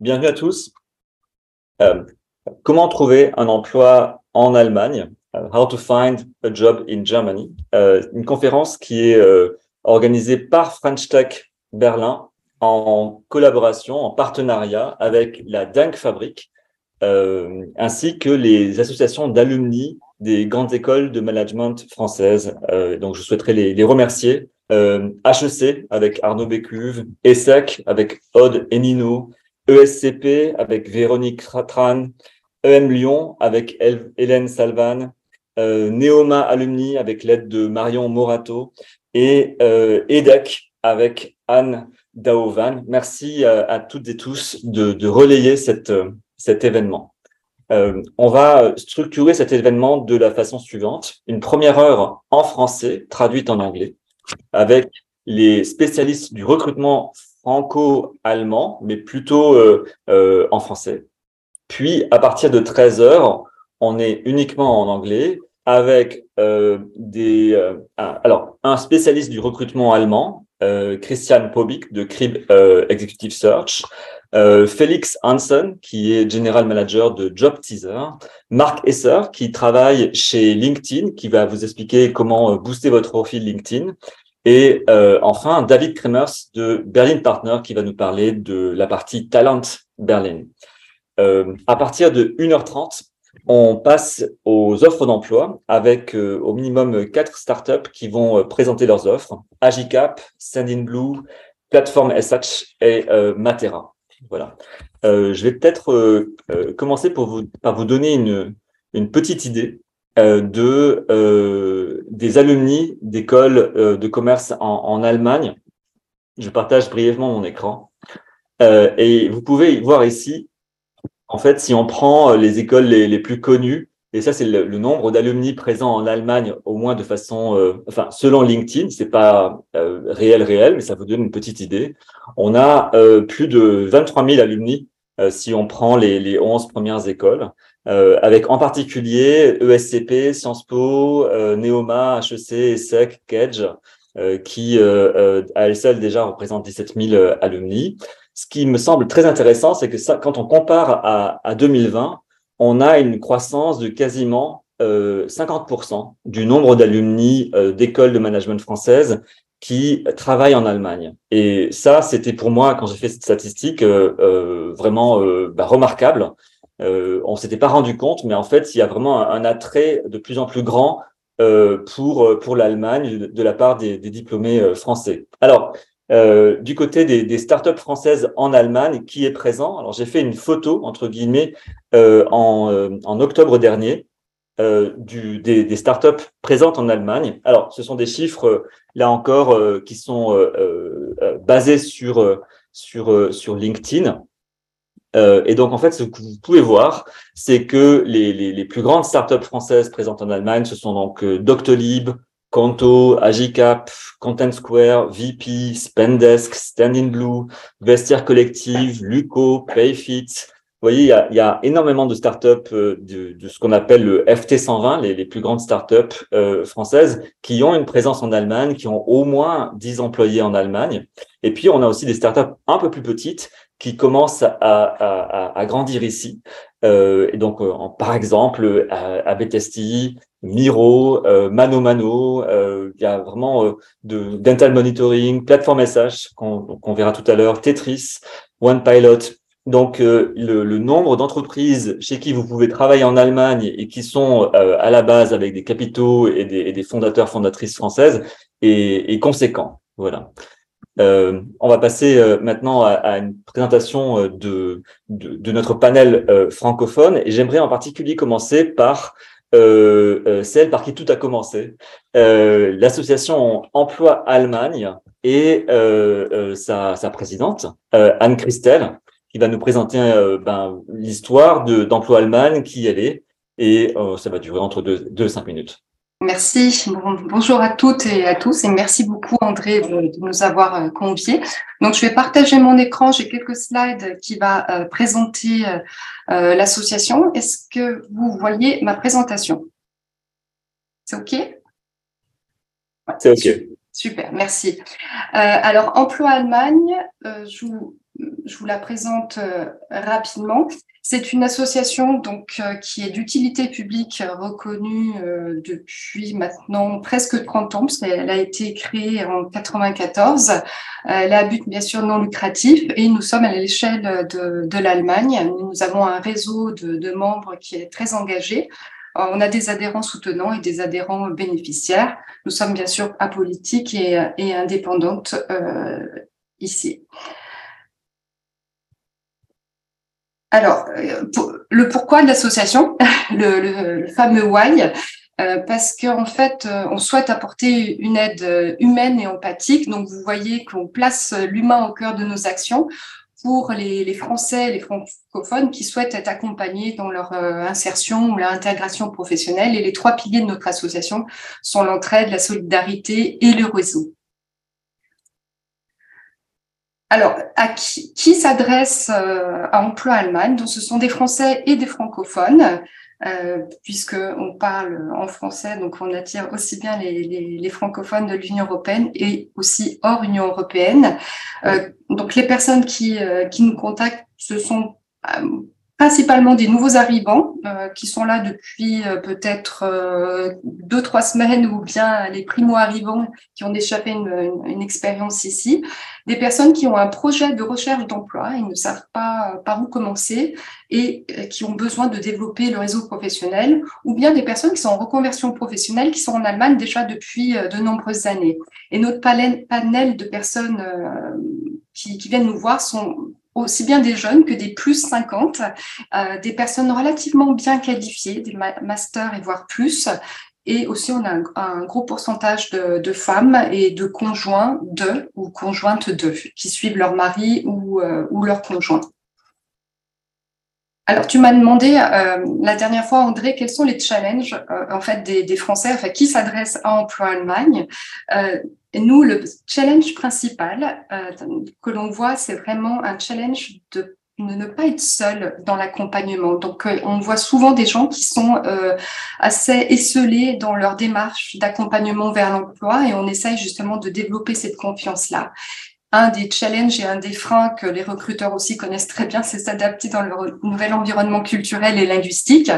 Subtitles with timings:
[0.00, 0.72] bienvenue à tous.
[1.82, 2.02] Euh,
[2.62, 5.10] comment trouver un emploi en Allemagne?
[5.36, 7.54] Euh, how to find a job in Germany?
[7.74, 9.20] Euh, une conférence qui est
[9.84, 12.28] organisée par French Tech Berlin
[12.60, 16.50] en collaboration, en partenariat avec la Dank Fabrik,
[17.02, 22.54] ainsi que les associations d'alumni des grandes écoles de management françaises.
[23.00, 24.48] donc, je souhaiterais les, remercier.
[24.70, 29.30] HEC avec Arnaud Bécuve, ESSEC avec Aude Enino,
[29.70, 32.08] ESCP avec Véronique Tran,
[32.64, 33.76] EM Lyon avec
[34.16, 35.12] Hélène Salvan,
[35.58, 38.72] euh, Neoma Alumni avec l'aide de Marion Morato
[39.14, 42.82] et euh, EDEC avec Anne Daovan.
[42.86, 45.92] Merci euh, à, toutes et tous de, relayer cette,
[46.36, 47.14] cet événement.
[47.70, 51.16] on va structurer cet événement de la façon suivante.
[51.26, 53.94] Une première heure en français, traduite en anglais,
[54.52, 54.88] avec
[55.26, 61.06] les spécialistes du recrutement franco-allemand, mais plutôt euh, euh, en français.
[61.68, 63.44] Puis, à partir de 13 heures,
[63.80, 67.54] on est uniquement en anglais avec euh, des
[67.96, 70.46] alors un spécialiste du recrutement allemand,
[71.00, 72.38] Christian Pobik de Crib
[72.88, 73.84] Executive Search,
[74.32, 78.18] Félix Hansen qui est general manager de Job Teaser,
[78.50, 83.94] Marc Esser qui travaille chez LinkedIn, qui va vous expliquer comment booster votre profil LinkedIn,
[84.44, 89.28] et euh, enfin, David Kremers de Berlin Partner qui va nous parler de la partie
[89.28, 89.60] Talent
[89.98, 90.44] Berlin.
[91.18, 93.02] Euh, à partir de 1h30,
[93.46, 99.06] on passe aux offres d'emploi avec euh, au minimum quatre startups qui vont présenter leurs
[99.06, 99.42] offres.
[99.60, 101.20] Agicap, Sendinblue,
[101.68, 103.94] Platform SH et Matera.
[104.28, 104.56] Voilà.
[105.04, 106.26] je vais peut-être
[106.76, 108.54] commencer pour vous, par vous donner une,
[108.92, 109.80] une petite idée
[110.16, 115.54] de euh, des alumni d'écoles euh, de commerce en, en, Allemagne.
[116.38, 117.90] Je partage brièvement mon écran.
[118.60, 120.48] et vous pouvez voir ici,
[121.28, 124.78] en fait, si on prend les écoles les, les plus connues, et ça c'est le,
[124.78, 130.42] nombre d'alumni présents en Allemagne, au moins de façon, enfin selon LinkedIn, c'est pas réel
[130.42, 131.94] réel, mais ça vous donne une petite idée.
[132.36, 132.90] On a
[133.28, 134.88] plus de 23 000 alumni
[135.30, 137.50] si on prend les, les 11 premières écoles.
[137.88, 143.66] Euh, avec en particulier ESCP, Sciences Po, euh, Neoma, HEC, ESSEC, Kedge,
[144.18, 147.96] euh, qui à elles seules déjà représentent 17 000 alumni.
[148.34, 152.20] Ce qui me semble très intéressant, c'est que ça, quand on compare à, à 2020,
[152.58, 159.22] on a une croissance de quasiment 50% du nombre d'alumni d'écoles de management françaises
[159.60, 161.14] qui travaillent en Allemagne.
[161.30, 165.20] Et ça, c'était pour moi, quand j'ai fait cette statistique, vraiment
[165.50, 166.32] bah, remarquable
[166.80, 170.02] euh, on s'était pas rendu compte, mais en fait, il y a vraiment un, attrait
[170.06, 171.02] de plus en plus grand
[171.40, 175.26] euh, pour euh, pour l'Allemagne de, la part des, diplômés euh, français.
[175.40, 175.72] Alors,
[176.60, 179.78] du côté des, des, startups françaises en Allemagne, qui est présent?
[179.78, 181.54] Alors, j'ai fait une photo entre guillemets
[181.94, 184.08] en, en octobre dernier
[184.58, 187.40] du, des, des, startups présentes en Allemagne.
[187.44, 188.64] Alors, ce sont des chiffres
[188.96, 190.36] là encore qui sont
[191.46, 192.40] basés sur
[192.72, 194.24] sur sur LinkedIn.
[195.16, 197.04] Euh, et donc, en fait, ce que vous pouvez voir,
[197.34, 202.10] c'est que les, plus grandes startups françaises présentes en Allemagne, ce sont donc euh, Doctolib,
[202.50, 207.46] Conto, Agicap, Content Square, VP, Spendesk, Stand Blue,
[207.80, 210.26] Vestiaire Collective, Luco, Payfit.
[210.82, 213.72] Vous voyez, il y a, y a énormément de startups euh, de, de ce qu'on
[213.72, 218.32] appelle le FT120, les, les plus grandes startups euh, françaises, qui ont une présence en
[218.32, 221.06] Allemagne, qui ont au moins 10 employés en Allemagne.
[221.42, 225.58] Et puis, on a aussi des startups un peu plus petites qui commence à, à,
[225.58, 226.40] à grandir ici.
[226.84, 233.06] Euh, et donc, euh, par exemple, à, Betesti, Miro, euh, Mano Mano, euh, il y
[233.06, 233.72] a vraiment euh,
[234.04, 238.18] de dental monitoring, plateforme SH qu'on verra tout à l'heure, Tetris,
[238.60, 239.39] OnePilot.
[239.66, 244.50] Donc, le, le, nombre d'entreprises chez qui vous pouvez travailler en Allemagne et qui sont
[244.52, 248.22] à la base avec des capitaux et des, fondateurs, fondatrices françaises
[248.62, 249.80] est, conséquent.
[249.96, 250.30] Voilà.
[250.98, 254.82] Euh, on va passer euh, maintenant à, une présentation euh, de,
[255.52, 259.14] notre panel francophone et j'aimerais en particulier commencer par
[259.52, 261.74] celle par qui tout a commencé,
[262.14, 265.66] l'association Emploi Allemagne et
[266.54, 269.98] sa, sa, présidente, Anne Christel, qui va nous présenter
[270.44, 273.24] ben, l'histoire d'Emploi Allemagne, qui elle est,
[273.58, 275.82] et ça va durer entre deux, deux et cinq minutes.
[276.22, 276.84] Merci.
[277.30, 281.40] bonjour à toutes et à tous et merci beaucoup André de, nous avoir euh, conviés.
[281.80, 283.10] Donc je vais partager mon écran.
[283.10, 287.32] J'ai quelques slides qui va euh, présenter euh, l'association.
[287.32, 289.64] Est-ce que vous voyez ma présentation?
[291.06, 291.34] C'est OK?
[293.18, 293.62] C'est OK.
[293.90, 294.78] Super, merci.
[295.32, 297.96] alors Emploi Allemagne, je vous
[298.50, 299.38] je vous la présente
[299.90, 300.68] rapidement.
[301.02, 305.14] C'est une association donc qui est d'utilité publique reconnue
[305.64, 310.62] depuis maintenant presque 30 ans, parce qu'elle a été créée en 94.
[311.06, 314.78] Elle a un but bien sûr non lucratif et nous sommes à l'échelle de, de
[314.78, 315.50] l'Allemagne.
[315.58, 318.68] Nous avons un réseau de, de membres qui est très engagé.
[319.18, 322.16] Euh, on a des adhérents soutenants et des adhérents bénéficiaires.
[322.44, 326.06] Nous sommes bien sûr apolitiques et, et indépendantes euh,
[326.60, 327.02] ici.
[330.50, 331.24] Alors, euh,
[331.70, 332.96] le pourquoi de l'association,
[333.30, 334.82] le, fameux why,
[335.66, 339.88] parce qu'en fait, on souhaite apporter une aide humaine et empathique.
[339.88, 342.88] Donc, vous voyez qu'on place l'humain au cœur de nos actions
[343.42, 348.36] pour les, les, Français, les francophones qui souhaitent être accompagnés dans leur euh, insertion ou
[348.36, 349.74] leur intégration professionnelle.
[349.74, 351.26] Et les trois piliers de notre association
[351.62, 354.12] sont l'entraide, la solidarité et le réseau.
[357.10, 360.56] Alors, à qui, s'adresse euh, à Emploi Allemagne?
[360.56, 362.80] Donc, ce sont des Français et des francophones
[363.26, 369.10] euh, puisqu'on parle en français, donc on attire aussi bien les francophones de l'Union européenne
[369.14, 371.18] et aussi hors Union européenne.
[371.66, 374.94] Euh, donc les personnes qui, euh, qui nous contactent, ce sont
[375.28, 375.48] euh,
[376.00, 381.66] principalement des nouveaux arrivants euh, qui sont là depuis euh, peut-être euh, deux trois semaines
[381.66, 385.84] ou bien les primo arrivants qui ont fait une, une, expérience ici,
[386.26, 389.88] des personnes qui ont un projet de recherche d'emploi, ils ne savent pas par où
[389.88, 390.56] commencer
[390.88, 394.88] et qui ont besoin de développer le réseau professionnel, ou bien des personnes qui sont
[394.88, 398.58] en reconversion professionnelle qui sont en Allemagne déjà depuis de nombreuses années.
[398.90, 400.82] Et notre panel de personnes
[401.92, 405.60] qui, qui viennent nous voir sont aussi bien des jeunes que des plus 50,
[406.14, 410.08] euh, des personnes relativement bien qualifiées, des masters et voire plus.
[410.66, 416.10] Et aussi, on a un, gros pourcentage de, femmes et de conjoints de ou conjointes
[416.10, 419.00] de qui suivent leur mari ou, euh, leur conjoint.
[421.06, 424.54] Alors, tu m'as demandé euh, la dernière fois, André, quels sont les challenges
[424.90, 427.88] en fait des, des, Français, enfin qui s'adressent à Emploi Allemagne?
[428.94, 431.30] Nous, le challenge principal euh,
[431.80, 436.54] que l'on voit, c'est vraiment un challenge de ne pas être seul dans l'accompagnement.
[436.54, 438.96] Donc, euh, on voit souvent des gens qui sont euh,
[439.38, 444.76] assez esselés dans leur démarche d'accompagnement vers l'emploi et on essaye justement de développer cette
[444.76, 445.52] confiance-là.
[446.12, 449.60] Un des challenges et un des freins que les recruteurs aussi connaissent très bien, c'est
[449.60, 452.72] s'adapter dans leur nouvel environnement culturel et linguistique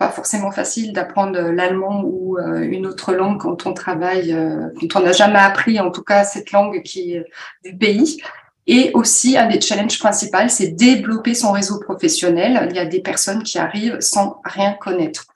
[0.00, 4.98] pas forcément facile d'apprendre l'allemand ou euh, une autre langue quand on travaille, euh, quand
[4.98, 7.26] on n'a jamais appris en tout cas cette langue qui est
[7.62, 8.18] du pays.
[8.66, 12.66] Et aussi, un des challenges principaux, c'est développer son réseau professionnel.
[12.70, 15.26] Il y a des personnes qui arrivent sans rien connaître.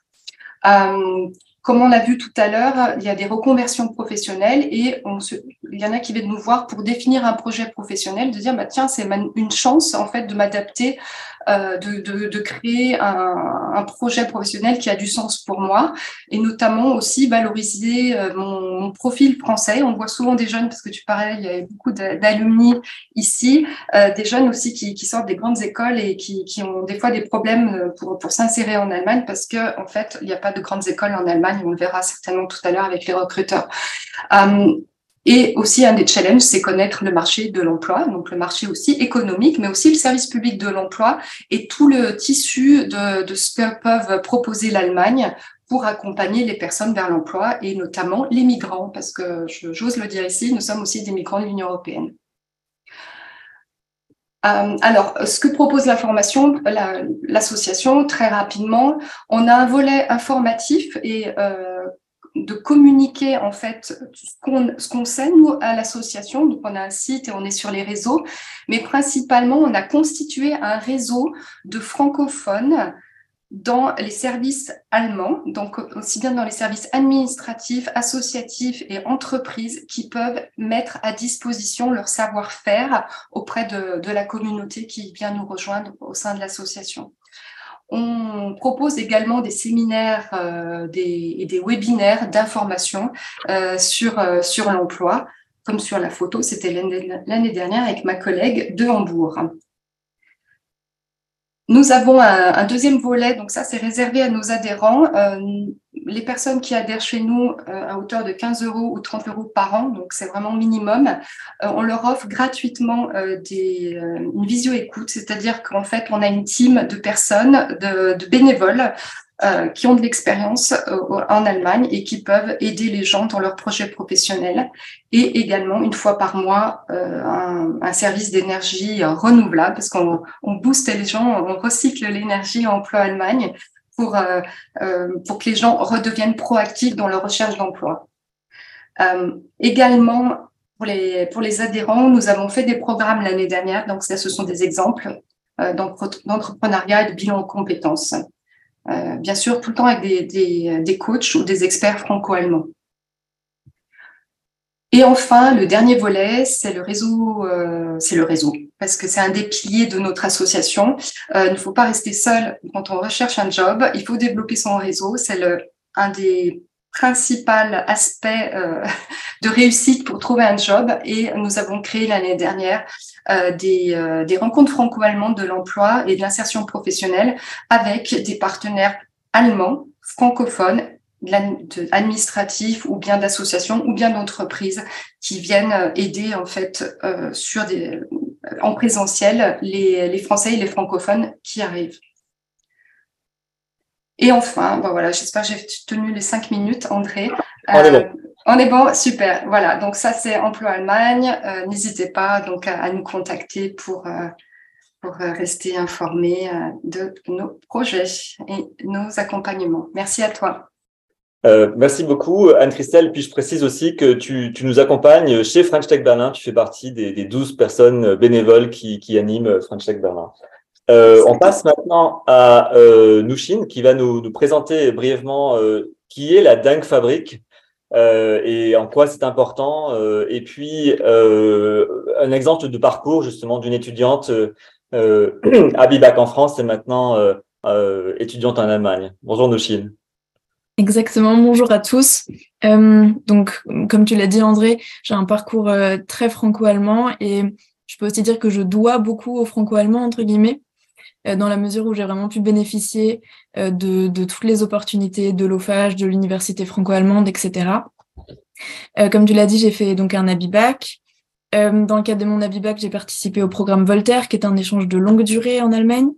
[0.65, 1.27] Euh,
[1.61, 5.79] comme on a vu tout à l'heure, il y a des reconversions professionnelles et il
[5.79, 8.65] y en a qui viennent nous voir pour définir un projet professionnel, de dire bah
[8.65, 10.99] tiens c'est une chance en fait de m'adapter
[11.47, 15.93] de, de, de, créer un, un, projet professionnel qui a du sens pour moi
[16.29, 19.83] et notamment aussi valoriser euh, mon, mon, profil français.
[19.83, 22.75] On voit souvent des jeunes, parce que tu parlais, il y a beaucoup d'alumni
[23.15, 26.83] ici, euh, des jeunes aussi qui, qui, sortent des grandes écoles et qui, qui, ont
[26.83, 30.33] des fois des problèmes pour, pour s'insérer en Allemagne parce que en fait, il n'y
[30.33, 31.61] a pas de grandes écoles en Allemagne.
[31.65, 33.67] On le verra certainement tout à l'heure avec les recruteurs.
[34.33, 34.73] Euh,
[35.25, 38.91] et aussi, un des challenges, c'est connaître le marché de l'emploi, donc le marché aussi
[38.93, 43.53] économique, mais aussi le service public de l'emploi et tout le tissu de, de ce
[43.55, 45.35] que peuvent proposer l'Allemagne
[45.67, 50.25] pour accompagner les personnes vers l'emploi et notamment les migrants, parce que j'ose le dire
[50.25, 52.13] ici, nous sommes aussi des migrants de l'Union européenne.
[54.45, 56.61] Euh, alors, ce que propose la formation,
[57.23, 58.99] l'association, très rapidement,
[59.29, 61.87] on a un volet informatif et euh,
[62.35, 66.45] de communiquer en fait ce qu'on sait nous à l'association.
[66.45, 68.25] Donc on a un site et on est sur les réseaux,
[68.67, 72.93] mais principalement on a constitué un réseau de francophones
[73.51, 80.09] dans les services allemands, donc aussi bien dans les services administratifs, associatifs et entreprises qui
[80.09, 85.93] peuvent mettre à disposition leur savoir-faire auprès de, de la communauté qui vient nous rejoindre
[86.01, 87.13] au sein de l'association.
[87.89, 93.11] On propose également des séminaires euh, et des webinaires d'information
[93.49, 95.27] euh, sur, euh, sur l'emploi,
[95.63, 99.39] comme sur la photo, c'était l'année dernière avec ma collègue de Hambourg.
[101.67, 105.07] Nous avons un, deuxième volet, donc ça c'est réservé à nos adhérents.
[106.05, 109.27] Euh, les personnes qui adhèrent chez nous euh, à hauteur de 15 euros ou 30
[109.27, 111.07] euros par an, donc c'est vraiment minimum,
[111.63, 113.09] euh, on leur offre gratuitement
[113.49, 113.99] des,
[114.33, 118.93] une visio-écoute, c'est-à-dire qu'en fait on a une team de personnes, de, bénévoles
[119.43, 120.97] euh, qui ont de l'expérience euh,
[121.27, 124.71] en Allemagne et qui peuvent aider les gens dans leurs projets professionnels.
[125.11, 127.21] Et également, une fois par mois, euh,
[127.81, 133.51] un, service d'énergie renouvelable, parce qu'on on booste les gens, on recycle l'énergie emploi Allemagne
[133.95, 134.17] pour,
[135.25, 138.07] pour que les gens redeviennent proactifs dans leur recherche d'emploi.
[139.59, 140.37] également,
[140.77, 144.29] pour les, pour les adhérents, nous avons fait des programmes l'année dernière, donc ça, ce
[144.29, 145.21] sont des exemples
[145.57, 148.13] d'entrepreneuriat et de bilan de compétences.
[148.89, 152.67] Euh, bien sûr, tout le temps avec des, des, des coachs ou des experts franco-allemands.
[154.95, 159.19] Et enfin, le dernier volet, c'est le réseau, euh, c'est le réseau, parce que c'est
[159.19, 160.95] un des piliers de notre association.
[161.35, 163.83] Euh, il ne faut pas rester seul quand on recherche un job.
[163.93, 165.17] Il faut développer son réseau.
[165.17, 165.37] C'est
[165.95, 167.51] un des principaux
[167.87, 168.85] aspects euh,
[169.43, 170.89] de réussite pour trouver un job.
[171.03, 172.85] Et nous avons créé l'année dernière
[173.59, 177.35] des, rencontres franco-allemandes de l'emploi et de l'insertion professionnelle
[177.69, 178.95] avec des partenaires
[179.33, 180.94] allemands, francophones,
[181.91, 184.83] administratifs ou bien d'associations ou bien d'entreprises
[185.21, 186.83] qui viennent euh, aider en fait
[187.33, 187.99] sur des,
[188.61, 191.99] en présentiel les, les Français et les francophones qui arrivent.
[194.17, 197.29] Et enfin, bon voilà, j'espère que j'ai tenu les cinq minutes, André.
[198.45, 199.43] On est bon, super.
[199.47, 201.35] Voilà, donc ça c'est Emploi Allemagne.
[201.43, 204.27] Euh, n'hésitez pas donc à, nous contacter pour, euh,
[205.01, 206.49] pour euh, rester informé
[206.83, 208.05] de nos projets
[208.47, 209.87] et nos accompagnements.
[209.95, 210.69] Merci à toi.
[211.75, 213.11] Merci beaucoup, Anne-Christelle.
[213.11, 216.31] Puis je précise aussi que tu, tu, nous accompagnes chez French Tech Berlin.
[216.31, 220.31] Tu fais partie des, des 12 personnes bénévoles qui, qui animent French Tech Berlin.
[220.89, 222.71] on passe maintenant à
[223.23, 225.57] Nushin qui va nous, nous présenter brièvement
[226.09, 227.41] qui est la Dingue Fabrique.
[227.93, 229.93] Euh, et en quoi c'est important.
[229.93, 231.85] Euh, et puis, euh,
[232.19, 234.31] un exemple de parcours justement d'une étudiante
[234.91, 237.17] à Bibac en France et maintenant
[238.19, 239.13] étudiante en Allemagne.
[239.23, 239.93] Bonjour Nochine.
[240.77, 242.27] Exactement, bonjour à tous.
[242.65, 245.71] Euh, donc, comme tu l'as dit André, j'ai un parcours
[246.07, 247.43] très franco-allemand et
[247.87, 250.61] je peux aussi dire que je dois beaucoup au franco-allemand, entre guillemets.
[251.27, 253.21] Euh, dans la mesure où j'ai vraiment pu bénéficier
[253.57, 257.69] euh, de, de, toutes les opportunités de l'OFAGE, de l'université franco-allemande, etc.
[258.99, 260.99] Euh, comme tu l'as dit, j'ai fait donc un Abibac.
[261.51, 264.87] dans le cadre de mon Abibac, j'ai participé au programme Voltaire, qui est un échange
[264.87, 266.09] de longue durée en Allemagne.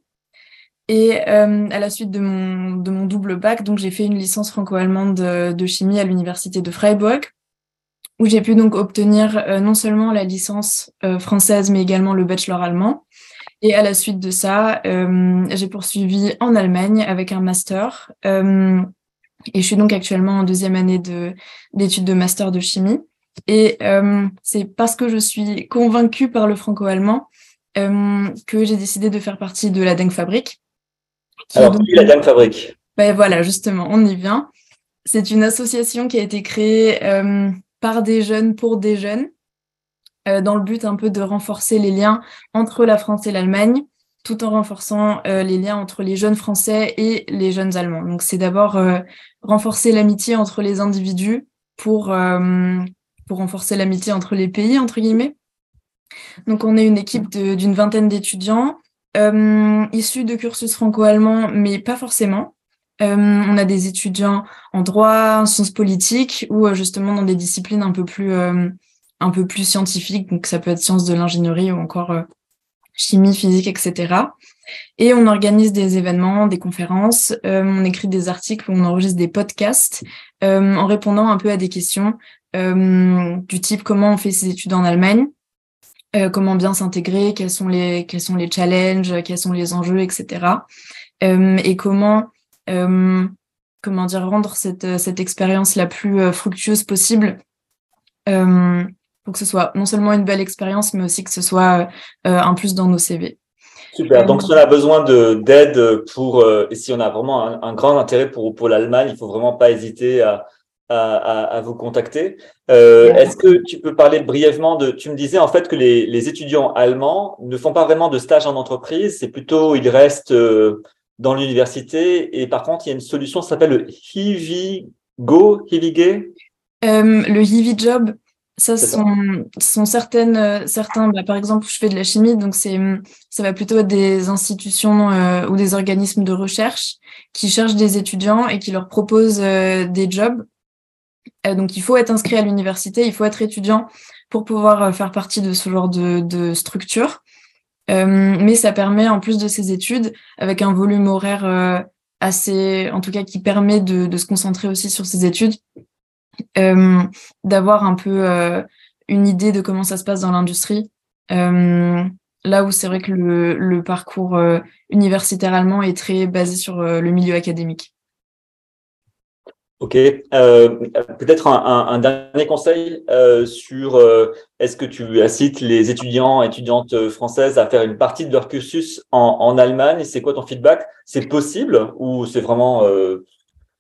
[0.89, 4.51] Et à la suite de mon, de mon double bac, donc j'ai fait une licence
[4.51, 7.21] franco-allemande de, de, chimie à l'université de Freiburg,
[8.19, 13.03] où j'ai pu donc obtenir non seulement la licence française, mais également le bachelor allemand.
[13.61, 18.11] Et à la suite de ça, euh, j'ai poursuivi en Allemagne avec un master.
[18.25, 18.81] Euh,
[19.53, 20.99] et je suis donc actuellement en deuxième année
[21.73, 22.99] d'études de, master de chimie.
[23.47, 27.27] Et euh, c'est parce que je suis convaincue par le franco-allemand
[27.75, 30.59] que j'ai décidé de faire partie de la Dengue Fabrique.
[31.55, 31.81] Alors, donc...
[31.93, 34.49] la Dengue Fabrique ben voilà, justement, on y vient.
[35.05, 36.99] C'est une association qui a été créée
[37.79, 39.29] par des jeunes pour des jeunes
[40.27, 42.21] euh, dans le but un peu de renforcer les liens
[42.53, 43.83] entre la France et l'Allemagne,
[44.23, 48.03] tout en renforçant euh, les liens entre les jeunes Français et les jeunes Allemands.
[48.03, 48.99] Donc c'est d'abord euh,
[49.41, 52.05] renforcer l'amitié entre les individus pour,
[53.27, 55.37] pour renforcer l'amitié entre les pays, entre guillemets.
[56.47, 58.79] Donc on est une équipe d'une vingtaine d'étudiants
[59.15, 62.55] issus de cursus franco-allemand, mais pas forcément.
[62.99, 67.91] on a des étudiants en droit, en sciences politiques ou justement dans des disciplines un
[67.91, 68.31] peu plus
[69.19, 72.23] un peu plus scientifique, donc ça peut être sciences de l'ingénierie ou encore euh,
[72.93, 74.15] chimie, physique, etc.
[74.97, 79.27] Et on organise des événements, des conférences, euh, on écrit des articles, on enregistre des
[79.27, 80.03] podcasts
[80.43, 82.13] euh, en répondant un peu à des questions
[82.53, 85.27] du type comment on fait ses études en Allemagne,
[86.31, 90.45] comment bien s'intégrer, quels sont les quels sont les challenges, quels sont les enjeux, etc.
[91.21, 92.27] et comment
[92.67, 97.37] comment dire rendre cette cette expérience la plus fructueuse possible
[99.27, 101.89] pour que ce soit non seulement une belle expérience, mais aussi que ce soit
[102.25, 103.37] euh, un plus dans nos CV.
[103.93, 104.25] Super.
[104.25, 107.99] Donc, si on a besoin d'aide pour, euh, et si on a vraiment un, grand
[107.99, 110.45] intérêt pour, pour l'Allemagne, il faut vraiment pas hésiter à,
[110.89, 112.37] à, à vous contacter.
[112.71, 116.05] Euh, Est-ce que tu peux parler brièvement de, tu me disais en fait que les,
[116.05, 120.31] les étudiants allemands ne font pas vraiment de stage en entreprise, c'est plutôt, ils restent
[120.31, 120.83] euh,
[121.19, 124.87] dans l'université et par contre, il y a une solution, ça s'appelle le Hivi
[125.19, 126.23] Go, Hivige
[126.85, 128.13] euh, Le Hivi Job,
[128.57, 132.55] ça sont, sont certaines, euh, certains, bah, par exemple, je fais de la chimie, donc
[132.55, 132.79] c'est,
[133.29, 135.09] ça va plutôt être des institutions
[135.49, 136.95] ou des organismes de recherche
[137.33, 140.45] qui cherchent des étudiants et qui leur proposent des jobs.
[141.45, 143.87] Donc il faut être inscrit à l'université, il faut être étudiant
[144.29, 147.23] pour pouvoir faire partie de ce genre de, structure.
[147.87, 151.85] mais ça permet, en plus de ces études, avec un volume horaire
[152.19, 155.53] assez, en tout cas, qui permet de, se concentrer aussi sur ses études,
[157.43, 158.65] d'avoir un peu
[159.07, 160.91] une idée de comment ça se passe dans l'industrie.
[161.29, 164.39] là où c'est vrai que le, le parcours
[164.89, 167.93] universitaire allemand est très basé sur le milieu académique.
[169.79, 169.95] Ok.
[169.95, 170.69] Euh,
[171.19, 177.09] Peut-être un, un, dernier conseil euh, sur euh, est-ce que tu incites les étudiants étudiantes
[177.09, 180.03] françaises à faire une partie de leur cursus en, en Allemagne?
[180.03, 180.87] C'est quoi ton feedback?
[181.05, 183.23] C'est possible ou c'est vraiment euh,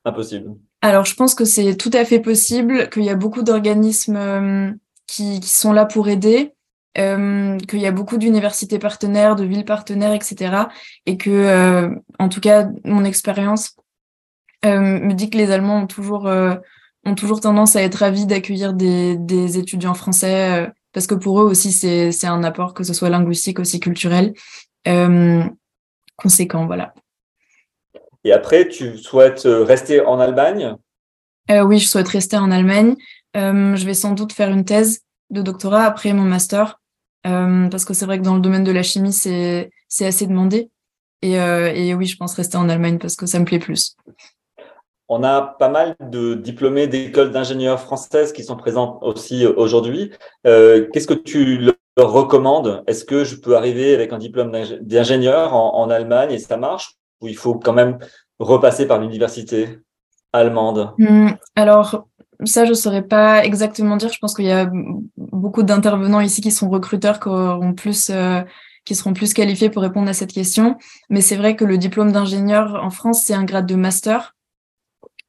[0.05, 0.51] impossible?
[0.83, 4.71] Alors, je pense que c'est tout à fait possible, qu'il y a beaucoup d'organismes euh,
[5.07, 6.53] qui, qui, sont là pour aider.
[6.95, 10.67] qu'il y a beaucoup d'universités partenaires, de villes partenaires, etc.
[11.07, 11.89] Et que,
[12.19, 13.86] en tout cas, mon expérience euh,
[14.65, 16.55] me dit que les Allemands ont toujours, euh,
[17.05, 21.41] ont toujours tendance à être ravis d'accueillir des, des, étudiants français, euh, parce que pour
[21.41, 24.33] eux aussi, c'est un apport, que ce soit linguistique, aussi culturel,
[26.15, 26.65] conséquent.
[26.65, 26.93] Voilà.
[28.23, 30.75] Et après, tu souhaites rester en Allemagne?
[31.49, 32.95] Oui, je souhaite rester en Allemagne.
[33.35, 36.79] je vais sans doute faire une thèse de doctorat après mon master,
[37.21, 40.71] parce que c'est vrai que dans le domaine de la chimie, c'est assez demandé.
[41.21, 43.95] Et, et, oui, je pense rester en Allemagne parce que ça me plaît plus.
[45.09, 50.11] On a pas mal de diplômés d'écoles d'ingénieurs françaises qui sont présentes aussi aujourd'hui.
[50.45, 51.59] Euh, Qu'est-ce que tu
[51.97, 52.83] leur recommandes?
[52.87, 56.95] Est-ce que je peux arriver avec un diplôme d'ingénieur en, Allemagne et ça marche?
[57.21, 57.99] Ou il faut quand même
[58.39, 59.79] repasser par l'université
[60.33, 60.93] allemande?
[60.97, 62.07] Mmh, Alors,
[62.43, 64.11] ça, je ne saurais pas exactement dire.
[64.11, 64.69] Je pense qu'il y a
[65.15, 67.29] beaucoup d'intervenants ici qui sont recruteurs, qui,
[67.77, 68.41] plus, euh,
[68.83, 70.77] qui seront plus qualifiés pour répondre à cette question.
[71.09, 74.35] Mais c'est vrai que le diplôme d'ingénieur en France, c'est un grade de master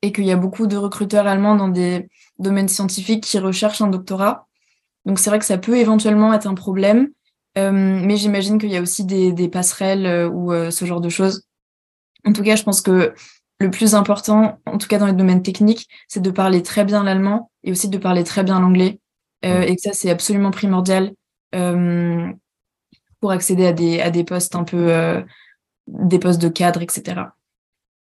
[0.03, 3.89] et qu'il y a beaucoup de recruteurs allemands dans des domaines scientifiques qui recherchent un
[3.89, 4.47] doctorat.
[5.05, 7.09] Donc c'est vrai que ça peut éventuellement être un problème,
[7.57, 11.01] euh, mais j'imagine qu'il y a aussi des, des passerelles euh, ou euh, ce genre
[11.01, 11.45] de choses.
[12.25, 13.15] En tout cas, je pense que
[13.59, 17.03] le plus important, en tout cas dans les domaines techniques, c'est de parler très bien
[17.03, 19.01] l'allemand et aussi de parler très bien l'anglais.
[19.43, 21.13] Et que ça, c'est absolument primordial
[21.53, 25.25] pour accéder à des, à des postes un peu,
[25.87, 27.23] des postes de cadre, etc.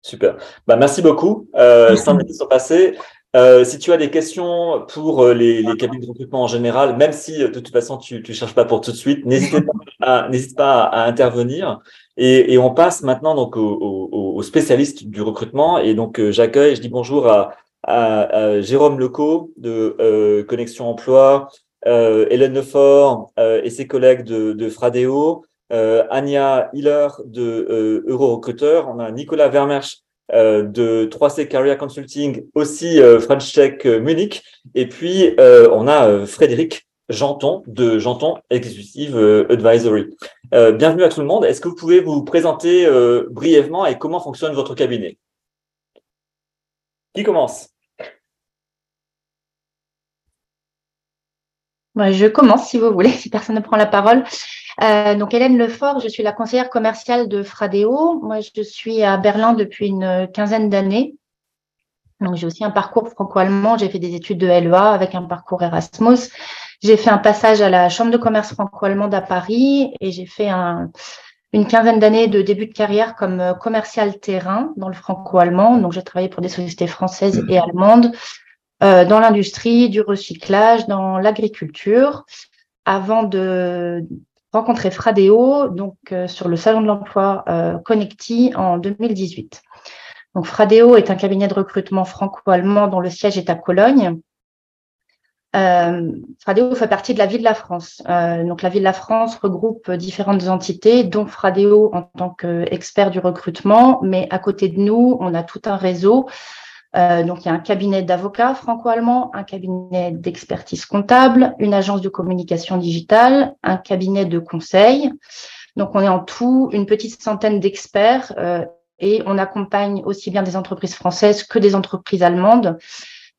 [0.04, 0.36] Super.
[0.66, 1.48] Bah, merci beaucoup.
[1.56, 2.94] Euh, cinq minutes sont passées.
[3.34, 6.96] Euh, si tu as des questions pour euh, les, les cabines de recrutement en général,
[6.96, 9.64] même si euh, de toute façon tu ne cherches pas pour tout de suite, n'hésite
[9.98, 11.80] pas, à, pas à, intervenir.
[12.16, 15.78] Et, et, on passe maintenant donc aux au, au spécialistes du recrutement.
[15.78, 21.48] Et donc j'accueille, je dis bonjour à, à, Jérôme Leco de euh, Connexion Emploi,
[21.86, 28.98] Hélène Lefort et ses collègues de, de Fradeo, euh, Anya Hiller de euh, Euro-Recruteur, on
[28.98, 29.98] a Nicolas Vermersch
[30.32, 34.42] euh, de 3C Career Consulting, aussi French Tech Munich,
[34.74, 39.16] et puis on a Frédéric Janton de Janton Executive
[39.50, 40.16] Advisory.
[40.52, 41.44] bienvenue à tout le monde.
[41.44, 42.88] Est-ce que vous pouvez vous présenter
[43.30, 45.18] brièvement et comment fonctionne votre cabinet?
[47.14, 47.68] Qui commence?
[51.96, 54.24] Je commence si vous voulez, si personne ne prend la parole.
[54.82, 58.20] Euh, donc Hélène Lefort, je suis la conseillère commerciale de Fradeo.
[58.22, 61.14] Moi, je suis à Berlin depuis une quinzaine d'années.
[62.20, 63.76] Donc j'ai aussi un parcours franco-allemand.
[63.78, 66.30] J'ai fait des études de LEA avec un parcours Erasmus.
[66.82, 70.48] J'ai fait un passage à la Chambre de commerce franco-allemande à Paris et j'ai fait
[70.48, 70.90] un,
[71.52, 75.78] une quinzaine d'années de début de carrière comme commercial terrain dans le franco-allemand.
[75.78, 78.12] Donc j'ai travaillé pour des sociétés françaises et allemandes
[78.82, 82.24] euh, dans l'industrie, du recyclage, dans l'agriculture,
[82.84, 84.04] avant de
[84.54, 89.62] rencontrer Fradeo donc euh, sur le salon de l'emploi euh, Connecti en 2018.
[90.36, 94.20] Donc Fradeo est un cabinet de recrutement franco-allemand dont le siège est à Cologne.
[95.56, 98.02] Euh, Fradeo fait partie de la Ville de la France.
[98.06, 103.20] Donc la Ville de la France regroupe différentes entités, dont Fradeo en tant qu'expert du
[103.20, 106.26] recrutement, mais à côté de nous, on a tout un réseau
[106.96, 112.00] euh, donc, il y a un cabinet d'avocats franco-allemand, un cabinet d'expertise comptable, une agence
[112.00, 115.12] de communication digitale, un cabinet de conseil.
[115.76, 118.64] Donc, on est en tout une petite centaine d'experts euh,
[119.00, 122.78] et on accompagne aussi bien des entreprises françaises que des entreprises allemandes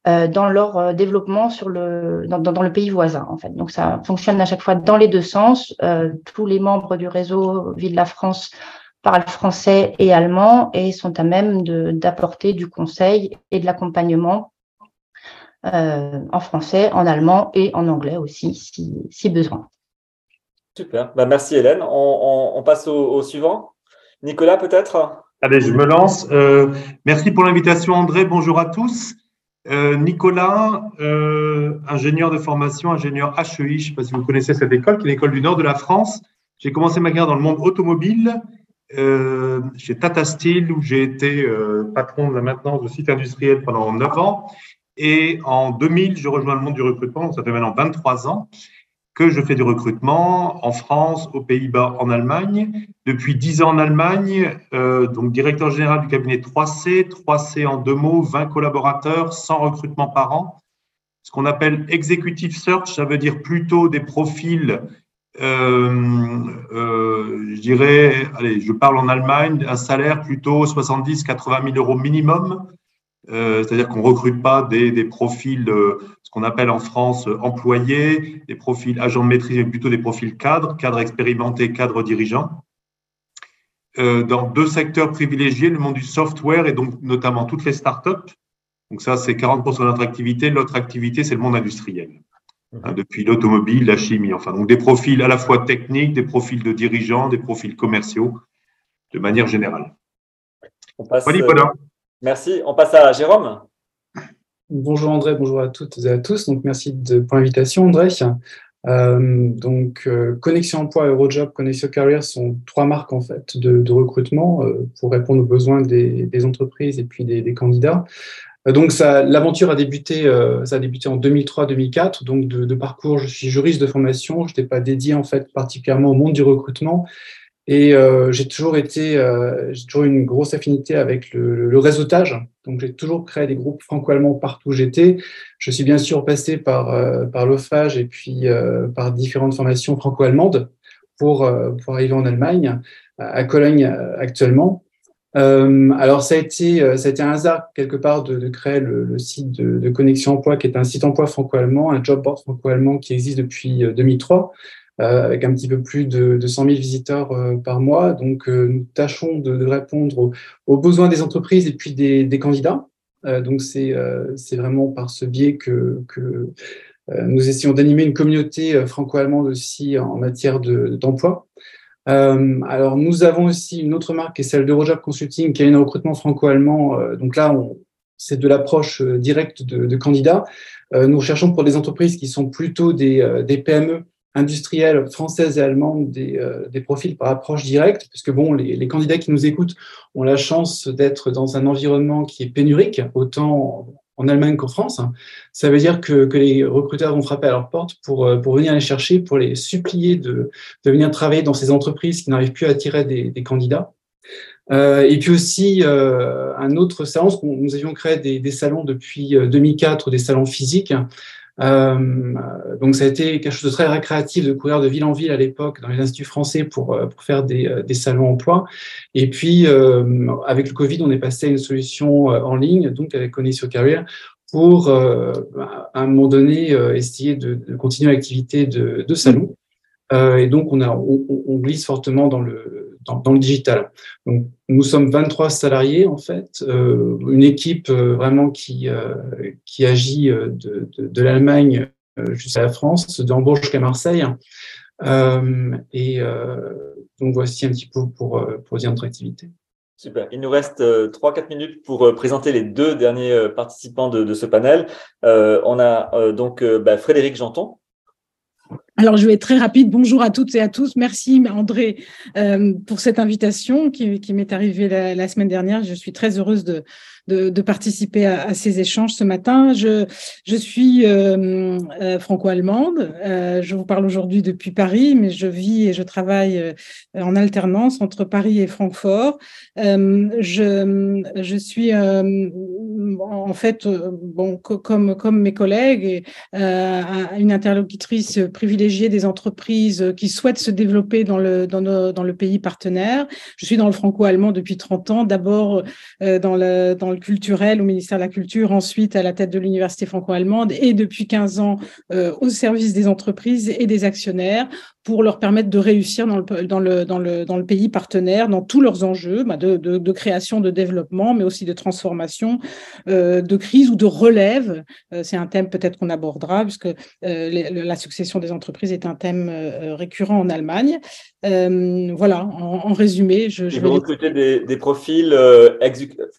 [0.08, 3.56] euh, dans leur euh, développement sur le, dans, dans, le pays voisin, en fait.
[3.56, 5.74] Donc, ça fonctionne à chaque fois dans les deux sens.
[5.82, 8.52] Euh, tous les membres du réseau Ville de la France
[9.06, 14.52] parlent français et allemand et sont à même d'apporter du conseil et de l'accompagnement
[15.68, 19.70] euh, en français, en allemand et en anglais aussi, si, si besoin.
[20.76, 21.14] Super.
[21.16, 21.84] Bah, merci Hélène.
[21.84, 23.74] On, on, passe au, au, suivant.
[24.24, 25.24] Nicolas, peut-être?
[25.44, 26.28] Allez, je me lance.
[26.32, 26.74] Euh,
[27.06, 28.26] merci pour l'invitation, André.
[28.26, 29.14] Bonjour à tous.
[29.68, 34.56] Euh, Nicolas, euh, ingénieur de formation, ingénieur HEI, je ne sais pas si vous connaissez
[34.56, 36.24] cette école, qui est l'école du nord de la France.
[36.58, 38.42] J'ai commencé ma carrière dans le monde automobile
[38.98, 43.64] euh, chez Tata Steel, où j'ai été euh, patron de la maintenance de site industriel
[43.64, 44.48] pendant 9 ans.
[44.98, 48.50] Et en 2000, je rejoins le monde du recrutement, ça fait maintenant 23 ans
[49.16, 52.88] que je fais du recrutement en France, aux Pays-Bas, en Allemagne.
[53.06, 57.96] Depuis 10 ans en Allemagne, euh, donc directeur général du cabinet 3C, 3C en deux
[57.96, 60.60] mots, 20 collaborateurs, 100 recrutements par an.
[61.24, 64.82] Ce qu'on appelle executive search, ça veut dire plutôt des profils
[67.56, 72.68] je dirais, allez, je parle en Allemagne, un salaire plutôt 70-80 000 euros minimum.
[73.30, 78.44] Euh, c'est-à-dire qu'on ne recrute pas des, des profils, ce qu'on appelle en France employés,
[78.48, 82.64] des profils agents de maîtrise, mais plutôt des profils cadres, cadres expérimentés, cadres dirigeants.
[83.98, 88.36] dans deux secteurs privilégiés, le monde du software et donc notamment toutes les startups.
[88.92, 90.50] Donc ça, c'est 40% de notre activité.
[90.50, 92.22] L'autre activité, c'est le monde industriel.
[92.84, 96.62] Hein, depuis l'automobile, la chimie, enfin, donc des profils à la fois techniques, des profils
[96.62, 98.40] de dirigeants, des profils commerciaux,
[99.14, 99.96] de manière générale.
[100.98, 101.64] On passe, euh,
[102.22, 102.62] merci.
[102.66, 103.62] On passe à Jérôme.
[104.70, 106.48] Bonjour André, bonjour à toutes et à tous.
[106.48, 108.08] Donc merci de, pour l'invitation André.
[108.88, 114.64] Euh, donc euh, Connexion Emploi, Eurojob, Connexion Career sont trois marques en fait de, recrutement
[115.00, 118.06] pour répondre aux besoins des, entreprises et puis des candidats.
[118.68, 122.24] Euh, donc l'aventure a débuté, euh, ça a débuté en 2003-2004.
[122.24, 124.48] Donc de, parcours, je suis juriste de formation.
[124.48, 127.06] Je n'étais pas dédié en fait particulièrement au monde du recrutement.
[127.68, 129.14] Et euh, j'ai toujours été,
[129.72, 132.40] j'ai toujours une grosse affinité avec le, réseautage.
[132.66, 135.18] Donc j'ai toujours créé des groupes franco-allemands partout où j'étais.
[135.58, 136.94] Je suis bien sûr passé par
[137.32, 138.46] par l'OFAGE et puis
[138.96, 140.70] par différentes formations franco-allemandes
[141.18, 141.52] pour
[141.84, 142.80] pour arriver en Allemagne,
[143.18, 143.86] à Cologne
[144.18, 144.85] actuellement.
[145.36, 148.50] Euh, alors, ça a, été, euh, ça a été un hasard, quelque part, de, de
[148.50, 152.02] créer le, le, site de, de, Connexion Emploi, qui est un site emploi franco-allemand, un
[152.04, 154.54] job board franco-allemand qui existe depuis 2003,
[155.02, 158.14] euh, avec un petit peu plus de, de 100 000 visiteurs euh, par mois.
[158.14, 160.32] Donc, euh, nous tâchons de, répondre aux,
[160.68, 162.88] aux, besoins des entreprises et puis des, des candidats.
[163.44, 163.92] donc, c'est
[164.56, 166.50] vraiment par ce biais que, que
[167.08, 171.48] nous essayons d'animer une communauté franco-allemande aussi en matière d'emploi.
[172.08, 175.68] Euh, alors, nous avons aussi une autre marque qui est celle d'Eurojob Consulting, qui a
[175.68, 177.00] un recrutement franco-allemand.
[177.00, 177.56] Euh, donc là,
[178.18, 180.44] c'est de l'approche euh, directe de, de candidats.
[180.94, 184.04] nous recherchons pour des entreprises qui sont plutôt des, PME
[184.36, 186.40] industrielles françaises et allemandes des,
[186.70, 189.76] des, profils par approche directe, parce que bon, les, les, candidats qui nous écoutent
[190.14, 195.02] ont la chance d'être dans un environnement qui est pénurique, autant en Allemagne qu'en France.
[195.52, 198.56] Ça veut dire que, que, les recruteurs vont frapper à leur porte pour, euh, pour
[198.56, 200.50] venir les chercher, pour les supplier de,
[200.84, 203.94] de venir travailler dans ces entreprises qui n'arrivent plus à attirer des, des candidats.
[204.72, 209.30] Euh, et puis aussi, euh, un autre salon, nous avions créé des, des, salons depuis
[209.30, 210.94] 2004, euh, des salons physiques,
[211.58, 215.32] donc ça a été quelque chose de très récréatif de courir de ville en ville
[215.32, 218.66] à l'époque dans les instituts français pour, euh, pour faire des, euh, des salons emploi.
[219.14, 223.16] Et puis euh, avec le Covid, on est passé à une solution en ligne, donc
[223.16, 224.06] avec Connexion Career,
[224.52, 229.56] pour à un moment donné essayer de, de continuer l'activité de, de salon.
[230.12, 233.92] Et donc on, a, on, on glisse fortement dans le dans, le digital.
[234.26, 239.14] Donc, nous sommes 23 salariés en fait, euh, une équipe euh, vraiment qui euh,
[239.66, 241.90] qui agit de, de, de l'Allemagne
[242.32, 244.24] jusqu'à la France, d'Hambourg jusqu'à Marseille.
[245.04, 246.20] et
[247.20, 249.50] donc voici un petit peu pour pour dire notre activité.
[249.98, 250.28] Super.
[250.32, 254.88] Il nous reste 3-4 minutes pour présenter les deux derniers participants de, de ce panel.
[255.24, 257.78] on a donc bah, Frédéric Janton,
[258.98, 259.90] alors, je vais être très rapide.
[259.90, 260.96] Bonjour à toutes et à tous.
[260.96, 261.98] Merci, André,
[262.38, 265.84] euh, pour cette invitation qui, m'est arrivée la, semaine dernière.
[265.84, 269.74] Je suis très heureuse de, participer à, ces échanges ce matin.
[269.74, 270.06] Je,
[270.46, 273.14] je suis euh, euh, franco-allemande.
[273.22, 276.74] Je vous parle aujourd'hui depuis Paris, mais je vis et je travaille
[277.14, 279.40] en alternance entre Paris et Francfort.
[279.76, 281.92] Je, je suis
[283.22, 290.72] en fait, bon, comme, comme mes collègues, une interlocutrice privilégiée des entreprises qui souhaitent se
[290.72, 293.28] développer dans le, dans, le pays partenaire.
[293.58, 295.84] Je suis dans le franco-allemand depuis 30 ans, d'abord
[296.22, 300.06] dans le, dans culturel au ministère de la Culture, ensuite à la tête de l'Université
[300.06, 301.78] franco-allemande et depuis 15 ans
[302.12, 304.70] euh, au service des entreprises et des actionnaires
[305.06, 308.50] pour leur permettre de réussir dans le, dans le, dans le, dans le pays partenaire,
[308.50, 312.60] dans tous leurs enjeux bah de, de, de, création, de développement, mais aussi de transformation,
[313.08, 314.84] euh, de crise ou de relève.
[315.14, 319.14] Euh, c'est un thème peut-être qu'on abordera, puisque euh, la succession des entreprises est un
[319.14, 321.00] thème euh, récurrent en Allemagne.
[321.44, 325.32] Voilà, en, en, résumé, je, je vais recruter des, des, profils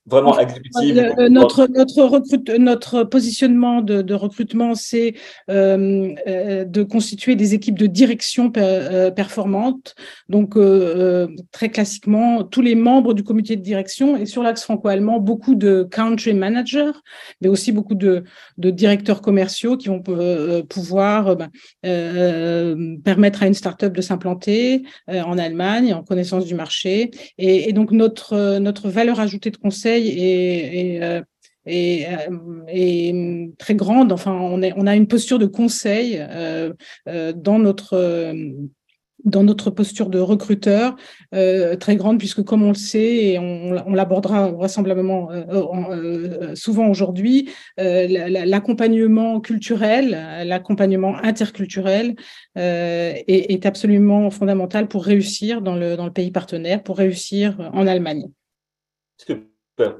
[0.04, 0.96] vraiment exécutifs.
[1.30, 5.14] notre, notre, recrute, notre positionnement de, de recrutement, c'est
[5.48, 8.50] de constituer des équipes de direction
[9.14, 9.94] performante.
[10.28, 10.56] Donc,
[11.52, 15.86] très classiquement, tous les membres du comité de direction et sur l'axe franco-allemand, beaucoup de
[15.90, 16.92] country managers,
[17.40, 18.24] mais aussi beaucoup de,
[18.58, 20.02] directeurs commerciaux qui vont
[20.68, 21.50] pouvoir ben,
[23.04, 27.10] permettre à une start-up de s'implanter en Allemagne en connaissance du marché.
[27.38, 31.22] Et, donc, notre, notre valeur ajoutée de conseil est
[31.66, 34.12] et, euh, très grande.
[34.12, 36.72] Enfin, on, est, a une posture de conseil euh,
[37.08, 38.34] euh, dans notre
[39.24, 40.94] dans notre posture de recruteur
[41.32, 45.30] très grande, puisque comme on le sait, et on, l'abordera vraisemblablement
[46.54, 52.14] souvent aujourd'hui, l'accompagnement culturel, l'accompagnement interculturel
[52.54, 57.88] est, est, absolument fondamental pour réussir dans le, dans le pays partenaire, pour réussir en
[57.88, 58.28] Allemagne.
[59.18, 59.98] Super.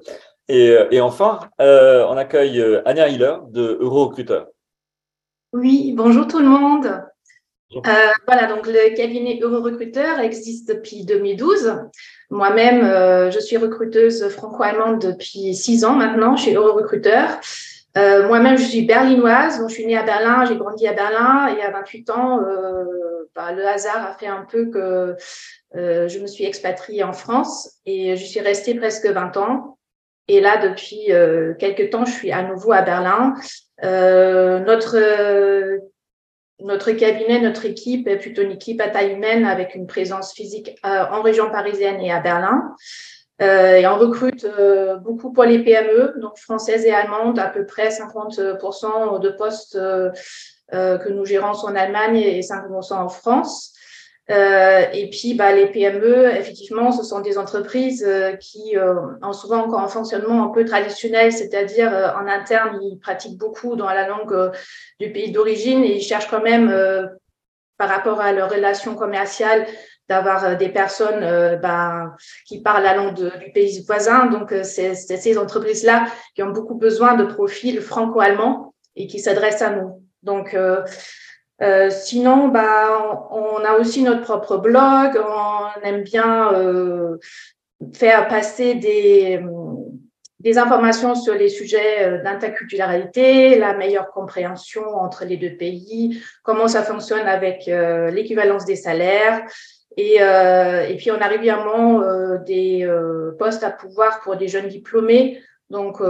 [0.49, 4.43] Et, euh, et enfin, euh, on accueille euh, Anya Hiller de Eurocruiter.
[5.53, 7.03] Oui, bonjour tout le monde.
[7.75, 7.81] Euh,
[8.27, 11.75] voilà, donc le cabinet Eurocruiter existe depuis 2012.
[12.31, 17.27] Moi-même, euh, je suis recruteuse franco-allemande depuis six ans maintenant chez Eurocruiter.
[17.99, 21.49] Euh, Moi-même, je suis berlinoise, donc je suis née à Berlin, j'ai grandi à Berlin
[21.57, 22.41] et à 28 ans,
[23.35, 25.17] bah, le hasard a fait un peu que
[25.75, 29.76] je me suis expatriée en France et je suis restée presque 20 ans.
[30.29, 33.35] Et là, depuis euh, quelques temps, je suis à nouveau à Berlin.
[33.85, 34.97] Euh, notre
[36.61, 40.79] notre cabinet, notre équipe est plutôt une équipe à taille humaine avec une présence physique
[40.87, 42.75] euh, en région parisienne et à Berlin.
[43.43, 47.67] Euh, et on recrute euh, beaucoup pour les PME, donc françaises et allemandes, à peu
[47.67, 49.79] près 50% de postes
[50.73, 53.76] que nous gérons en Allemagne et 50% en France.
[54.31, 59.33] Euh, et puis, bah, les PME, effectivement, ce sont des entreprises euh, qui euh, ont
[59.33, 64.09] souvent encore un fonctionnement un peu traditionnel, c'est-à-dire en interne, ils pratiquent beaucoup dans la
[64.09, 64.53] langue
[64.99, 66.75] du pays d'origine et ils cherchent quand même,
[67.79, 69.67] par rapport à leur relation commerciale,
[70.09, 72.15] d'avoir des personnes bah,
[72.47, 74.27] qui parlent la langue du pays voisin.
[74.27, 79.71] Donc, c'est ces entreprises-là qui ont beaucoup besoin de profils franco-allemands et qui s'adressent à
[79.71, 80.03] nous.
[80.23, 80.57] Donc,
[81.63, 85.19] euh, sinon, bah, on, a aussi notre propre blog.
[85.19, 87.17] On aime bien euh,
[87.95, 89.41] faire passer des,
[90.41, 96.69] des informations sur les sujets euh, d'interculturalité, la meilleure compréhension entre les deux pays, comment
[96.69, 99.43] ça fonctionne avec euh, l'équivalence des salaires.
[99.99, 102.03] Et, et, puis, on a régulièrement
[102.45, 102.87] des
[103.39, 105.41] postes à pouvoir pour des jeunes diplômés.
[105.71, 106.03] Donc,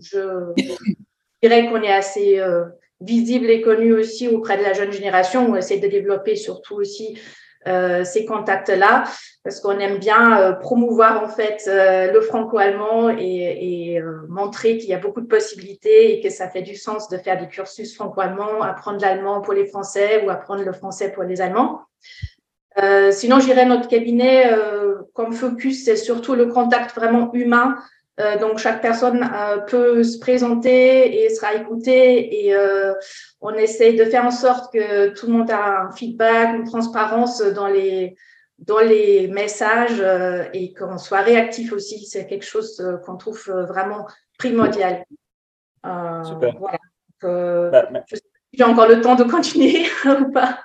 [0.00, 0.52] je
[1.44, 2.42] dirais qu'on est assez
[3.02, 5.50] visible et connu aussi auprès de la jeune génération.
[5.50, 7.18] On essaie de développer surtout aussi
[7.68, 9.04] euh, ces contacts-là
[9.44, 14.78] parce qu'on aime bien euh, promouvoir en fait euh, le franco-allemand et, et euh, montrer
[14.78, 17.48] qu'il y a beaucoup de possibilités et que ça fait du sens de faire des
[17.48, 21.82] cursus franco-allemands, apprendre l'allemand pour les Français ou apprendre le français pour les Allemands.
[23.10, 24.50] sinon, je dirais notre cabinet
[25.12, 27.76] comme focus, c'est surtout le contact vraiment humain
[28.20, 32.92] euh, donc chaque personne euh, peut se présenter et sera écoutée et euh,
[33.40, 37.40] on essaye de faire en sorte que tout le monde a un feedback, une transparence
[37.40, 38.14] dans les
[38.58, 40.04] dans les messages
[40.52, 42.06] et qu'on soit réactif aussi.
[42.06, 44.06] C'est quelque chose qu'on trouve vraiment
[44.38, 45.04] primordial.
[45.82, 46.54] Super.
[46.60, 46.78] Voilà.
[47.22, 48.04] Bah,
[48.52, 50.60] j'ai encore le temps de continuer ou pas.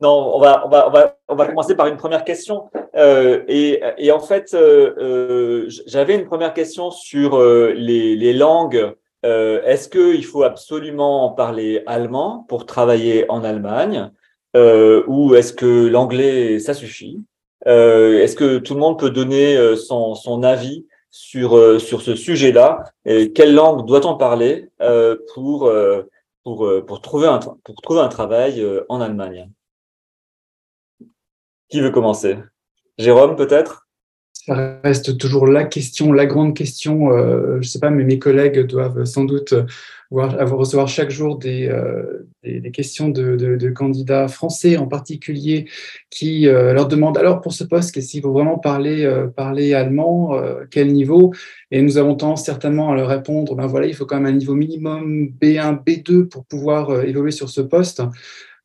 [0.00, 2.68] Non, on va, on va, on va, on va commencer par une première question.
[2.96, 8.32] Euh, et, et, en fait, euh, euh j'avais une première question sur euh, les, les,
[8.32, 8.92] langues.
[9.24, 14.10] Euh, est-ce qu'il faut absolument parler allemand pour travailler en Allemagne?
[14.54, 17.20] Ou est-ce que l'anglais, ça suffit?
[17.66, 22.84] Est-ce que tout le monde peut donner son, son avis sur, sur ce sujet-là?
[23.34, 24.68] Quelle langue doit-on parler
[25.34, 25.72] pour,
[26.44, 29.50] pour, pour, trouver un, pour trouver un travail en Allemagne?
[31.74, 32.36] Qui veut commencer?
[32.98, 33.88] Jérôme, peut-être?
[34.32, 37.10] Ça reste toujours la question, la grande question.
[37.10, 39.54] Euh, je sais pas, mais mes collègues doivent sans doute
[40.12, 45.68] voir, avoir, recevoir chaque jour des, euh, des, questions de, candidats français en particulier
[46.10, 50.40] qui euh, leur demandent alors pour ce poste, qu'est-ce qu'il faut vraiment parler, parler allemand,
[50.70, 51.32] quel niveau?
[51.72, 54.38] Et nous avons tendance certainement à leur répondre, ben voilà, il faut quand même un
[54.38, 58.00] niveau minimum B1, B2 pour pouvoir évoluer sur ce poste.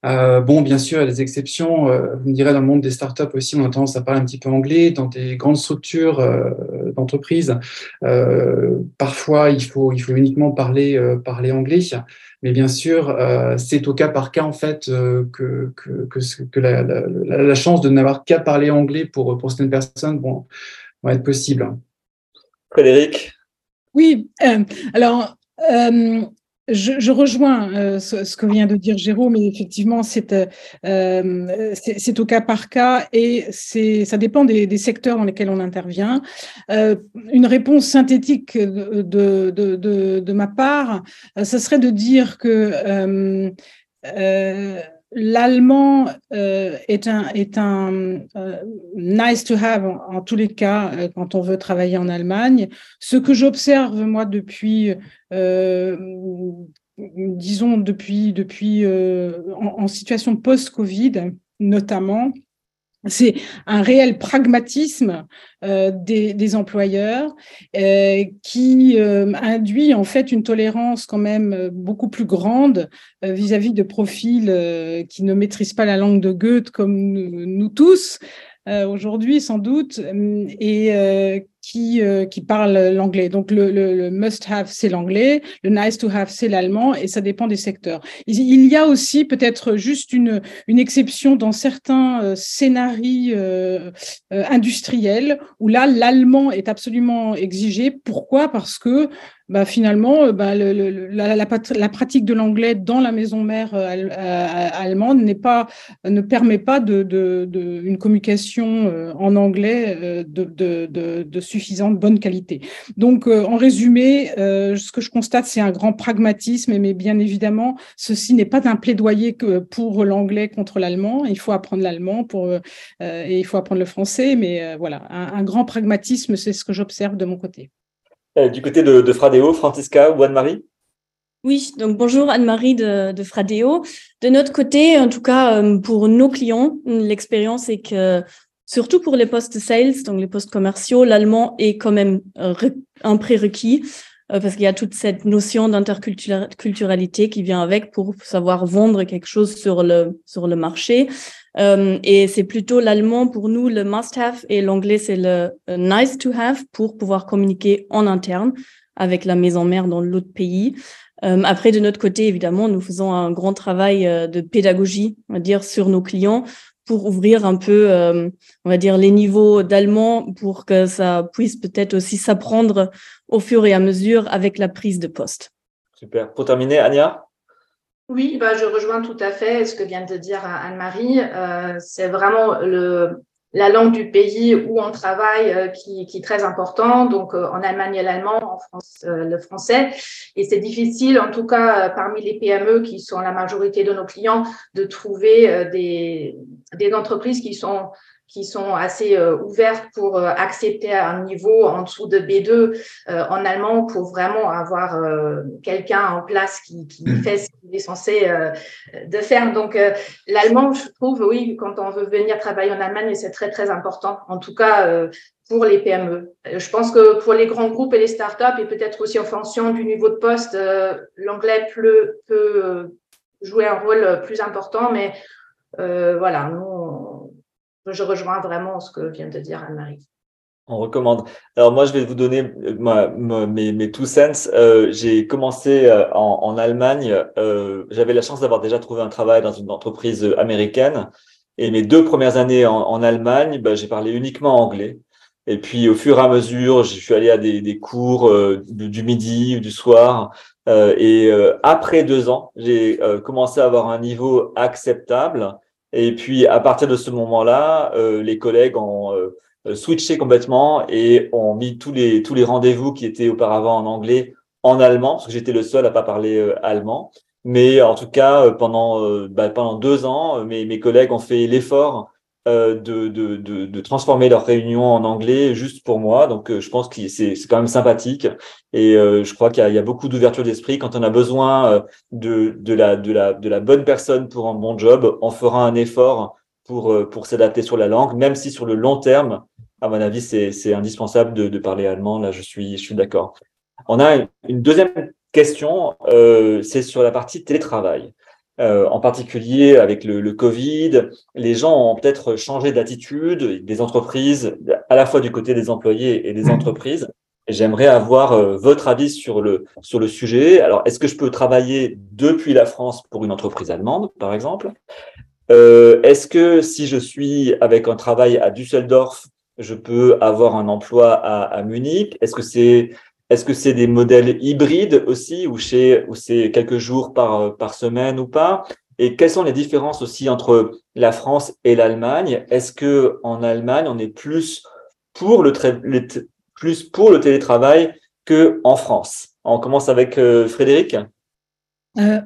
[0.05, 1.89] Euh, bon, bien sûr, il y a des exceptions.
[1.89, 4.21] Euh, vous me direz, dans le monde des startups aussi, on a tendance à parler
[4.21, 4.91] un petit peu anglais.
[4.91, 6.51] Dans des grandes structures euh,
[6.95, 7.57] d'entreprise,
[8.03, 11.79] euh, parfois, il faut, il faut uniquement parler, euh, parler anglais.
[12.41, 13.17] Mais bien sûr,
[13.57, 17.03] c'est au cas par cas, en fait, que, que, que, que la, la,
[17.43, 20.45] la, chance de n'avoir qu'à parler anglais pour, pour certaines personnes bon,
[21.03, 21.77] va être possible.
[22.71, 23.33] Frédéric?
[23.93, 24.29] Oui,
[24.93, 25.35] alors
[26.71, 30.33] je, rejoins euh, ce, que vient de dire Jérôme, mais effectivement, c'est
[30.85, 31.73] euh,
[32.17, 36.21] au cas par cas et ça dépend des, secteurs dans lesquels on intervient.
[36.71, 36.95] Euh,
[37.31, 41.03] une réponse synthétique de, de, de, ma part,
[41.41, 43.51] ce serait de dire que
[45.11, 48.57] L'allemand euh, est un, est un euh,
[48.95, 52.69] nice to have en, tous les cas euh, quand on veut travailler en Allemagne.
[52.99, 54.93] Ce que j'observe moi depuis,
[56.97, 62.31] disons depuis depuis en, en, situation post-Covid notamment,
[63.05, 63.35] c'est
[63.65, 65.25] un réel pragmatisme
[65.63, 67.33] euh, des, employeurs
[67.77, 72.89] euh, qui euh, induit en fait une tolérance quand même beaucoup plus grande
[73.21, 78.19] vis-à-vis de profils qui ne maîtrisent pas la langue de Goethe comme nous tous,
[78.69, 79.99] euh, aujourd'hui sans doute.
[79.99, 81.39] Euh,
[81.75, 83.29] et euh, qui, qui parle l'anglais.
[83.29, 88.01] Donc le, le, must-have, c'est l'anglais, le nice-to-have, c'est l'allemand, et ça dépend des secteurs.
[88.27, 93.35] Il y a aussi peut-être juste une, une exception dans certains scénarios
[94.31, 97.91] industriels où là, l'allemand est absolument exigé.
[97.91, 98.51] Pourquoi?
[98.51, 99.09] Parce que
[99.49, 104.07] bah, finalement, euh, bah, le, la, la, pratique de l'anglais dans la maison mère euh,
[104.11, 105.67] euh, allemande n'est pas,
[106.05, 108.69] ne permet pas de, de, de une communication
[109.17, 112.61] en anglais de, de, suffisante bonne qualité.
[112.97, 118.33] Donc, en résumé, ce que je constate, c'est un grand pragmatisme, mais bien évidemment, ceci
[118.33, 121.25] n'est pas un plaidoyer que pour l'anglais contre l'allemand.
[121.25, 122.51] Il faut apprendre l'allemand pour
[123.01, 127.15] et il faut apprendre le français, mais voilà, un grand pragmatisme, c'est ce que j'observe
[127.17, 127.71] de mon côté.
[128.39, 130.63] Euh, du côté de, de Fradeo, Francisca ou Anne-Marie?
[131.43, 133.83] Oui, donc bonjour Anne-Marie de, de, Fradeo.
[134.21, 138.23] De notre côté, en tout cas euh, pour nos clients, l'expérience est que
[138.65, 142.53] surtout pour les postes sales, donc les postes commerciaux, l'allemand est quand même euh,
[143.03, 143.83] un prérequis
[144.27, 149.25] parce qu'il y a toute cette notion d'interculturalité qui vient avec pour savoir vendre quelque
[149.25, 151.09] chose sur le sur le marché.
[151.59, 156.97] Euh, et c'est plutôt l'allemand pour nous le must-have et l'anglais c'est le nice-to-have pour
[156.97, 158.53] pouvoir communiquer en interne
[158.95, 160.75] avec la maison mère dans l'autre pays.
[161.23, 165.33] Euh, après, de notre côté, évidemment, nous faisons un grand travail euh, de pédagogie, on
[165.33, 166.43] va dire, sur nos clients
[166.85, 168.29] pour ouvrir un peu, euh,
[168.65, 172.89] on va dire, les niveaux d'allemand pour que ça puisse peut-être aussi s'apprendre
[173.27, 175.51] au fur et à mesure avec la prise de poste.
[175.95, 176.33] Super.
[176.33, 177.25] Pour terminer, Anya
[178.09, 181.19] oui, bah, je rejoins tout à fait ce que vient de dire Anne-Marie.
[181.19, 186.23] Euh, c'est vraiment le, la langue du pays où on travaille euh, qui, qui, est
[186.23, 187.05] très important.
[187.05, 189.89] Donc, euh, en Allemagne, l'allemand, en France, euh, le français.
[190.35, 194.05] Et c'est difficile, en tout cas, parmi les PME qui sont la majorité de nos
[194.05, 194.43] clients,
[194.75, 196.37] de trouver des,
[196.75, 197.89] des entreprises qui sont
[198.29, 202.49] qui sont assez euh, ouvertes pour euh, accepter un niveau en dessous de B2
[203.09, 204.95] euh, en allemand pour vraiment avoir
[205.63, 207.23] quelqu'un en place qui, qui mm.
[207.23, 208.29] fait ce qu'il est censé
[209.07, 209.51] de faire.
[209.53, 209.77] Donc
[210.27, 214.19] l'allemand, je trouve, oui, quand on veut venir travailler en Allemagne, c'est très très important.
[214.27, 215.07] En tout cas
[215.49, 216.31] pour les PME.
[216.45, 219.71] Je pense que pour les grands groupes et les startups, et peut-être aussi en fonction
[219.71, 220.55] du niveau de poste,
[221.15, 222.91] l'anglais peut, peut
[223.41, 225.13] jouer un rôle plus important, mais
[225.77, 226.68] voilà, nous,
[227.87, 230.07] je rejoins vraiment ce que vient de dire Anne-Marie.
[230.71, 231.27] On recommande.
[231.55, 234.47] Alors moi, je vais vous donner euh, mes, two cents.
[234.53, 237.25] Euh, j'ai commencé euh, en, Allemagne.
[237.89, 241.09] J'avais la chance d'avoir déjà trouvé un travail dans une entreprise américaine.
[241.57, 244.99] Et mes deux premières années en, Allemagne, bah, j'ai parlé uniquement anglais.
[245.47, 248.31] Et puis au fur et à mesure, je suis allé à des, cours
[248.67, 250.31] du, midi ou du soir.
[250.67, 251.31] et
[251.63, 255.57] après deux ans, j'ai commencé à avoir un niveau acceptable.
[255.93, 261.29] Et puis, à partir de ce moment-là, euh, les collègues ont euh, switché complètement et
[261.31, 265.27] ont mis tous les, tous les rendez-vous qui étaient auparavant en anglais en allemand, parce
[265.27, 267.11] que j'étais le seul à pas parler euh, allemand.
[267.45, 271.97] Mais en tout cas, pendant, bah, pendant deux ans, mes, mes collègues ont fait l'effort
[271.99, 276.27] euh, de, de, de, de, transformer leur réunion en anglais juste pour moi.
[276.27, 278.27] Donc, euh, je pense que c'est quand même sympathique.
[278.73, 280.79] Et euh, je crois qu'il y, y, a beaucoup d'ouverture d'esprit.
[280.79, 284.55] Quand on a besoin de, de, la, de, la, de la bonne personne pour un
[284.55, 288.65] bon job, on fera un effort pour, pour s'adapter sur la langue, même si sur
[288.65, 289.43] le long terme,
[289.81, 292.19] à mon avis, c'est indispensable de, de parler allemand.
[292.19, 293.33] Là, je suis, je suis d'accord.
[293.87, 298.13] On a une deuxième question, euh, c'est sur la partie télétravail.
[298.59, 304.57] Euh, en particulier avec le, le, Covid, les gens ont peut-être changé d'attitude, des entreprises,
[304.89, 306.51] à la fois du côté des employés et des mmh.
[306.51, 307.07] entreprises.
[307.47, 310.59] J'aimerais avoir euh, votre avis sur le, sur le sujet.
[310.59, 314.71] Alors, est-ce que je peux travailler depuis la France pour une entreprise allemande, par exemple?
[315.49, 320.67] Euh, Est-ce que si je suis avec un travail à Düsseldorf, je peux avoir un
[320.67, 322.17] emploi à, à Munich?
[322.21, 322.91] Est-ce que c'est
[323.29, 328.19] Est-ce que c'est des modèles hybrides aussi, ou, ou c'est quelques jours par, par semaine
[328.19, 328.63] ou pas?
[328.97, 332.45] Et quelles sont les différences aussi entre la France et l'Allemagne?
[332.49, 334.63] Est-ce que en Allemagne, on est plus
[335.13, 335.53] pour le,
[336.55, 337.93] plus pour le télétravail
[338.25, 339.29] que en France?
[339.45, 340.97] On commence avec euh, Frédéric.
[341.99, 342.21] Euh,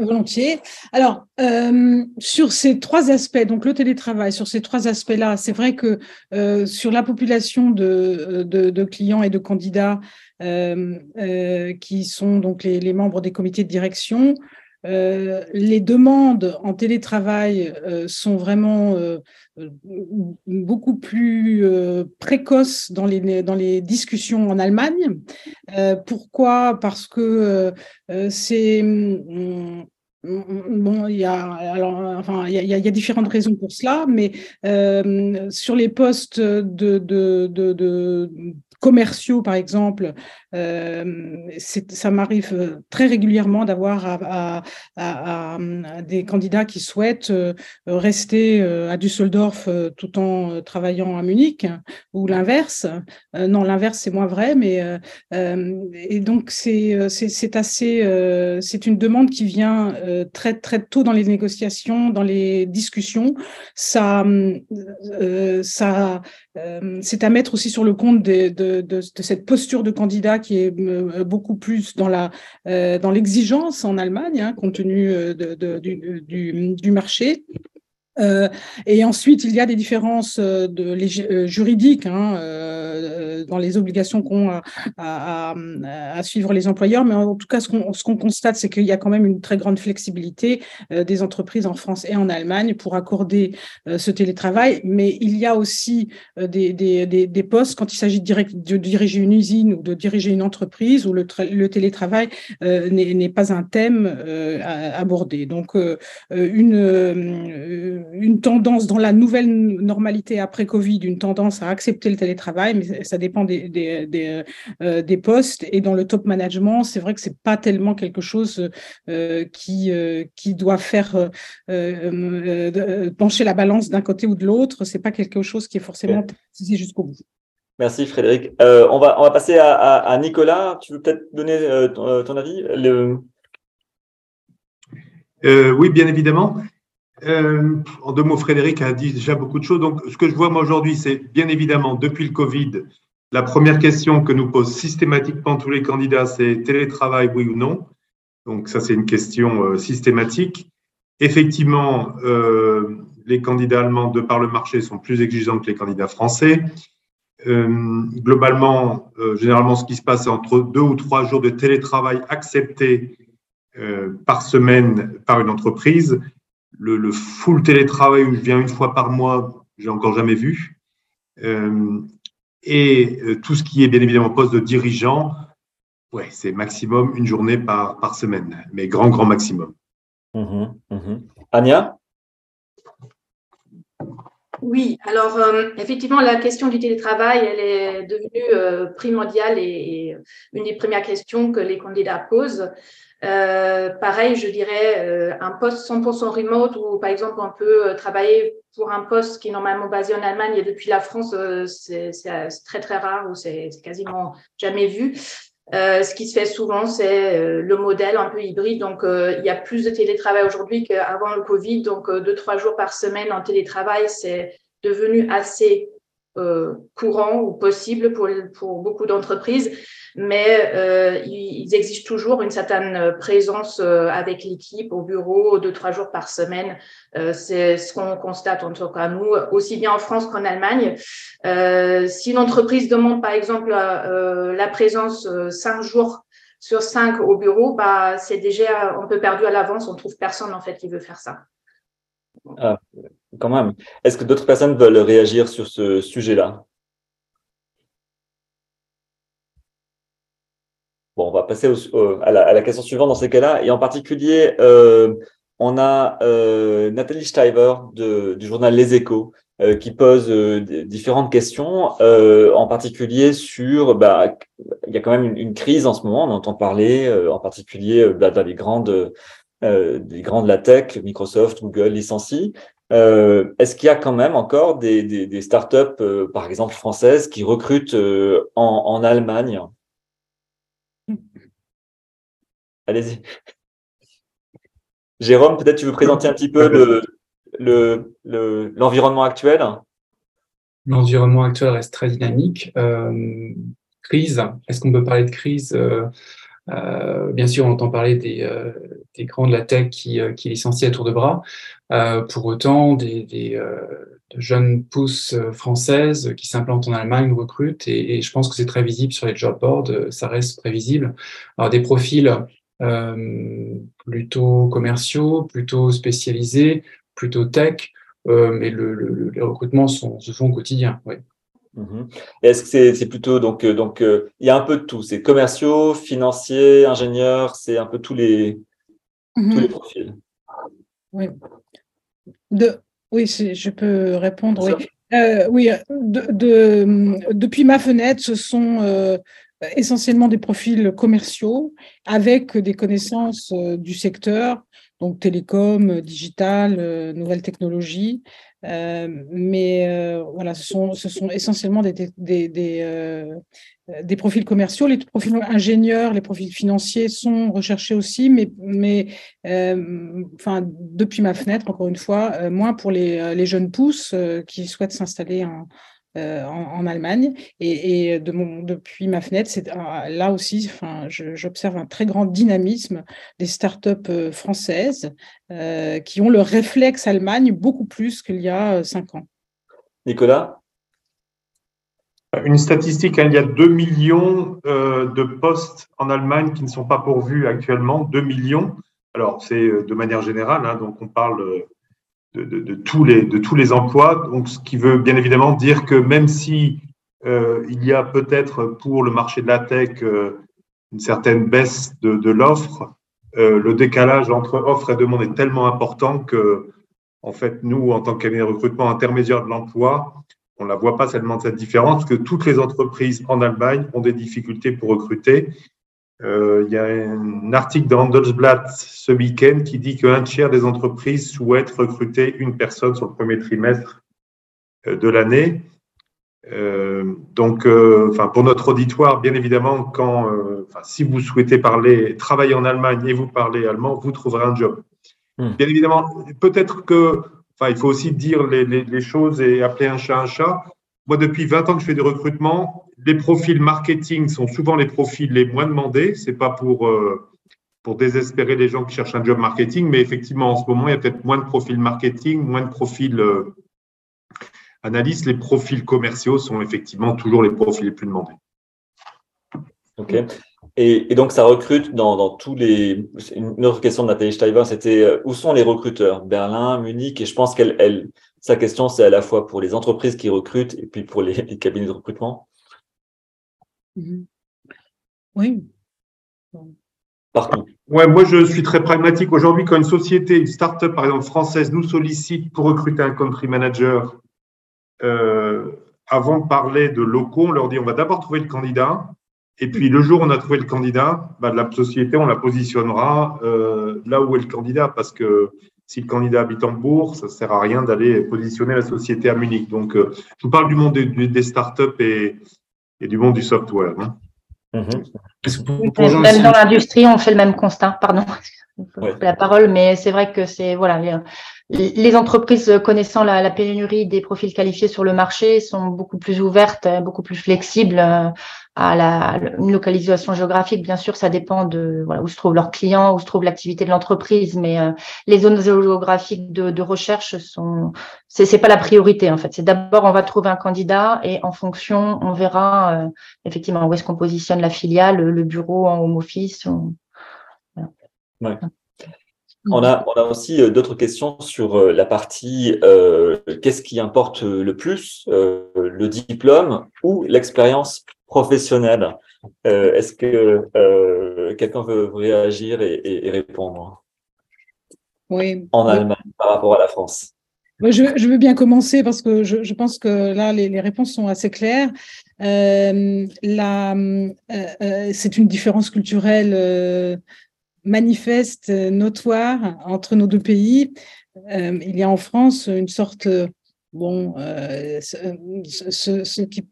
[0.00, 0.58] volontiers.
[0.92, 5.76] Alors, euh, sur ces trois aspects, donc le télétravail, sur ces trois aspects-là, c'est vrai
[5.76, 5.98] que
[6.32, 10.00] euh, sur la population de, clients et de candidats
[10.40, 14.34] qui sont donc les, membres des comités de direction,
[14.84, 19.18] euh, les demandes en télétravail euh, sont vraiment euh,
[20.46, 21.64] beaucoup plus
[22.18, 25.20] précoces dans les, dans les discussions en Allemagne.
[26.06, 26.78] pourquoi?
[26.80, 27.72] Parce que
[28.30, 28.82] c'est...
[28.82, 29.84] Mm,
[30.24, 34.32] bon, il y a, alors, enfin, il y, différentes raisons pour cela, mais
[35.50, 36.98] sur les postes de,
[38.80, 40.14] commerciaux, par exemple,
[40.52, 44.62] ça m'arrive euh, très régulièrement d'avoir
[46.06, 47.54] des candidats qui souhaitent euh,
[47.86, 51.66] rester à Düsseldorf tout en travaillant à Munich,
[52.12, 52.86] ou l'inverse.
[53.34, 54.82] non, l'inverse, c'est moins vrai, mais
[55.32, 56.94] et donc c'est
[57.54, 59.94] assez, c'est une demande qui vient
[60.32, 63.34] très très tôt dans les négociations, dans les discussions.
[63.74, 64.24] Ça,
[65.62, 66.22] ça,
[67.00, 71.24] c'est à mettre aussi sur le compte de cette posture de candidat qui est euh,
[71.24, 72.30] beaucoup plus dans la
[72.66, 75.34] euh, dans l'exigence en Allemagne, hein, compte tenu euh,
[75.80, 77.44] du, marché.
[78.18, 78.48] Euh,
[78.86, 81.08] et ensuite, il y a des différences euh, les,
[81.48, 84.50] juridiques hein, euh, dans les obligations qu'ont
[84.98, 85.54] à,
[85.84, 88.96] à, suivre les employeurs, mais en tout cas, ce qu'on constate, c'est qu'il y a
[88.96, 93.56] quand même une très grande flexibilité des entreprises en France et en Allemagne pour accorder
[93.86, 99.20] ce télétravail, mais il y a aussi des postes quand il s'agit de, de, diriger
[99.20, 102.28] une usine ou de diriger une entreprise où le, le télétravail
[102.60, 104.06] n'est pas un thème
[104.94, 105.46] abordé.
[105.46, 105.76] Donc,
[106.30, 112.74] une une tendance dans la nouvelle normalité après Covid, une tendance à accepter le télétravail,
[112.74, 114.44] mais ça dépend des, des,
[114.82, 115.64] euh, des, postes.
[115.70, 118.70] Et dans le top management, c'est vrai que c'est pas tellement quelque chose
[119.08, 121.30] euh, qui, euh, qui doit faire
[123.18, 124.84] pencher la balance d'un côté ou de l'autre.
[124.84, 127.16] C'est pas quelque chose qui est forcément précisé jusqu'au bout.
[127.78, 128.52] Merci Frédéric.
[128.60, 130.78] on, va, on va passer à, à, Nicolas.
[130.80, 131.58] Tu veux peut-être donner
[131.94, 132.62] ton, avis?
[132.62, 133.18] Le...
[135.44, 136.56] Oui, bien évidemment.
[137.24, 139.80] Euh, en deux mots, Frédéric a dit déjà beaucoup de choses.
[139.80, 142.82] Donc, ce que je vois moi aujourd'hui, c'est bien évidemment, depuis le Covid,
[143.30, 147.86] la première question que nous posent systématiquement tous les candidats, c'est télétravail, oui ou non?
[148.46, 150.68] Donc, ça, c'est une question euh, systématique.
[151.20, 156.08] Effectivement, euh, les candidats allemands, de par le marché, sont plus exigeants que les candidats
[156.08, 156.64] français.
[157.44, 163.18] globalement, généralement, ce qui se passe, c'est entre deux ou trois jours de télétravail acceptés
[164.26, 166.20] par semaine par une entreprise
[166.78, 170.80] le, full télétravail où je viens une fois par mois, j'ai encore jamais vu.
[171.42, 172.00] Euh,
[172.62, 175.34] et euh, tout ce qui est bien évidemment poste de dirigeant,
[176.12, 179.74] ouais, c'est maximum une journée par, par semaine, mais grand, grand maximum.
[180.34, 181.16] Mmh mmh
[181.52, 181.98] Anya
[184.60, 190.16] oui, alors euh, effectivement, la question du télétravail, elle est devenue primordiale et,
[190.52, 192.70] une des premières questions que les candidats posent.
[193.24, 197.94] Euh, pareil, je dirais euh, un poste 100% remote où, par exemple, on peut euh,
[197.94, 201.34] travailler pour un poste qui est normalement basé en Allemagne et depuis la France,
[201.66, 202.10] c'est
[202.64, 205.14] très très rare ou c'est quasiment jamais vu.
[205.72, 208.80] ce qui se fait souvent, c'est le modèle un peu hybride.
[208.80, 211.82] Donc, il y a plus de télétravail aujourd'hui qu'avant le Covid.
[211.82, 215.90] Donc, deux, trois jours par semaine en télétravail, c'est devenu assez
[216.94, 219.70] courant ou possible pour, pour beaucoup d'entreprises
[220.14, 225.92] mais euh, ils exigent toujours une certaine présence euh, avec l'équipe au bureau deux, trois
[225.92, 226.76] jours par semaine.
[227.16, 230.96] Euh, c'est ce qu'on constate en tout cas nous, aussi bien en France qu'en Allemagne.
[231.46, 236.24] Euh, si une entreprise demande par exemple euh, la présence cinq jours
[236.60, 239.88] sur cinq au bureau, bah, c'est déjà un peu perdu à l'avance.
[239.88, 241.40] On trouve personne en fait qui veut faire ça.
[242.58, 242.78] Ah,
[243.38, 243.74] quand même.
[244.04, 246.64] Est-ce que d'autres personnes veulent réagir sur ce sujet-là?
[251.16, 251.70] Bon, on va passer
[252.22, 253.62] à, la, question suivante dans ces cas-là.
[253.62, 255.14] Et en particulier, euh,
[255.58, 262.66] on a euh, Nathalie Steiver du journal Les Échos euh, qui pose différentes questions, en
[262.66, 264.38] particulier sur, bah,
[264.86, 268.08] il y a quand même une, crise en ce moment, on entend parler, en particulier
[268.08, 269.12] bah, dans les grandes,
[269.60, 272.52] des grandes la tech, Microsoft, Google licencient.
[272.90, 278.86] Est-ce qu'il y a quand même encore des, startups, par exemple françaises, qui recrutent en,
[278.86, 279.60] en Allemagne?
[282.86, 283.22] Allez-y.
[285.20, 287.00] Jérôme, peut-être tu veux présenter un petit peu
[287.58, 289.62] le, l'environnement actuel?
[290.84, 292.72] L'environnement actuel reste très dynamique.
[294.02, 295.78] crise, est-ce qu'on peut parler de crise?
[296.70, 298.72] Euh, bien sûr, on entend parler des, euh,
[299.20, 301.42] grands de la tech qui, euh, qui licencient à tour de bras.
[302.28, 303.60] Pour autant, des, des
[304.34, 308.66] de jeunes pousses françaises qui s'implantent en Allemagne recrutent et, et je pense que c'est
[308.66, 311.14] très visible sur les job boards, ça reste prévisible.
[311.58, 312.34] Alors des profils
[312.82, 313.74] euh,
[314.06, 316.82] plutôt commerciaux, plutôt spécialisés,
[317.14, 317.92] plutôt tech,
[318.28, 321.00] euh, mais le, le, les recrutements sont, se font au quotidien.
[321.04, 321.22] Ouais.
[321.74, 322.08] Mhm.
[322.42, 325.02] Est-ce que c'est plutôt donc euh, donc euh, il y a un peu de tout,
[325.02, 328.60] c'est commerciaux, financiers, ingénieurs, c'est un peu tous les
[329.36, 329.68] tous les mhm.
[329.68, 330.16] profils.
[331.12, 331.28] Oui.
[332.50, 334.76] De, oui, je peux répondre.
[334.76, 339.18] Oui, euh, oui de, de, depuis ma fenêtre, ce sont
[339.76, 341.74] essentiellement des profils commerciaux
[342.06, 344.62] avec des connaissances du secteur,
[345.00, 348.22] donc télécom, digital, nouvelles technologies.
[348.64, 353.34] Euh, mais euh, voilà, ce sont, ce sont essentiellement des, euh,
[354.04, 354.86] des, profils commerciaux.
[354.86, 359.08] Les profils ingénieurs, les profils financiers sont recherchés aussi, mais, mais
[360.34, 364.14] enfin, depuis ma fenêtre, encore une fois, moins pour les, les jeunes pousses
[364.46, 365.66] qui souhaitent s'installer en,
[366.18, 367.32] euh, en, Allemagne.
[367.58, 372.26] Et, de mon, depuis ma fenêtre, c'est euh, là aussi, enfin, j'observe un très grand
[372.26, 373.02] dynamisme
[373.38, 375.14] des startups euh, françaises
[376.04, 379.26] qui ont le réflexe Allemagne beaucoup plus qu'il y a cinq ans.
[380.06, 380.60] Nicolas?
[382.44, 386.84] Une statistique, hein, il y a 2 millions de postes en Allemagne qui ne sont
[386.84, 388.76] pas pourvus actuellement, 2 millions.
[389.12, 391.66] Alors, c'est de manière générale, hein, donc on parle
[392.34, 394.28] de, tous les, emplois.
[394.32, 396.80] Donc, ce qui veut bien évidemment dire que même si
[397.26, 400.40] euh, il y a peut-être pour le marché de la tech euh,
[400.92, 402.94] une certaine baisse de, de l'offre,
[403.36, 406.70] euh, le décalage entre offre et demande est tellement important que,
[407.22, 410.22] en fait, nous, en tant que cabinet de recrutement intermédiaire de l'emploi,
[410.58, 414.00] on ne la voit pas seulement cette différence, que toutes les entreprises en Allemagne ont
[414.00, 415.48] des difficultés pour recruter.
[416.22, 420.64] Euh, il y a un article dans Handelsblatt ce week-end qui dit qu'un tiers des
[420.64, 424.02] entreprises souhaitent recruter une personne sur le premier trimestre
[424.86, 425.62] euh, de l'année.
[426.50, 430.28] Euh, donc, enfin, pour notre auditoire, bien évidemment, quand,
[430.82, 434.82] si vous souhaitez parler, travailler en Allemagne et vous parlez allemand, vous trouverez un job.
[435.38, 435.52] Hmm.
[435.56, 436.04] Bien évidemment,
[436.40, 437.22] peut-être que,
[437.54, 440.64] enfin, il faut aussi dire les, les, les choses et appeler un chat un chat.
[441.06, 444.86] Moi, depuis 20 ans que je fais du recrutement, les profils marketing sont souvent les
[444.86, 446.14] profils les moins demandés.
[446.14, 447.28] C'est pas pour, euh,
[447.82, 450.92] pour désespérer les gens qui cherchent un job marketing, mais effectivement, en ce moment, il
[450.92, 453.54] y a peut-être moins de profils marketing, moins de profils euh,
[454.82, 455.26] analystes.
[455.26, 458.34] Les profils commerciaux sont effectivement toujours les profils les plus demandés.
[459.98, 460.14] OK.
[460.76, 463.10] Et, donc, ça recrute dans, tous les.
[463.36, 466.24] Une autre question de Nathalie Steiber, c'était euh, où sont les recruteurs?
[466.24, 468.08] Berlin, Munich, et je pense qu'elle, elle,
[468.40, 471.58] sa question, c'est à la fois pour les entreprises qui recrutent et puis pour les,
[471.58, 472.48] cabinets de recrutement.
[473.96, 474.26] Mhm.
[475.34, 475.64] Oui.
[477.32, 477.64] Partout.
[477.88, 479.32] Ouais, moi, je suis très pragmatique.
[479.32, 483.48] Aujourd'hui, quand une société, une start-up, par exemple, française, nous sollicite pour recruter un country
[483.48, 484.20] manager,
[485.02, 485.72] euh,
[486.06, 489.10] avant de parler de locaux, on leur dit on va d'abord trouver le candidat.
[489.58, 492.36] Et puis, le jour où on a trouvé le candidat, bah, la société, on la
[492.36, 495.50] positionnera euh, là où est le candidat parce que
[495.86, 499.28] si le candidat habite en bourse, ça ne sert à rien d'aller positionner la société
[499.28, 499.68] à Munich.
[499.68, 502.36] Donc, euh, je vous parle du monde des, des startups et,
[503.02, 503.94] et, du monde du software.
[503.98, 504.16] Hein.
[504.74, 506.20] Mm-hmm.
[506.20, 507.98] Même dans l'industrie, on fait le même constat.
[508.00, 508.24] Pardon,
[509.20, 511.20] la parole, mais c'est vrai que c'est voilà,
[511.68, 516.86] les, entreprises connaissant la, pénurie des profils qualifiés sur le marché sont beaucoup plus ouvertes,
[517.02, 518.28] beaucoup plus flexibles euh,
[518.74, 520.82] à la une localisation géographique.
[520.82, 523.84] Bien sûr, ça dépend de voilà, où se trouve leurs clients, où se trouve l'activité
[523.84, 524.92] de l'entreprise, mais euh,
[525.26, 527.92] les zones géographiques de, de recherche sont
[528.28, 529.52] c'est pas la priorité en fait.
[529.52, 533.08] C'est d'abord on va trouver un candidat et en fonction on verra euh,
[533.44, 536.66] effectivement où est-ce qu'on positionne la filiale, le, bureau en home office.
[538.40, 538.58] Ouais.
[539.70, 544.42] On a, on a aussi euh, d'autres questions sur la partie euh, qu'est-ce qui importe
[544.42, 549.16] le plus, le diplôme ou l'expérience professionnelle.
[549.64, 554.02] Est-ce que quelqu'un veut réagir et, répondre?
[555.30, 555.68] Oui.
[555.72, 557.34] En Allemagne par rapport à la France.
[557.80, 561.90] Je, veux bien commencer parce que je, pense que là, les, réponses sont assez claires.
[562.38, 563.28] c'est
[565.36, 567.20] une différence culturelle
[567.84, 570.92] manifeste, euh, notoire entre nos deux pays.
[571.50, 573.28] Euh, il y a en France une sorte
[573.92, 576.62] bon, euh, ceux, qui,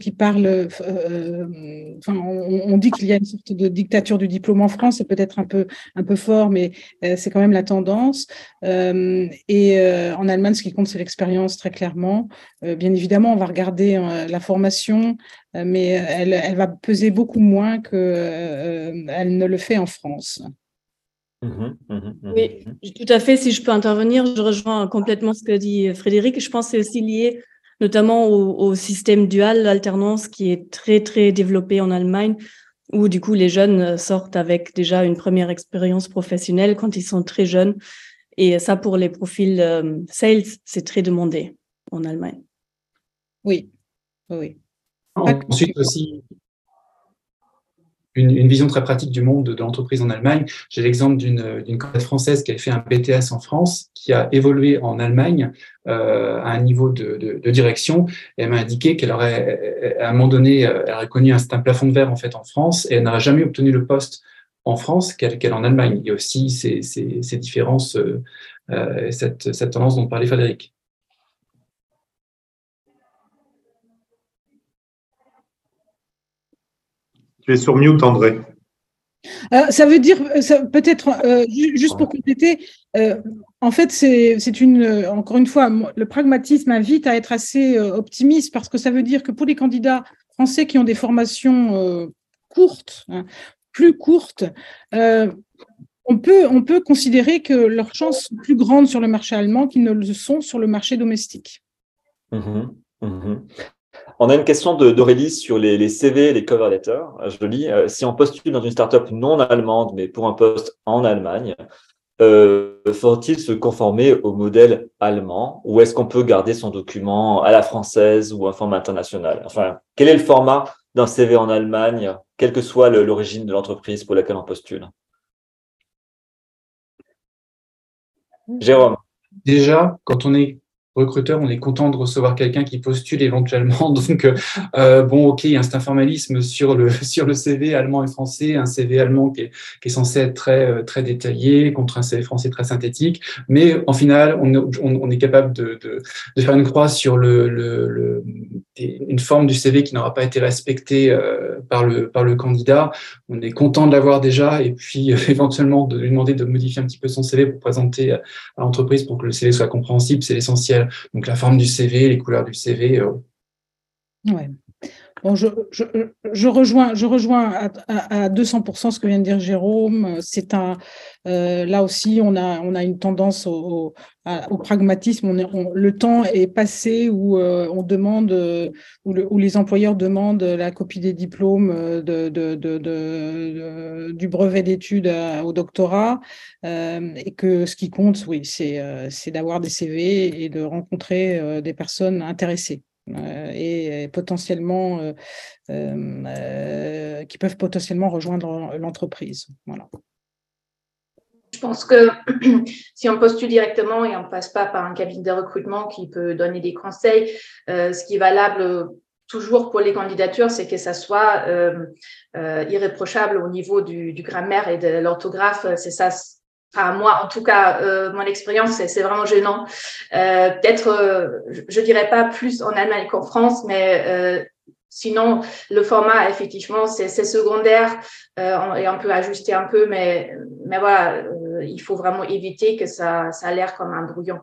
[0.00, 4.60] qui, parlent, euh, enfin, on, dit qu'il y a une sorte de dictature du diplôme
[4.60, 5.66] en France, c'est peut-être un peu,
[5.96, 6.72] un peu fort, mais
[7.04, 8.26] euh, c'est quand même la tendance.
[8.62, 12.28] et en Allemagne, ce qui compte, c'est l'expérience, très clairement.
[12.62, 13.98] bien évidemment, on va regarder
[14.28, 15.16] la formation,
[15.54, 20.42] mais elle, elle, va peser beaucoup moins qu'elle ne le fait en France.
[21.40, 22.64] Mmh mmh mmh oui,
[22.96, 23.36] tout à fait.
[23.36, 26.40] Si je peux intervenir, je rejoins complètement ce que dit Frédéric.
[26.40, 27.42] Je pense que c'est aussi lié
[27.80, 32.36] notamment au, système dual, l'alternance qui est très, très développé en Allemagne,
[32.92, 37.22] où du coup les jeunes sortent avec déjà une première expérience professionnelle quand ils sont
[37.22, 37.76] très jeunes.
[38.36, 41.56] Et ça, pour les profils euh, sales, c'est très demandé
[41.92, 42.42] en Allemagne.
[43.44, 43.70] Oui,
[44.30, 44.58] oui.
[45.14, 46.22] Ensuite aussi,
[48.20, 50.44] une, vision très pratique du monde de, l'entreprise en Allemagne.
[50.70, 54.78] J'ai l'exemple d'une candidate française qui a fait un BTS en France, qui a évolué
[54.78, 55.52] en Allemagne
[55.86, 58.06] euh, à un niveau de, direction.
[58.36, 61.92] Elle m'a indiqué qu'elle aurait, à un moment donné, elle aurait connu un, plafond de
[61.92, 64.22] verre en fait en France et elle n'aurait jamais obtenu le poste
[64.68, 65.98] en France qu'elle en Allemagne.
[66.00, 68.22] Il y a aussi ces, ces, différences, euh,
[68.70, 70.74] euh, cette tendance dont parlait Frédéric.
[77.48, 78.40] Tu es sur mute, André.
[79.54, 80.18] Euh, ça veut dire,
[80.70, 82.58] peut-être, euh, juste pour compléter,
[82.94, 83.16] euh,
[83.62, 88.68] en fait, c'est une, encore une fois, le pragmatisme invite à être assez optimiste parce
[88.68, 92.12] que ça veut dire que pour les candidats français qui ont des formations
[92.48, 93.24] courtes, hein,
[93.72, 94.44] plus courtes,
[94.92, 99.68] on peut, on peut considérer que leurs chances sont plus grandes sur le marché allemand
[99.68, 101.62] qu'ils ne le sont sur le marché domestique.
[102.30, 102.68] Mmh
[103.00, 103.36] mmh
[104.18, 107.06] on a une question d'Aurélie sur les, CV, les cover letters.
[107.26, 110.78] Je lis, euh, si on postule dans une startup non allemande, mais pour un poste
[110.86, 111.54] en Allemagne,
[112.20, 117.52] euh, faut-il se conformer au modèle allemand ou est-ce qu'on peut garder son document à
[117.52, 119.42] la française ou un format international?
[119.44, 120.64] Enfin, quel est le format
[120.96, 124.88] d'un CV en Allemagne, quelle que soit l'origine de l'entreprise pour laquelle on postule?
[128.60, 128.96] Jérôme.
[129.44, 130.58] Déjà, quand on est
[130.98, 133.90] recruteur, on est content de recevoir quelqu'un qui postule éventuellement.
[134.08, 134.26] Donc,
[134.76, 138.08] euh, bon, ok, il y a un formalisme sur le, sur le CV allemand et
[138.08, 141.98] français, un CV allemand qui est, qui est censé être très, euh, très détaillé contre
[141.98, 143.22] un CV français très synthétique.
[143.48, 146.02] Mais en final, on, on, on est capable de, de,
[146.36, 148.24] de, faire une croix sur le, le,
[148.76, 152.90] une forme du CV qui n'aura pas été respectée euh, par, le, par le candidat.
[153.28, 156.86] On est content de l'avoir déjà et puis éventuellement de lui demander de modifier un
[156.86, 158.20] petit peu son CV pour présenter à
[158.58, 160.87] l'entreprise pour que le CV soit compréhensible, c'est l'essentiel.
[161.14, 162.98] Donc la forme du CV, les couleurs du CV.
[162.98, 163.14] Euh.
[164.26, 164.50] Ouais.
[165.24, 170.18] Je, rejoins, rejoins à, à, 200% ce que vient de dire Jérôme.
[170.20, 170.76] C'est un,
[171.26, 173.94] euh, là aussi, on a, on a une tendance au,
[174.62, 175.32] pragmatisme.
[175.74, 178.32] Le temps est passé où euh, demande,
[179.04, 182.02] où, les employeurs demandent la copie des diplômes
[184.12, 185.10] du brevet d'études
[185.44, 186.20] au doctorat,
[186.64, 192.22] et que ce qui compte, oui, c'est d'avoir des CV et de rencontrer des personnes
[192.22, 192.82] intéressées.
[193.16, 195.12] Euh, et potentiellement euh,
[195.70, 199.48] euh, qui peuvent potentiellement rejoindre l'entreprise.
[199.66, 199.88] Voilà.
[201.54, 202.08] Je pense que
[202.94, 206.08] si on postule directement et on ne passe pas par un cabinet de recrutement qui
[206.08, 207.32] peut donner des conseils,
[207.66, 208.90] ce qui est valable
[209.26, 211.46] toujours pour les candidatures, c'est que ça soit
[212.36, 215.66] irréprochable au niveau du, du grammaire et de l'orthographe.
[215.76, 216.10] C'est ça
[216.74, 219.64] Enfin, moi, en tout cas, euh, mon expérience, c'est vraiment gênant.
[220.14, 224.44] Euh, Peut-être, euh, je, dirais pas plus en Allemagne qu'en France, mais euh,
[224.90, 225.40] sinon,
[225.70, 227.98] le format, effectivement, c'est secondaire
[228.36, 230.32] et on peut ajuster un peu, mais,
[230.66, 231.22] mais voilà,
[231.62, 234.38] il faut vraiment éviter que ça, ça l'air comme un brouillon.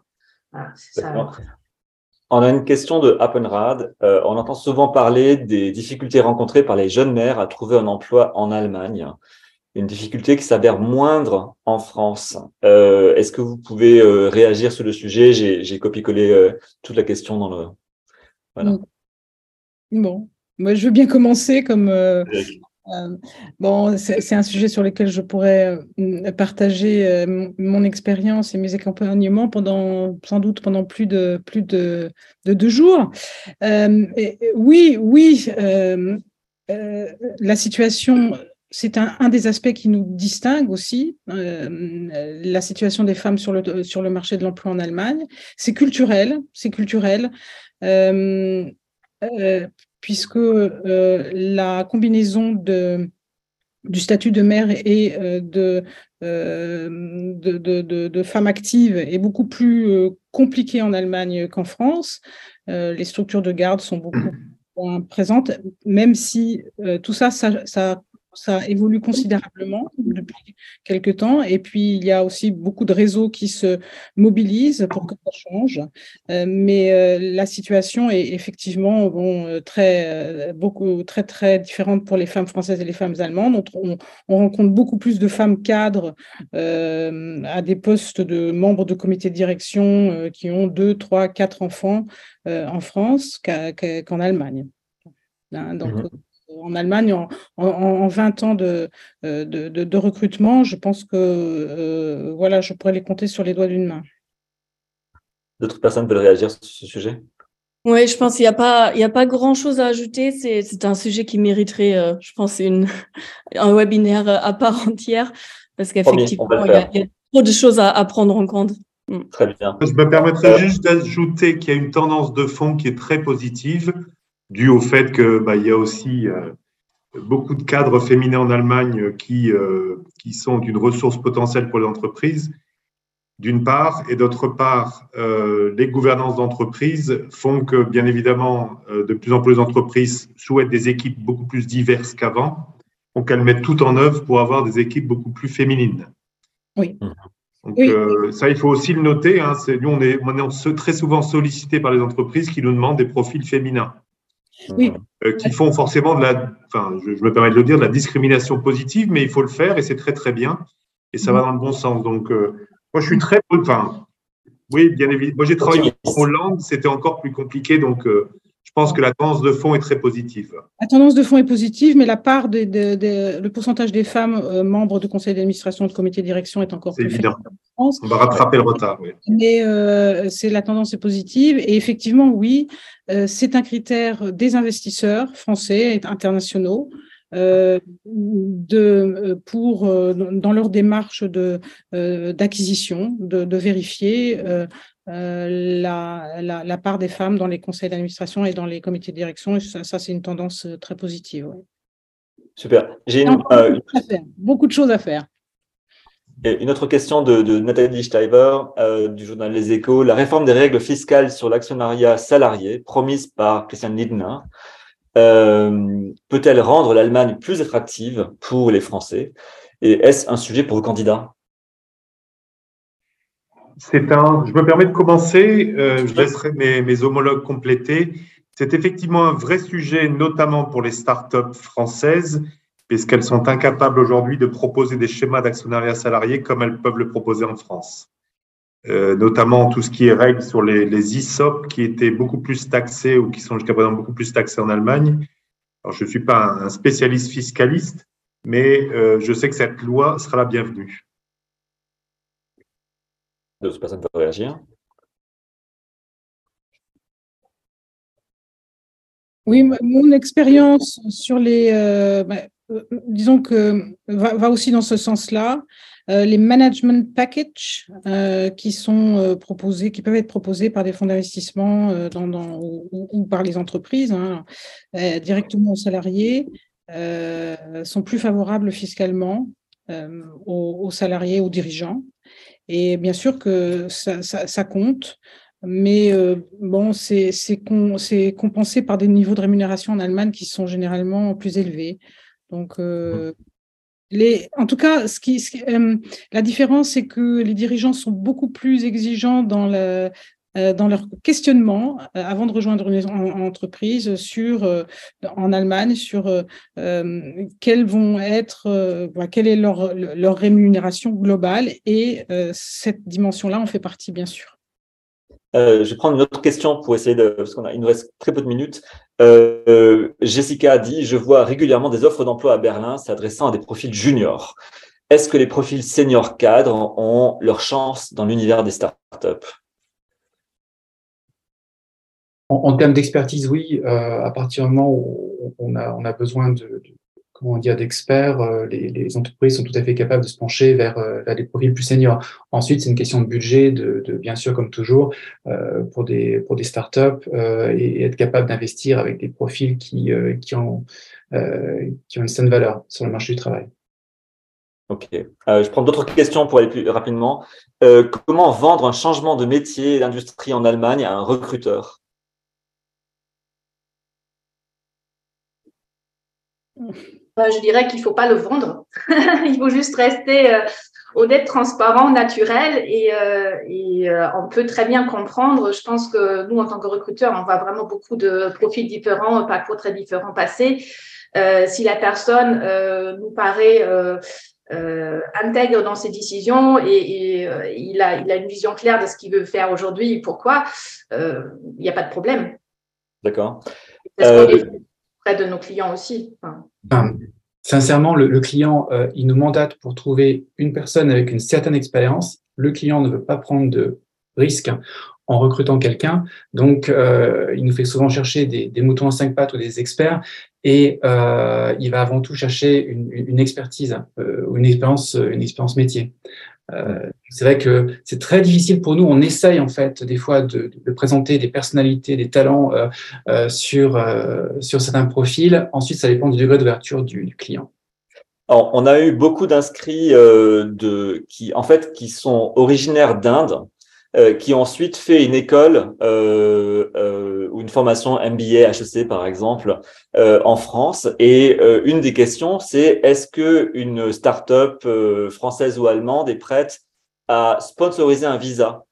[2.29, 3.95] On a une question de Appenrad.
[4.01, 8.31] on entend souvent parler des difficultés rencontrées par les jeunes mères à trouver un emploi
[8.35, 9.07] en Allemagne
[9.75, 12.37] une difficulté qui s'avère moindre en France.
[12.63, 15.33] Euh, est-ce que vous pouvez euh, réagir sur le sujet?
[15.33, 17.67] J'ai copié-collé euh, toute la question dans le.
[18.55, 18.77] Voilà.
[19.91, 21.91] Bon, moi je veux bien commencer comme.
[23.59, 25.77] bon, c'est un sujet sur lequel je pourrais
[26.37, 27.25] partager
[27.57, 32.11] mon expérience et mes accompagnements pendant, sans doute pendant plus de plus de,
[32.45, 33.11] de deux jours.
[33.61, 35.49] Et, oui, oui,
[36.69, 38.31] la situation
[38.77, 42.09] c'est un, des aspects qui nous distingue aussi, euh,
[42.43, 45.23] la situation des femmes sur le, sur le marché de l'emploi en Allemagne.
[45.55, 47.31] C'est culturel, c'est culturel,
[47.85, 48.69] euh,
[49.23, 49.67] euh,
[50.01, 53.09] puisque la combinaison de
[53.85, 55.83] du statut de mère et de,
[56.19, 62.19] de, de, femmes actives est beaucoup plus compliqué en Allemagne qu'en France.
[62.67, 64.31] les structures de garde sont beaucoup
[64.75, 65.51] moins présentes,
[65.85, 66.63] même si
[67.03, 68.01] tout ça, ça ça
[68.67, 71.41] évolue considérablement depuis quelques temps.
[71.43, 73.79] Et puis, il y a aussi beaucoup de réseaux qui se
[74.15, 75.81] mobilisent pour que ça change.
[76.31, 82.17] Euh, mais euh, la situation est effectivement bon, euh, très, beaucoup, très, très différente pour
[82.17, 83.63] les femmes françaises et les femmes allemandes.
[83.73, 86.15] On, on rencontre beaucoup plus de femmes cadres
[86.53, 92.05] à des postes de membres de comité de direction qui ont deux, trois, quatre enfants
[92.45, 94.67] en France qu'en Allemagne.
[95.53, 96.09] Hein, donc, mmh
[96.61, 97.27] en Allemagne, en,
[97.57, 98.89] en, 20 ans de,
[99.23, 103.53] euh, de, de, recrutement, je pense que euh, voilà, je pourrais les compter sur les
[103.53, 104.03] doigts d'une main.
[105.59, 107.23] D'autres personnes veulent réagir sur ce sujet?
[107.85, 110.31] Oui, je pense qu'il n'y a pas, il y a pas grand-chose à ajouter.
[110.31, 112.87] C'est un sujet qui mériterait, euh, je pense, une,
[113.55, 115.31] un webinaire à part entière,
[115.77, 118.71] parce qu'effectivement, il, y, a trop de choses à, à prendre en compte.
[119.07, 119.29] Mm.
[119.31, 119.77] Très bien.
[119.81, 123.21] Je me permettrais juste d'ajouter qu'il y a une tendance de fond qui est très
[123.21, 123.93] positive
[124.55, 126.51] dû au fait que bah, il y a aussi euh,
[127.13, 131.85] beaucoup de cadres féminins en Allemagne qui, euh, qui sont d'une ressource potentielle pour les
[131.85, 132.51] entreprises,
[133.37, 139.33] d'une part, et d'autre part, euh, les gouvernances d'entreprise font que, bien évidemment, de plus
[139.33, 142.77] en plus d'entreprises souhaitent des équipes beaucoup plus diverses qu'avant,
[143.13, 146.07] donc elles mettent tout en œuvre pour avoir des équipes beaucoup plus féminines.
[146.77, 146.97] Oui.
[147.65, 147.77] Donc,
[148.31, 149.41] ça, il faut aussi le noter.
[149.41, 152.97] Hein, nous, on est, on est très souvent sollicité par les entreprises qui nous demandent
[152.97, 153.95] des profils féminins
[154.77, 154.93] oui.
[155.23, 157.87] Euh, qui font forcément de la, enfin, je, me permets de le dire, de la
[157.87, 160.59] discrimination positive, mais il faut le faire et c'est très très bien
[161.13, 162.03] et ça va dans le bon sens.
[162.03, 164.05] Donc, euh, moi, je suis très, enfin,
[164.71, 165.37] oui, bien évidemment.
[165.37, 168.29] Moi, j'ai travaillé en Hollande, c'était encore plus compliqué, donc euh,
[168.65, 170.51] je pense que la tendance de fond est très positive.
[170.81, 174.99] La tendance de fond est positive, mais la part de, le pourcentage des femmes membres
[174.99, 177.35] du conseil d'administration, de comité de direction est encore plus évident.
[177.77, 178.99] On va rattraper le retard.
[179.01, 179.11] Oui.
[179.29, 179.63] Mais
[180.29, 182.67] c'est la tendance est positive et effectivement, oui,
[183.11, 186.89] euh, c'est un critère des investisseurs français et internationaux
[187.33, 191.59] euh, de, euh, pour, dans leur démarche de,
[191.91, 194.41] d'acquisition, de, vérifier
[195.07, 199.57] la, la, part des femmes dans les conseils d'administration et dans les comités de direction.
[199.57, 201.51] Et ça, c'est une tendance très positive.
[202.55, 202.95] Super.
[203.05, 203.25] J'ai
[204.37, 205.25] beaucoup de choses à faire.
[206.43, 210.03] Une autre question de, Nathalie Steiber euh, du journal Les Échos.
[210.03, 214.37] La réforme des règles fiscales sur l'actionnariat salarié, promise par Christian Lindner,
[215.17, 219.33] euh, peut-elle rendre l'Allemagne plus attractive pour les Français?
[219.81, 221.34] Et est-ce un sujet pour le candidat
[223.77, 224.45] C'est un.
[224.45, 225.73] Je me permets de commencer.
[225.77, 228.13] Euh, je laisserai mes, mes homologues compléter.
[228.51, 232.41] C'est effectivement un vrai sujet, notamment pour les startups françaises
[232.87, 237.45] puisqu'elles sont incapables aujourd'hui de proposer des schémas d'actionnariat salarié comme elles peuvent le proposer
[237.45, 238.11] en France.
[238.87, 242.69] Euh, notamment tout ce qui est règles sur les, les ISOP qui étaient beaucoup plus
[242.69, 245.27] taxés ou qui sont jusqu'à présent beaucoup plus taxés en Allemagne.
[245.83, 248.07] Alors, je ne suis pas un spécialiste fiscaliste,
[248.45, 251.04] mais euh, je sais que cette loi sera la bienvenue.
[253.61, 254.59] D'autres personnes réagir
[259.45, 265.63] Oui, mon expérience sur les, euh, bah, euh, disons que va, aussi dans ce sens-là.
[266.09, 267.87] Euh, les management packages
[268.57, 271.91] qui sont proposés, qui peuvent être proposés par des fonds d'investissement
[272.61, 274.45] ou, par les entreprises hein,
[274.93, 276.47] directement aux salariés
[276.91, 279.49] sont plus favorables fiscalement
[280.45, 282.03] aux, salariés, aux dirigeants.
[282.67, 285.19] Et bien sûr que ça, ça compte,
[285.61, 286.11] mais
[286.59, 287.31] bon, c'est
[288.37, 291.99] compensé par des niveaux de rémunération en Allemagne qui sont généralement plus élevés.
[292.49, 293.33] Donc, euh,
[294.11, 295.97] les, en tout cas, ce qui, euh,
[296.31, 300.09] la différence, c'est que les dirigeants sont beaucoup plus exigeants dans, euh,
[300.55, 304.85] dans leur questionnement avant de rejoindre une entreprise sur,
[305.35, 306.45] en Allemagne sur
[307.59, 311.71] quelles vont être, quelle est leur, rémunération globale.
[311.85, 314.55] Et cette dimension-là en fait partie, bien sûr.
[315.55, 317.87] Euh, je vais prendre une autre question pour essayer de, parce qu'on a, il nous
[317.87, 318.81] reste très peu de minutes.
[319.21, 323.59] Euh, Jessica a dit, je vois régulièrement des offres d'emploi à Berlin s'adressant à des
[323.59, 324.55] profils juniors.
[325.09, 329.47] Est-ce que les profils seniors cadres ont leur chance dans l'univers des startups?
[332.49, 333.81] En, en termes d'expertise, oui.
[333.85, 336.81] Euh, à partir du moment où on a, on a besoin de,
[337.33, 340.95] comment dire, d'experts, euh, les, entreprises sont tout à fait capables de se pencher vers,
[341.35, 342.23] des profils plus seniors.
[342.51, 345.13] Ensuite, c'est une question de budget, de, bien sûr, comme toujours,
[345.93, 350.85] pour des pour des startups et, être capable d'investir avec des profils qui qui ont
[352.07, 353.67] qui ont une certaine valeur sur le marché du travail.
[354.89, 355.07] Ok.
[355.11, 357.43] je prends d'autres questions pour aller plus rapidement.
[358.27, 362.01] comment vendre un changement de métier d'industrie en Allemagne à un recruteur?
[366.77, 368.85] Je dirais qu'il ne faut pas le vendre.
[369.45, 370.59] Il faut juste rester euh,
[371.15, 375.71] honnête, transparent, naturel et, euh, on peut très bien comprendre.
[375.71, 379.45] Je pense que nous, en tant que recruteurs, on voit vraiment beaucoup de profils différents,
[379.45, 380.85] parcours très différents passer.
[381.67, 383.85] si la personne nous paraît
[384.69, 387.47] intègre dans ses décisions et,
[387.77, 390.63] il, a, il, a, une vision claire de ce qu'il veut faire aujourd'hui et pourquoi,
[391.11, 392.57] il n'y a pas de problème.
[393.23, 393.61] D'accord.
[395.25, 396.37] Près de nos clients aussi
[397.65, 402.43] sincèrement, le, client, euh, il nous mandate pour trouver une personne avec une certaine expérience.
[402.57, 403.99] Le client ne veut pas prendre de
[404.37, 404.69] risques
[405.25, 406.25] en recrutant quelqu'un.
[406.53, 410.21] Donc, euh, il nous fait souvent chercher des, moutons à cinq pattes ou des experts
[410.63, 415.15] et euh, il va avant tout chercher une, expertise ou une expérience
[415.75, 416.13] métier.
[416.73, 419.03] Euh, c'est vrai que c'est très difficile pour nous.
[419.03, 422.87] On essaye en fait des fois de, de présenter des personnalités, des talents euh,
[423.29, 424.03] euh, sur
[424.59, 425.69] sur certains profils.
[425.73, 427.71] Ensuite, ça dépend du degré d'ouverture du, du, client.
[428.47, 433.74] Alors, on a eu beaucoup d'inscrits de qui en fait qui sont originaires d'Inde euh,
[434.39, 439.79] qui ont ensuite fait une école euh, euh, ou une formation MBA, HEC par exemple,
[440.15, 441.07] en France.
[441.19, 444.85] Et une des questions, c'est est-ce que une start-up
[445.29, 446.81] française ou allemande est prête
[447.27, 448.85] à sponsoriser un visa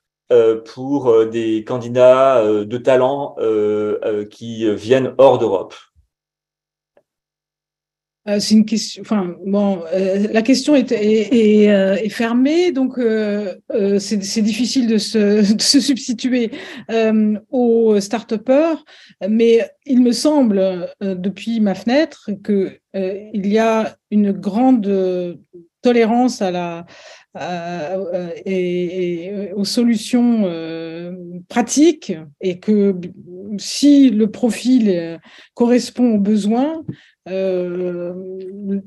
[0.73, 3.35] pour des candidats de talent
[4.29, 5.73] qui viennent hors d'Europe?
[8.27, 9.01] Euh, c'est une question.
[9.01, 12.97] Enfin, bon, euh, la question est, est, euh, fermée, donc
[13.99, 16.51] c'est difficile de se, substituer
[17.51, 18.83] aux start-upers,
[19.27, 25.39] mais il me semble, depuis ma fenêtre, que il y a une grande
[25.81, 26.85] tolérance à la
[28.45, 30.43] et, aux solutions
[31.49, 32.95] pratiques et que
[33.57, 35.19] si le profil
[35.55, 36.83] correspond aux besoins,
[37.25, 38.81] des,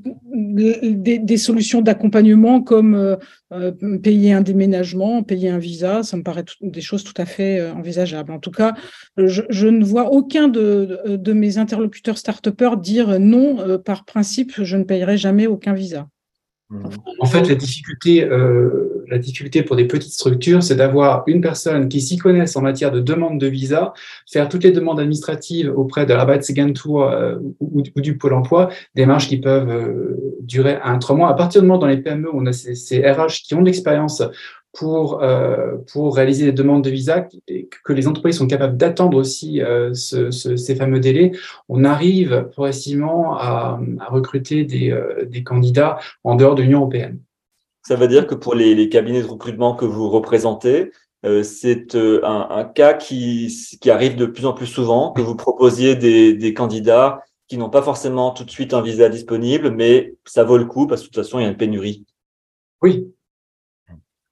[1.18, 3.16] des, solutions d'accompagnement comme euh,
[3.52, 7.70] euh, payer un déménagement, payer un visa, ça me paraît des choses tout à fait
[7.70, 8.32] envisageables.
[8.32, 8.74] En tout cas,
[9.16, 12.48] je, ne vois aucun de, mes interlocuteurs start
[12.80, 16.08] dire non, par principe, je ne payerai jamais aucun visa.
[17.20, 21.88] En fait, la difficulté, euh, la difficulté pour des petites structures, c'est d'avoir une personne
[21.88, 23.92] qui s'y connaisse en matière de demande de visa,
[24.28, 29.28] faire toutes les demandes administratives auprès de l'Arbeitsagentur euh, ou, ou, du Pôle emploi, démarches
[29.28, 31.28] qui peuvent euh, durer un trois mois.
[31.28, 34.22] À partir du moment dans les PME où on a ces, RH qui ont l'expérience
[34.76, 39.16] pour, euh, pour réaliser des demandes de visa, et que les entreprises sont capables d'attendre
[39.16, 41.32] aussi euh, ce, ce, ces fameux délais,
[41.68, 47.20] on arrive progressivement à, à recruter des, euh, des, candidats en dehors de l'Union européenne.
[47.82, 50.90] Ça veut dire que pour les, les cabinets de recrutement que vous représentez,
[51.42, 55.96] c'est un, un, cas qui, qui arrive de plus en plus souvent, que vous proposiez
[55.96, 60.44] des, des candidats qui n'ont pas forcément tout de suite un visa disponible, mais ça
[60.44, 62.04] vaut le coup parce que de toute façon, il y a une pénurie.
[62.80, 63.08] Oui,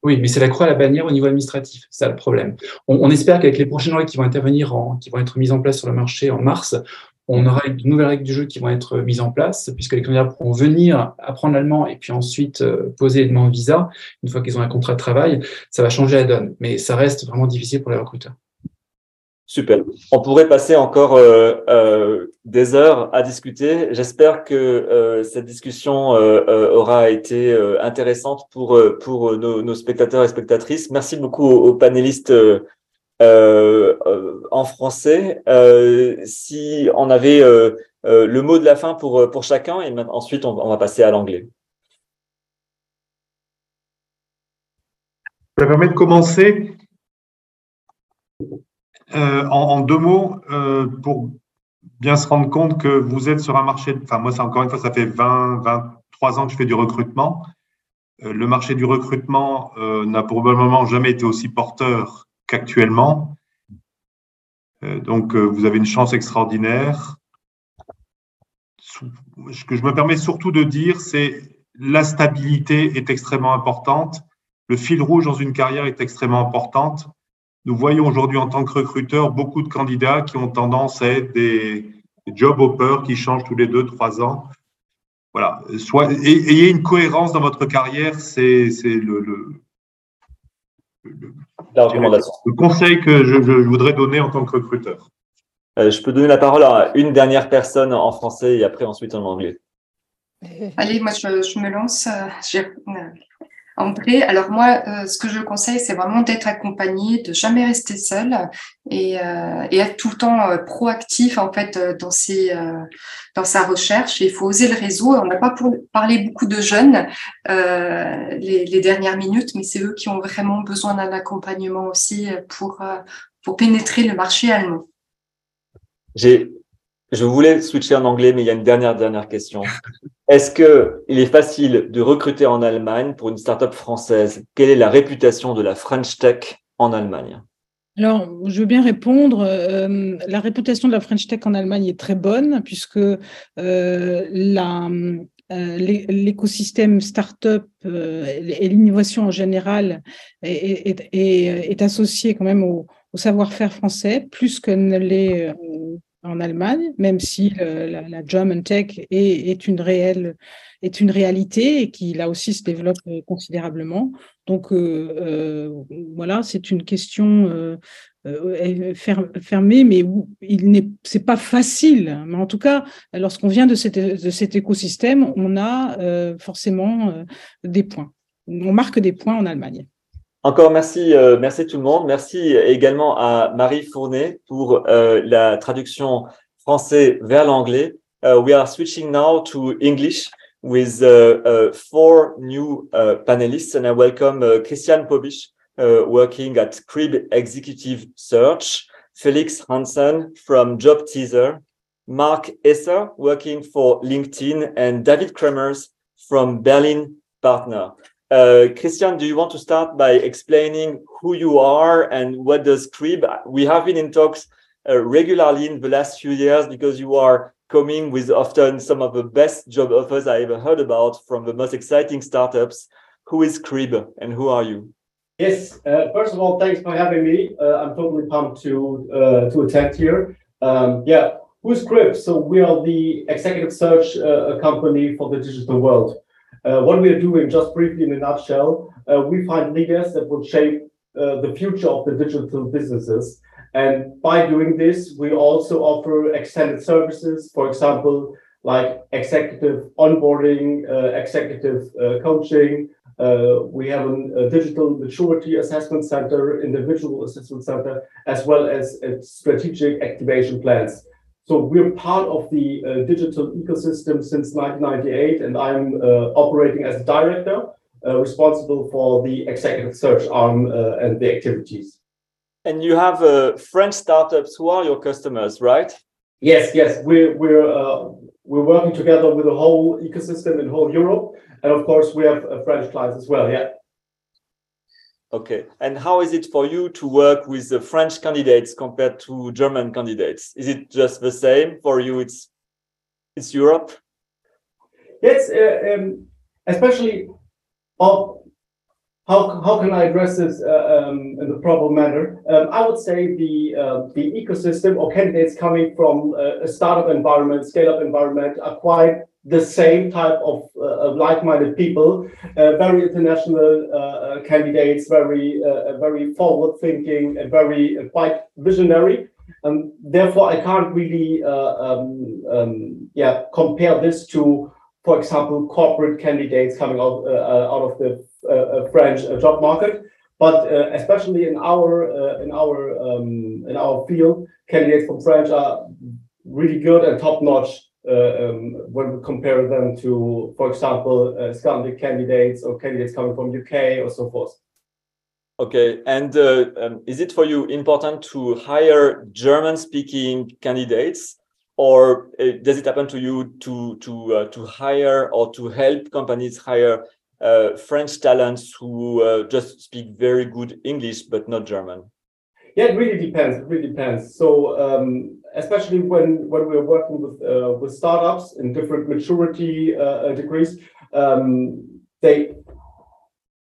[0.04, 2.56] oui, mais c'est la croix à la bannière au niveau administratif, c'est ça le problème.
[2.88, 5.60] On, espère qu'avec les prochaines règles qui vont intervenir, en, qui vont être mises en
[5.60, 6.76] place sur le marché en mars,
[7.26, 10.02] on aura de nouvelles règles du jeu qui vont être mises en place, puisque les
[10.02, 13.88] candidats pourront venir apprendre l'allemand et puis ensuite euh, poser des demandes de visa.
[14.22, 15.40] Une fois qu'ils ont un contrat de travail,
[15.70, 18.34] ça va changer la donne, mais ça reste vraiment difficile pour les recruteurs.
[19.46, 19.80] Super.
[20.10, 23.88] On pourrait passer encore euh, euh, des heures à discuter.
[23.92, 30.90] J'espère que euh, cette discussion aura été intéressante pour pour nos, nos, spectateurs et spectatrices.
[30.90, 32.32] Merci beaucoup aux, panélistes
[33.20, 35.42] en français.
[36.24, 37.40] si on avait
[38.04, 41.10] le mot de la fin pour pour chacun et ensuite on, on va passer à
[41.10, 41.46] l'anglais.
[45.58, 46.73] Ça permet de commencer.
[49.14, 51.30] Euh, en, deux mots, euh, pour
[52.00, 54.70] bien se rendre compte que vous êtes sur un marché, enfin moi, ça, encore une
[54.70, 57.46] fois, ça fait 20, 23 ans que je fais du recrutement.
[58.24, 63.36] Euh, le marché du recrutement n'a probablement jamais été aussi porteur qu'actuellement.
[64.82, 67.16] donc, vous avez une chance extraordinaire.
[68.80, 71.40] Ce que je me permets surtout de dire, c'est
[71.78, 74.22] la stabilité est extrêmement importante.
[74.68, 77.08] Le fil rouge dans une carrière est extrêmement importante
[77.64, 81.32] nous voyons aujourd'hui en tant que recruteurs beaucoup de candidats qui ont tendance à être
[81.32, 81.90] des
[82.32, 84.48] job hoppers qui changent tous les deux, trois ans.
[85.32, 89.54] voilà, soit, ayez une cohérence dans votre carrière, c'est le, le,
[91.04, 95.08] le, conseil que je, voudrais donner en tant que recruteur.
[95.78, 99.14] Euh, je peux donner la parole à une dernière personne en français et après ensuite
[99.14, 99.58] en anglais.
[100.76, 102.06] Allez, moi je, je me lance.
[102.06, 102.28] Euh,
[103.76, 107.96] André, alors moi, euh, ce que je conseille, c'est vraiment d'être accompagné, de jamais rester
[107.96, 108.48] seul
[108.88, 112.56] et, euh, et être tout le temps euh, proactif en fait dans ses,
[113.34, 114.20] dans sa recherche.
[114.20, 115.16] il faut oser le réseau.
[115.16, 117.08] On n'a pas pour, parlé beaucoup de jeunes
[117.48, 122.80] les, les, dernières minutes, mais c'est eux qui ont vraiment besoin d'un accompagnement aussi pour
[123.42, 124.88] pour pénétrer le marché allemand.
[126.14, 126.52] J'ai
[127.14, 129.62] je voulais switcher en anglais, mais il y a une dernière, dernière question.
[130.28, 134.44] Est-ce qu'il est facile de recruter en Allemagne pour une startup française?
[134.54, 137.40] Quelle est la réputation de la French Tech en Allemagne?
[137.96, 139.42] Alors, je veux bien répondre.
[139.42, 143.18] Euh, la réputation de la French Tech en Allemagne est très bonne puisque euh,
[143.56, 145.18] euh,
[145.78, 150.02] l'écosystème startup et l'innovation en général
[150.42, 155.54] est, associé quand même au, au savoir-faire français plus que ne l'est
[156.24, 160.36] en Allemagne, même si la, la, German Tech est, une réelle,
[160.82, 164.12] est une réalité et qui là aussi se développe euh, considérablement.
[164.46, 167.78] Donc euh, euh, voilà, c'est une question
[168.94, 172.22] fermée, mais où il n'est, c'est pas facile.
[172.26, 177.24] Mais en tout cas, lorsqu'on vient de cet écosystème, on a forcément
[177.62, 178.12] des points.
[178.46, 179.86] On marque des points en Allemagne.
[180.46, 182.06] Encore merci, euh, merci tout le monde.
[182.06, 186.26] Merci également à Marie Fournet pour euh, la traduction
[186.58, 187.94] français vers l'anglais.
[188.22, 190.30] Uh, we are switching now to English
[190.62, 197.26] with uh, four new uh, panelists, and I welcome uh, Christian Pobisch, working at Crib
[197.32, 201.62] Executive Search, Felix Hansen from Job Teaser,
[202.06, 205.88] Mark Esser, working for LinkedIn, and David Kremers
[206.28, 207.92] from Berlin Partner.
[208.34, 212.88] Uh, Christian, do you want to start by explaining who you are and what does
[212.88, 213.24] Crib?
[213.46, 214.48] We have been in talks
[214.88, 219.14] uh, regularly in the last few years because you are coming with often some of
[219.14, 222.88] the best job offers I ever heard about from the most exciting startups.
[223.28, 224.92] Who is Crib and who are you?
[225.38, 227.54] Yes, uh, first of all, thanks for having me.
[227.60, 230.36] Uh, I'm totally pumped to uh, to attend here.
[230.60, 232.16] Um, yeah, who's Crib?
[232.16, 236.23] So we are the executive search uh, company for the digital world.
[236.64, 240.26] Uh, what we are doing, just briefly in a nutshell, uh, we find leaders that
[240.28, 240.80] will shape
[241.20, 243.40] uh, the future of the digital businesses.
[243.74, 250.88] And by doing this, we also offer extended services, for example, like executive onboarding,
[251.20, 251.92] executive
[252.22, 252.88] coaching.
[253.18, 260.00] We have an, a digital maturity assessment center, individual assessment center, as well as strategic
[260.02, 261.04] activation plans.
[261.46, 267.02] So we're part of the uh, digital ecosystem since 1998, and I'm uh, operating as
[267.02, 267.66] a director,
[268.06, 271.98] uh, responsible for the executive search arm uh, and the activities.
[272.64, 275.92] And you have uh, French startups who are your customers, right?
[276.40, 277.04] Yes, yes.
[277.04, 278.08] We're we're uh,
[278.44, 281.32] we're working together with the whole ecosystem in whole Europe,
[281.62, 283.50] and of course we have French clients as well.
[283.50, 283.68] Yeah.
[285.34, 285.66] Okay.
[285.80, 289.92] And how is it for you to work with the French candidates compared to German
[289.92, 290.52] candidates?
[290.54, 292.20] Is it just the same for you?
[292.20, 292.50] It's
[293.34, 293.90] it's Europe.
[295.20, 296.28] Yes, uh, um,
[296.68, 297.26] especially
[297.98, 298.44] how
[299.26, 302.40] how can I address this uh, um, in the proper manner?
[302.48, 307.10] Um, I would say the uh, the ecosystem or candidates coming from uh, a startup
[307.10, 313.02] environment, scale up environment are quite the same type of, uh, like-minded people, uh, very
[313.02, 319.28] international uh, uh candidates, very uh, very forward-thinking and very uh, quite visionary.
[319.64, 324.72] And therefore, I can't really um, um, yeah compare this to,
[325.04, 330.04] for example, corporate candidates coming out out of the French job market.
[330.38, 335.86] But especially in our in our um, in our field, candidates from French are
[336.44, 341.98] really good and top-notch uh, um, when we compare them to, for example, uh, Scandinavian
[341.98, 344.52] candidates or candidates coming from UK or so forth.
[345.60, 351.36] Okay, and uh, um, is it for you important to hire German-speaking candidates,
[351.76, 356.10] or uh, does it happen to you to to uh, to hire or to help
[356.10, 357.04] companies hire
[357.40, 362.10] uh, French talents who just speak very good English but not German?
[362.76, 363.56] Yeah, it really depends.
[363.58, 364.36] It really depends.
[364.36, 370.32] So um, especially when when we're working with uh, with startups in different maturity uh,
[370.34, 370.78] degrees,
[371.12, 372.54] um, they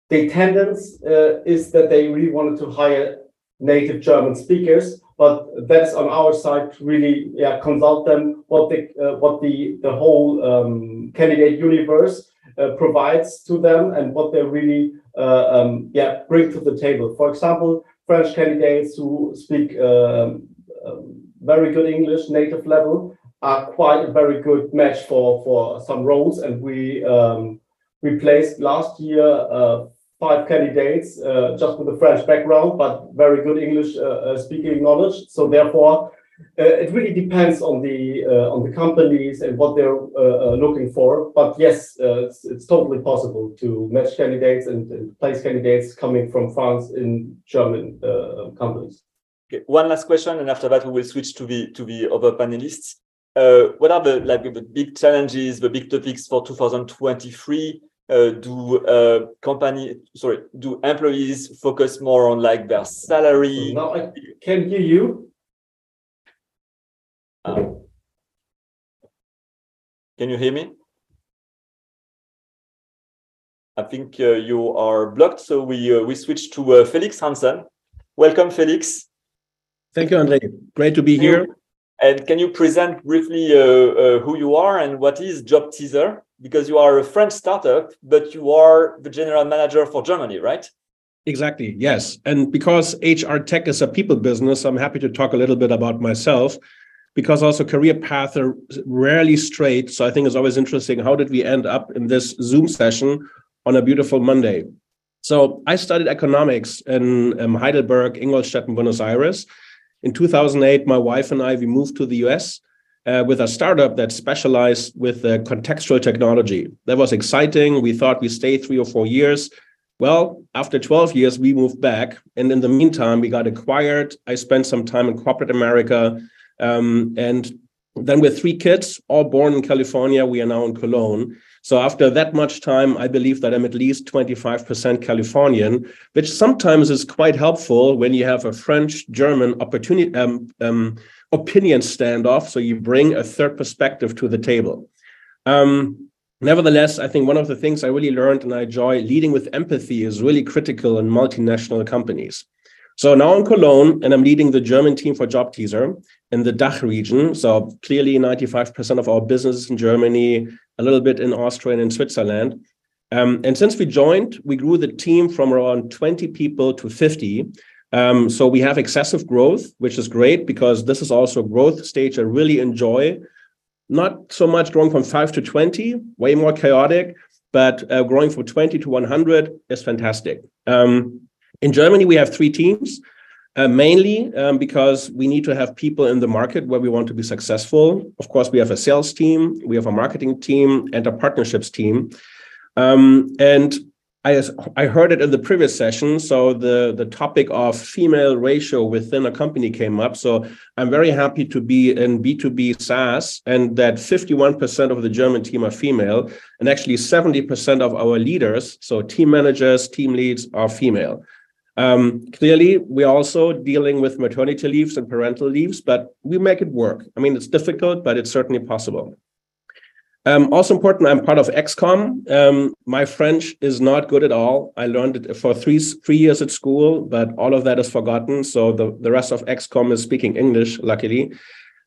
[0.09, 3.19] the tendency uh, is that they really wanted to hire
[3.59, 8.89] native German speakers, but that's on our side to really yeah consult them what the
[9.03, 14.41] uh, what the the whole um, candidate universe uh, provides to them and what they
[14.41, 17.13] really uh, um, yeah bring to the table.
[17.15, 20.47] For example, French candidates who speak um,
[20.85, 26.03] um, very good English native level are quite a very good match for for some
[26.03, 27.59] roles, and we um,
[28.01, 29.85] we placed last year uh,
[30.19, 34.83] five candidates uh, just with a French background, but very good English uh, uh speaking
[34.83, 35.27] knowledge.
[35.29, 36.11] So therefore,
[36.57, 41.31] it really depends on the uh, on the companies and what they're looking for.
[41.33, 46.53] But yes, it's, it's, totally possible to match candidates and, and, place candidates coming from
[46.53, 47.99] France in German
[48.57, 49.03] companies.
[49.53, 49.63] Okay.
[49.67, 52.95] One last question, and after that we will switch to the to the other panelists.
[53.35, 57.81] Uh, what are the like the big challenges, the big topics for 2023?
[58.09, 63.73] Uh, do uh, company sorry do employees focus more on like their salary?
[63.73, 64.11] No, I
[64.41, 65.31] can hear you.
[67.45, 67.81] Um,
[70.17, 70.71] can you hear me?
[73.75, 77.65] I think uh, you are blocked, so we uh, we switch to uh, Felix Hansen.
[78.15, 79.09] Welcome, Felix.
[79.93, 80.39] Thank you, Andre.
[80.75, 81.47] Great to be here.
[82.01, 86.23] And can you present briefly uh, uh, who you are and what is Job Teaser?
[86.41, 90.69] Because you are a French startup, but you are the general manager for Germany, right?
[91.25, 92.17] Exactly, yes.
[92.25, 95.71] And because HR tech is a people business, I'm happy to talk a little bit
[95.71, 96.57] about myself
[97.15, 98.55] because also career paths are
[98.85, 99.91] rarely straight.
[99.91, 103.27] So I think it's always interesting how did we end up in this Zoom session
[103.65, 104.65] on a beautiful Monday?
[105.21, 109.45] So I studied economics in um, Heidelberg, Ingolstadt, and Buenos Aires.
[110.01, 112.59] In 2008, my wife and I, we moved to the US
[113.05, 116.67] uh, with a startup that specialized with uh, contextual technology.
[116.85, 117.81] That was exciting.
[117.81, 119.49] We thought we stay three or four years.
[119.99, 122.17] Well, after 12 years, we moved back.
[122.35, 124.15] And in the meantime, we got acquired.
[124.27, 126.19] I spent some time in corporate America.
[126.63, 127.59] Um, and
[127.95, 131.37] then with three kids, all born in California, we are now in Cologne.
[131.61, 136.89] So after that much time, I believe that I'm at least 25% Californian, which sometimes
[136.89, 140.97] is quite helpful when you have a French German opportunity um, um,
[141.31, 142.47] opinion standoff.
[142.47, 144.89] So you bring a third perspective to the table.
[145.45, 146.09] Um,
[146.41, 149.49] nevertheless, I think one of the things I really learned and I enjoy leading with
[149.53, 152.45] empathy is really critical in multinational companies.
[152.97, 155.95] So now in Cologne, and I'm leading the German team for Job Teaser
[156.31, 157.35] in the DACH region.
[157.35, 161.81] So clearly, 95% of our business is in Germany, a little bit in Austria and
[161.81, 162.63] in Switzerland.
[163.11, 167.45] Um, and since we joined, we grew the team from around 20 people to 50.
[167.91, 171.85] Um, so we have excessive growth, which is great because this is also a growth
[171.85, 173.19] stage I really enjoy.
[173.87, 177.15] Not so much growing from five to 20, way more chaotic,
[177.51, 180.41] but uh, growing from 20 to 100 is fantastic.
[180.65, 181.22] Um,
[181.63, 183.01] in Germany, we have three teams.
[183.55, 187.05] Uh, mainly um, because we need to have people in the market where we want
[187.05, 188.11] to be successful.
[188.17, 191.69] Of course, we have a sales team, we have a marketing team, and a partnerships
[191.69, 192.09] team.
[192.77, 193.77] Um, and
[194.25, 194.41] I,
[194.77, 196.19] I heard it in the previous session.
[196.19, 200.15] So the, the topic of female ratio within a company came up.
[200.15, 200.47] So
[200.77, 205.65] I'm very happy to be in B2B SaaS and that 51% of the German team
[205.65, 211.23] are female and actually 70% of our leaders, so team managers, team leads are female.
[211.75, 216.67] Um, clearly, we're also dealing with maternity leaves and parental leaves, but we make it
[216.67, 217.05] work.
[217.17, 219.15] I mean, it's difficult, but it's certainly possible.
[220.25, 222.31] Um, also important, I'm part of XCOM.
[222.31, 224.71] Um, my French is not good at all.
[224.77, 228.43] I learned it for three three years at school, but all of that is forgotten.
[228.43, 231.33] So the, the rest of XCOM is speaking English, luckily.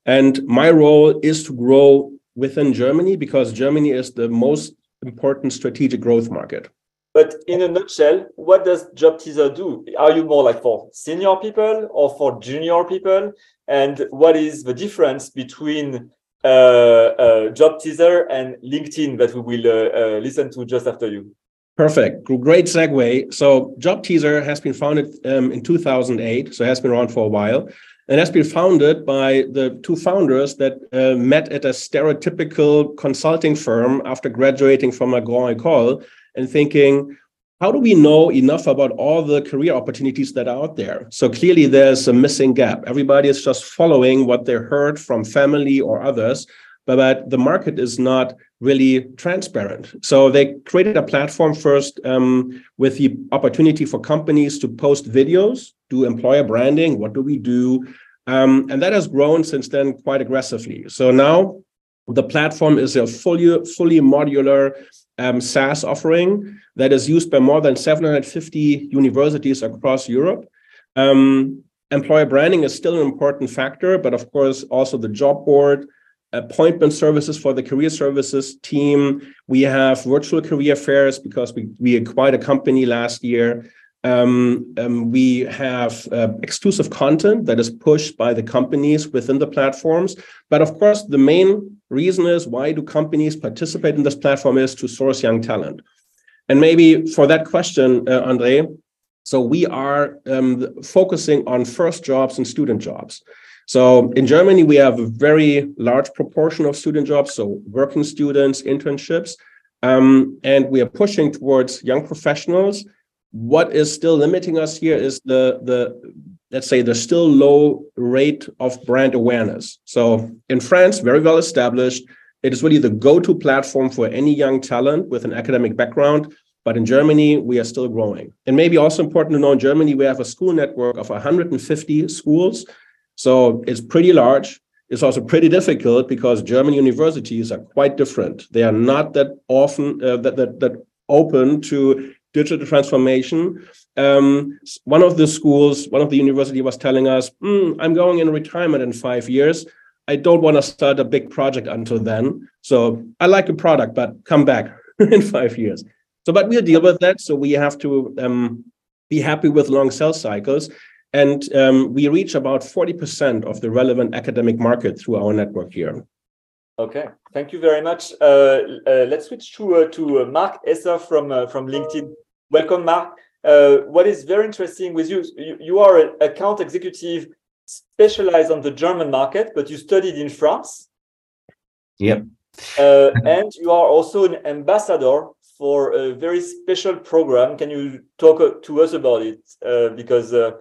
[0.04, 6.00] And my role is to grow within Germany because Germany is the most important strategic
[6.00, 6.68] growth market.
[7.16, 9.86] But in a nutshell, what does Job Teaser do?
[9.96, 13.32] Are you more like for senior people or for junior people?
[13.66, 16.10] And what is the difference between
[16.44, 21.08] uh, uh, Job Teaser and LinkedIn that we will uh, uh, listen to just after
[21.08, 21.34] you?
[21.78, 22.24] Perfect.
[22.24, 23.32] Great segue.
[23.32, 27.24] So, Job Teaser has been founded um, in 2008, so it has been around for
[27.24, 27.66] a while,
[28.08, 33.56] and has been founded by the two founders that uh, met at a stereotypical consulting
[33.56, 36.04] firm after graduating from a Grand École
[36.36, 37.16] and thinking,
[37.60, 41.06] how do we know enough about all the career opportunities that are out there?
[41.10, 42.84] So clearly there's a missing gap.
[42.86, 46.46] Everybody is just following what they heard from family or others,
[46.84, 49.94] but the market is not really transparent.
[50.04, 55.72] So they created a platform first um, with the opportunity for companies to post videos,
[55.88, 57.86] do employer branding, what do we do?
[58.26, 60.84] Um, and that has grown since then quite aggressively.
[60.88, 61.60] So now
[62.08, 64.72] the platform is a fully, fully modular
[65.18, 70.46] um, SaaS offering that is used by more than 750 universities across Europe.
[70.94, 75.86] Um, employer branding is still an important factor, but of course, also the job board,
[76.32, 79.34] appointment services for the career services team.
[79.46, 83.70] We have virtual career fairs because we, we acquired a company last year.
[84.06, 89.48] Um, um, we have uh, exclusive content that is pushed by the companies within the
[89.56, 90.14] platforms.
[90.48, 91.48] But of course, the main
[91.90, 95.80] reason is why do companies participate in this platform is to source young talent.
[96.48, 98.68] And maybe for that question, uh, Andre,
[99.24, 103.22] so we are um, focusing on first jobs and student jobs.
[103.66, 108.62] So in Germany, we have a very large proportion of student jobs, so working students,
[108.62, 109.32] internships,
[109.82, 112.84] um, and we are pushing towards young professionals.
[113.36, 116.14] What is still limiting us here is the the
[116.50, 119.78] let's say the still low rate of brand awareness.
[119.84, 122.04] So in France, very well established,
[122.42, 126.32] it is really the go-to platform for any young talent with an academic background
[126.66, 128.32] but in Germany, we are still growing.
[128.44, 132.08] And maybe also important to know in Germany, we have a school network of 150
[132.08, 132.66] schools.
[133.14, 134.60] So it's pretty large.
[134.88, 138.52] It's also pretty difficult because German universities are quite different.
[138.52, 143.66] They are not that often uh, that, that, that open to digital transformation.
[143.96, 148.18] Um, one of the schools, one of the university was telling us, mm, I'm going
[148.18, 149.64] in retirement in five years.
[150.06, 152.48] I don't want to start a big project until then.
[152.60, 154.66] So I like the product, but come back
[154.98, 155.82] in five years.
[156.24, 157.20] So, but we'll deal with that.
[157.20, 158.64] So we have to um,
[159.08, 160.68] be happy with long sales cycles.
[161.12, 166.04] And um, we reach about 40% of the relevant academic market through our network here.
[166.78, 168.12] Okay, thank you very much.
[168.20, 172.12] Uh, uh, let's switch to uh, to uh, Mark Esser from uh, from LinkedIn.
[172.50, 173.18] Welcome, Mark.
[173.42, 177.28] Uh, what is very interesting with you, you, you are an account executive
[177.66, 180.88] specialized on the German market, but you studied in France.
[181.98, 182.24] Yep.
[182.78, 185.28] and you are also an ambassador
[185.58, 187.56] for a very special program.
[187.56, 189.40] Can you talk to us about it?
[189.64, 190.52] Uh, because uh,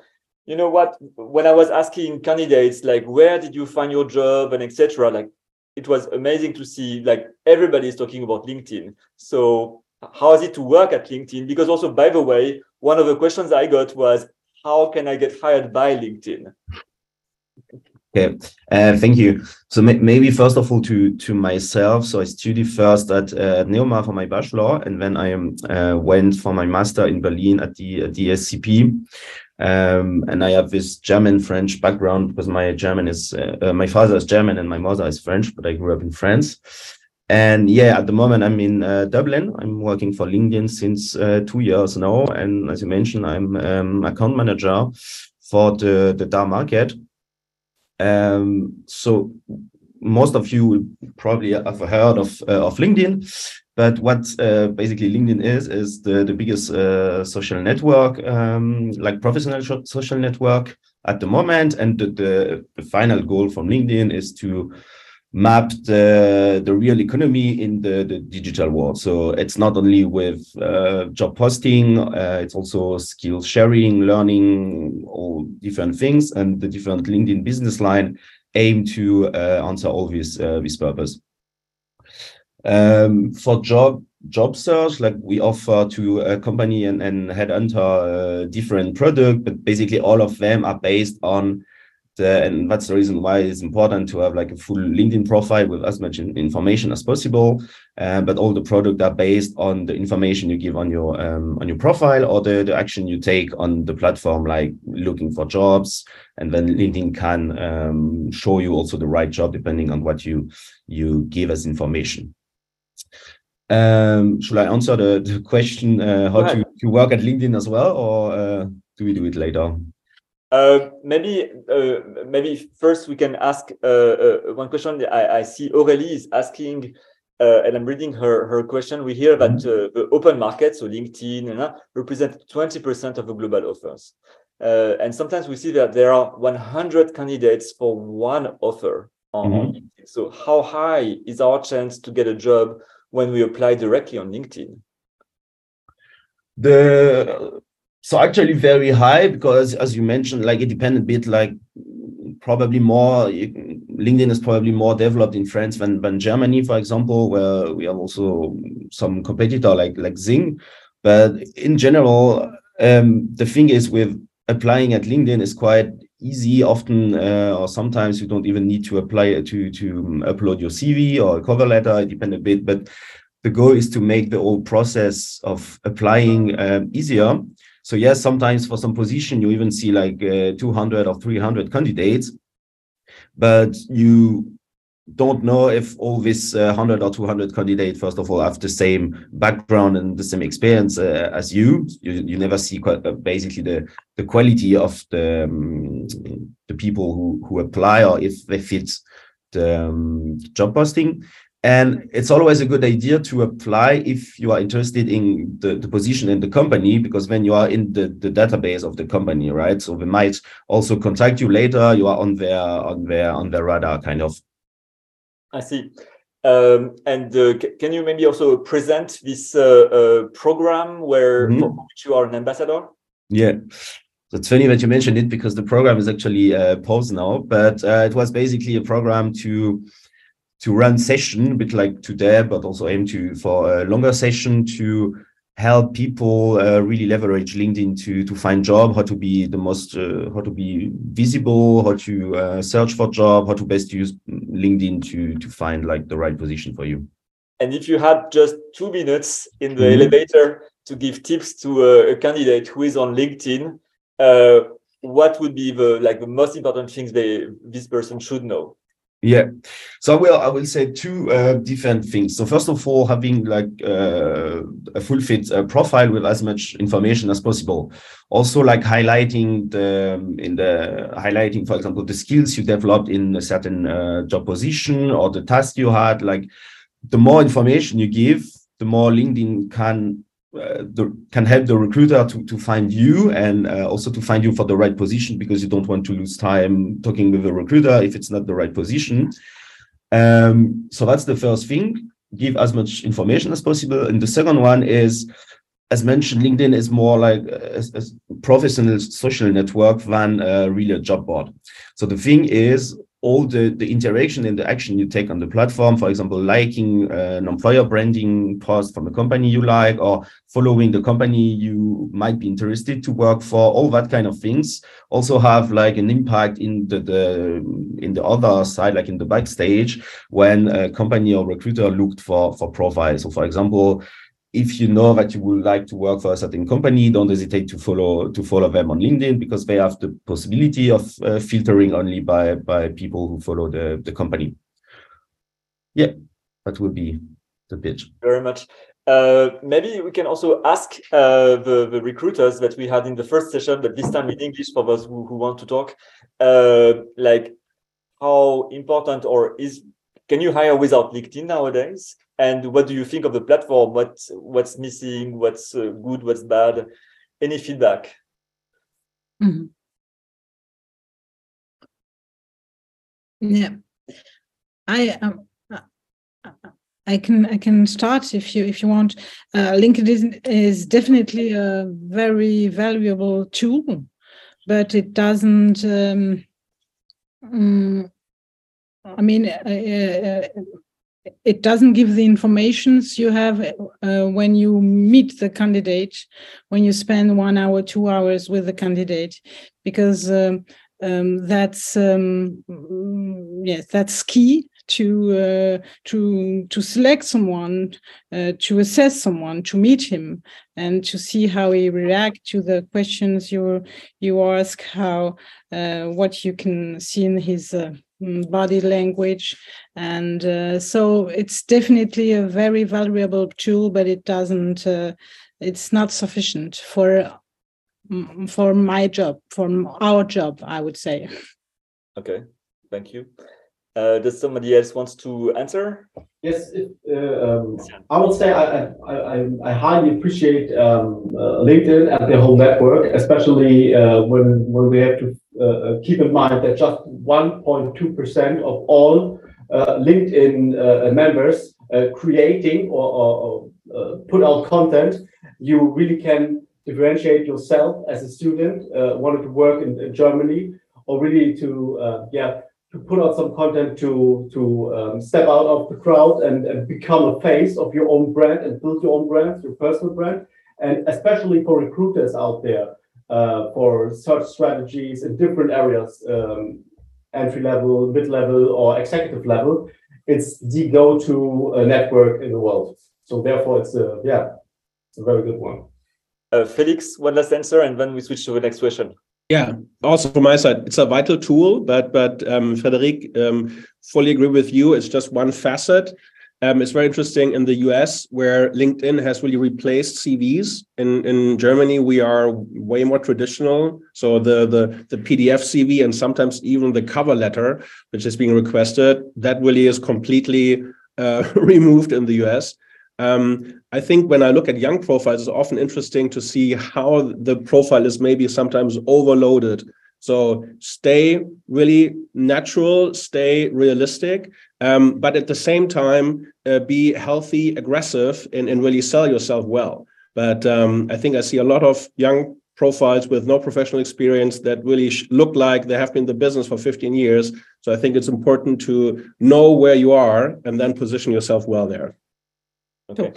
[0.46, 4.54] you know what, when I was asking candidates like where did you find your job
[4.54, 5.30] and etc., like
[5.76, 8.96] it was amazing to see like everybody is talking about LinkedIn.
[9.18, 9.84] So
[10.14, 11.48] how is it to work at LinkedIn?
[11.48, 14.28] Because also, by the way, one of the questions I got was
[14.64, 16.54] how can I get hired by LinkedIn?
[18.18, 18.38] Okay,
[18.72, 19.44] uh, thank you.
[19.68, 22.06] So maybe first of all to to myself.
[22.06, 26.36] So I studied first at uh, Neomar for my bachelor, and then I uh, went
[26.36, 29.06] for my master in Berlin at the at the SCP.
[29.58, 33.88] Um, and I have this German French background because my German is uh, uh, my
[33.88, 36.60] father is German and my mother is French, but I grew up in France.
[37.28, 39.54] And yeah, at the moment I'm in uh, Dublin.
[39.60, 41.14] I'm working for LinkedIn since
[41.52, 44.88] two years now, and as you mentioned, I'm um, account manager
[45.50, 46.94] for the the DAR market.
[48.00, 49.32] Um, so
[50.02, 53.26] most of you probably have heard of uh, of LinkedIn,
[53.76, 59.22] but what uh, basically LinkedIn is is the the biggest uh, social network, um, like
[59.22, 60.78] professional social network
[61.08, 64.74] at the moment, and the, the, the final goal from LinkedIn is to
[65.36, 68.98] map the, the real economy in the, the digital world.
[68.98, 75.44] So it's not only with uh, job posting, uh, it's also skill sharing, learning, all
[75.60, 76.32] different things.
[76.32, 78.18] And the different LinkedIn business line
[78.56, 81.20] aim to uh, answer all these, uh, this purpose.
[82.64, 88.46] Um, for job job search, like we offer to a company and, and headhunter uh,
[88.46, 91.64] different product, but basically all of them are based on
[92.18, 95.68] the, and that's the reason why it's important to have like a full LinkedIn profile
[95.68, 97.62] with as much information as possible.
[97.98, 101.58] Uh, but all the product are based on the information you give on your um,
[101.60, 105.46] on your profile or the, the action you take on the platform, like looking for
[105.46, 106.06] jobs.
[106.38, 110.50] And then LinkedIn can um, show you also the right job depending on what you
[110.88, 112.34] you give as information.
[113.70, 117.68] Um, should I answer the, the question uh, how to, to work at LinkedIn as
[117.68, 118.66] well, or uh,
[118.98, 119.76] do we do it later?
[120.52, 125.04] Uh, maybe uh, maybe first we can ask uh, uh one question.
[125.12, 126.96] I, I, see Aurélie is asking,
[127.40, 129.04] uh, and I'm reading her her question.
[129.04, 130.00] We hear that mm-hmm.
[130.00, 134.14] the open market, so LinkedIn, know, represent 20% of the global offers,
[134.60, 139.60] and sometimes we see that there are 100 candidates for one offer on, mm-hmm.
[139.60, 140.08] on LinkedIn.
[140.08, 142.78] So how high is our chance to get a job
[143.10, 144.78] when we apply directly on LinkedIn?
[146.58, 147.62] The
[148.06, 151.52] so actually very high because as you mentioned like it depends a bit like
[152.40, 153.26] probably more
[154.06, 157.96] linkedin is probably more developed in france than, than germany for example where we have
[157.96, 158.56] also
[158.92, 160.60] some competitor like like Xing
[161.02, 164.12] but in general um, the thing is with
[164.50, 166.62] applying at linkedin is quite easy.
[166.62, 169.88] Often uh, or sometimes you don't even need to apply to to
[170.32, 172.00] upload your cv or cover letter.
[172.02, 172.90] It depends a bit but
[173.44, 177.40] the goal is to make the whole process of applying um, easier
[177.86, 182.32] So yes, sometimes for some position you even see like uh, 200 or 300 candidates,
[183.38, 184.58] but you
[185.14, 188.68] don't know if all these uh, 100 or 200 candidates first of all have the
[188.68, 191.88] same background and the same experience uh, as you.
[192.02, 193.88] you you never see quite, uh, basically the
[194.18, 196.08] the quality of the um,
[196.68, 198.90] the people who who apply or if they fit
[199.52, 201.24] the um, job posting
[201.66, 205.24] and it's always a good idea to apply if you are interested in
[205.64, 208.94] the, the position in the company because when you are in the, the database of
[208.98, 210.36] the company right so they might
[210.68, 212.62] also contact you later you are on their
[212.92, 214.32] on their on their radar kind of
[215.56, 215.92] I see.
[216.44, 221.60] Um, and uh, can you maybe also present this uh, uh, program where mm -hmm.
[221.60, 222.80] for which you are an ambassador?
[223.30, 223.56] Yeah.
[224.30, 227.40] So it's funny that you mentioned it because the program is actually uh, paused now,
[227.58, 229.82] but uh, it was basically a program to
[230.66, 234.66] to run session, a bit like today, but also aim to for a longer session
[234.66, 235.16] to
[235.58, 239.96] help people uh, really leverage LinkedIn to to find job, how to be the most,
[239.96, 244.14] uh, how to be visible, how to uh, search for job, how to best use
[244.28, 247.08] LinkedIn to to find like the right position for you.
[247.60, 250.02] And if you had just two minutes in the mm -hmm.
[250.02, 250.46] elevator
[250.88, 253.62] to give tips to a, a, candidate who is on LinkedIn,
[254.28, 254.60] uh,
[255.02, 257.30] what would be the like the most important things they
[257.74, 258.76] this person should know?
[259.26, 259.46] Yeah,
[260.02, 262.38] so I will I will say two uh, different things.
[262.38, 264.62] So first of all, having like uh,
[264.94, 267.92] a full fit uh, profile with as much information as possible.
[268.30, 273.42] Also, like highlighting the in the highlighting, for example, the skills you developed in a
[273.42, 276.22] certain uh, job position or the task you had.
[276.22, 276.48] Like
[277.10, 278.46] the more information you give,
[278.78, 280.25] the more LinkedIn can
[280.56, 284.54] the, can help the recruiter to, to find you and uh, also to find you
[284.54, 288.02] for the right position because you don't want to lose time talking with the recruiter
[288.02, 289.32] if it's not the right position.
[290.12, 292.10] Um, so that's the first thing.
[292.36, 294.08] Give as much information as possible.
[294.08, 295.30] And the second one is,
[295.92, 298.02] as mentioned, LinkedIn is more like a, a
[298.42, 301.54] professional social network than uh, really a job board.
[301.96, 305.48] So the thing is, all the, the interaction and the action you take on the
[305.48, 310.24] platform, for example, liking uh, an employer branding post from a company you like, or
[310.54, 314.84] following the company you might be interested to work for, all that kind of things
[315.10, 317.26] also have like an impact in the, the
[317.98, 322.56] in the other side, like in the backstage, when a company or recruiter looked for
[322.58, 323.24] for profiles.
[323.24, 324.04] So for example,
[324.56, 327.68] if you know that you would like to work for a certain company, don't hesitate
[327.70, 331.94] to follow to follow them on LinkedIn because they have the possibility of uh, filtering
[331.94, 334.56] only by by people who follow the the company.
[335.94, 336.14] Yeah,
[336.66, 337.20] that would be
[337.70, 338.12] the pitch.
[338.22, 338.68] Very much.
[339.08, 343.24] Uh, maybe we can also ask uh, the, the recruiters that we had in the
[343.24, 345.96] first session, but this time in English for those who, who want to talk,
[346.40, 347.54] uh, like
[348.20, 349.84] how important or is
[350.28, 352.16] can you hire without LinkedIn nowadays?
[352.38, 356.44] And what do you think of the platform what what's missing what's uh, good what's
[356.44, 356.88] bad
[357.42, 358.16] any feedback
[359.42, 359.70] mm -hmm.
[363.40, 363.74] yeah
[364.88, 365.48] i um,
[367.08, 369.16] I can I can start if you if you want.
[369.54, 374.06] Uh, LinkedIn is definitely a very valuable tool,
[374.66, 375.84] but it doesn't.
[375.86, 376.46] Um,
[377.44, 378.12] um,
[379.06, 380.48] I mean, uh, uh,
[381.44, 386.26] it doesn't give the informations you have uh, when you meet the candidate,
[386.70, 389.42] when you spend one hour, two hours with the candidate,
[389.84, 390.66] because um,
[391.02, 392.64] um, that's um,
[393.64, 397.94] yes, that's key to uh, to to select someone,
[398.32, 400.44] uh, to assess someone, to meet him,
[400.76, 403.84] and to see how he react to the questions you
[404.20, 405.36] you ask, how
[405.72, 408.15] uh, what you can see in his uh, Mm,
[408.50, 409.56] body language.
[409.96, 415.14] And uh, so it's definitely a very valuable tool but it doesn't uh,
[415.60, 417.40] it's not sufficient for
[418.12, 419.68] mm, for my job for
[420.02, 421.30] our job i would say.
[422.18, 422.44] Okay
[422.92, 423.26] thank you.
[423.96, 426.10] Uh, does somebody else wants to answer?
[426.42, 426.72] Yes
[427.10, 427.78] uh, um,
[428.10, 428.66] i would say I,
[429.14, 429.16] I,
[429.70, 435.00] I, highly appreciate um, uh, linkedin and the whole network especially uh, when when we
[435.00, 435.28] have to
[435.60, 439.40] uh, uh, keep in mind that just 1.2% of all
[439.72, 441.74] uh, LinkedIn members
[442.16, 445.16] creating or, or, or put out content,
[445.60, 450.74] you really can differentiate yourself as a student uh, wanted to work in, in Germany
[451.08, 452.62] or really to uh, yeah
[452.92, 456.88] to put out some content to to um, step out of the crowd and, and
[456.88, 460.46] become a face of your own brand and build your own brand, your personal brand,
[460.80, 462.96] and especially for recruiters out there
[463.30, 466.84] uh, for search strategies in different areas, um,
[467.34, 469.90] entry level, mid level, or executive level.
[470.28, 472.98] It's the go-to uh, network in the world.
[473.26, 474.50] So therefore, it's a yeah,
[475.10, 475.86] it's a very good one.
[476.52, 479.14] Uh, Felix, one last answer, and then we switch to the next question.
[479.50, 479.74] Yeah,
[480.04, 484.48] also from my side, it's a vital tool, but but um, Frederic, um, fully agree
[484.48, 484.94] with you.
[484.94, 486.18] It's just one facet.
[486.66, 490.84] Um, it's very interesting in the US where LinkedIn has really replaced CVs.
[490.98, 492.52] In in Germany, we are
[492.92, 494.00] way more traditional.
[494.14, 498.56] So the the the PDF CV and sometimes even the cover letter, which is being
[498.56, 500.84] requested, that really is completely
[501.20, 502.76] uh, removed in the US.
[503.20, 507.34] Um, I think when I look at young profiles, it's often interesting to see how
[507.48, 509.84] the profile is maybe sometimes overloaded.
[510.20, 514.52] So stay really natural, stay realistic,
[514.82, 519.66] um, but at the same time, uh, be healthy, aggressive, and, and really sell yourself
[519.66, 520.08] well.
[520.34, 524.60] But um, I think I see a lot of young profiles with no professional experience
[524.60, 527.54] that really look like they have been in the business for 15 years.
[527.82, 531.88] So I think it's important to know where you are and then position yourself well
[531.88, 532.18] there.
[533.10, 533.34] Okay.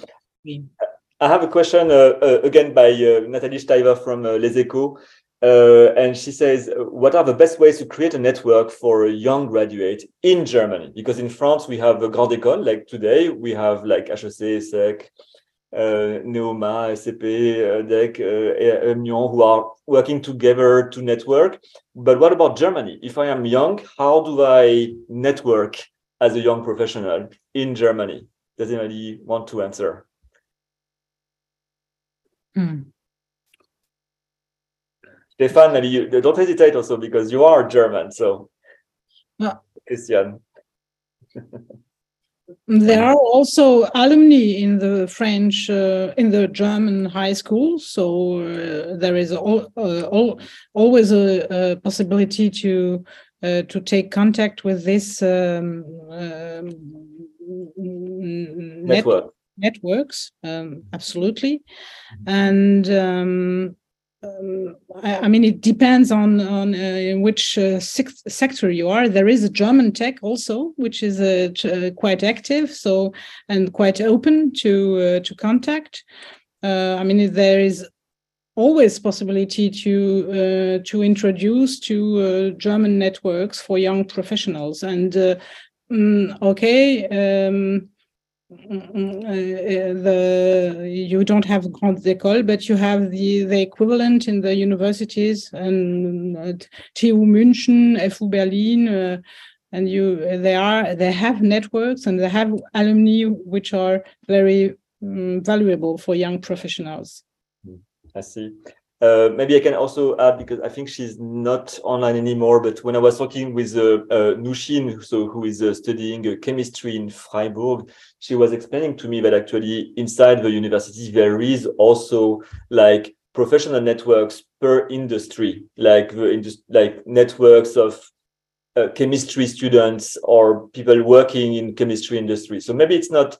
[1.20, 4.98] I have a question uh, uh, again by uh, Nathalie Steiver from uh, Les Echos.
[5.40, 9.10] Uh, and she says, What are the best ways to create a network for a
[9.10, 10.92] young graduate in Germany?
[10.94, 15.10] Because in France, we have a Grande École, like today, we have like HEC, SEC,
[15.72, 17.22] uh, Neoma, SCP,
[17.62, 21.60] uh, DEC, uh, Emion, who are working together to network.
[21.94, 22.98] But what about Germany?
[23.02, 25.76] If I am young, how do I network
[26.20, 28.26] as a young professional in Germany?
[28.56, 30.06] Does anybody want to answer?
[32.56, 32.80] Hmm.
[35.38, 38.10] Stefan, you don't hesitate also because you are German.
[38.10, 38.50] So,
[39.38, 39.54] yeah.
[39.86, 40.40] Christian.
[42.66, 47.78] there are also alumni in the French, uh, in the German high school.
[47.78, 50.40] So uh, there is all, uh, all,
[50.74, 53.04] always a, a, possibility to
[53.40, 56.68] uh, to take contact with this um, um,
[57.76, 61.62] network networks um, absolutely
[62.26, 62.88] and
[64.22, 69.08] um, I, I, mean it depends on on uh, in which uh, sector you are.
[69.08, 73.12] There is a german tech also which is uh, uh quite active so
[73.48, 76.04] and quite open to uh, to contact.
[76.64, 77.86] Uh, i mean there is
[78.56, 84.82] always possibility to to introduce to german networks for young professionals.
[84.82, 85.12] And
[85.92, 87.06] mm, okay
[87.46, 87.88] um,
[88.50, 90.14] the
[90.90, 96.36] you don't have Grande École, but you have the the equivalent in the universities and
[96.36, 96.52] uh,
[96.94, 99.18] TU München, FU Berlin, uh,
[99.72, 105.42] and you they are they have networks and they have alumni which are very um,
[105.44, 107.24] valuable for young professionals.
[108.14, 108.52] I see.
[109.00, 112.60] Uh, maybe I can also add because I think she's not online anymore.
[112.60, 116.34] But when I was talking with uh, uh, Nushin, so who is uh, studying uh,
[116.42, 121.66] chemistry in Freiburg, she was explaining to me that actually inside the university there is
[121.78, 128.00] also like professional networks per industry, like the indus- like networks of
[128.94, 132.60] chemistry students or people working in chemistry industry.
[132.60, 133.36] So maybe it's not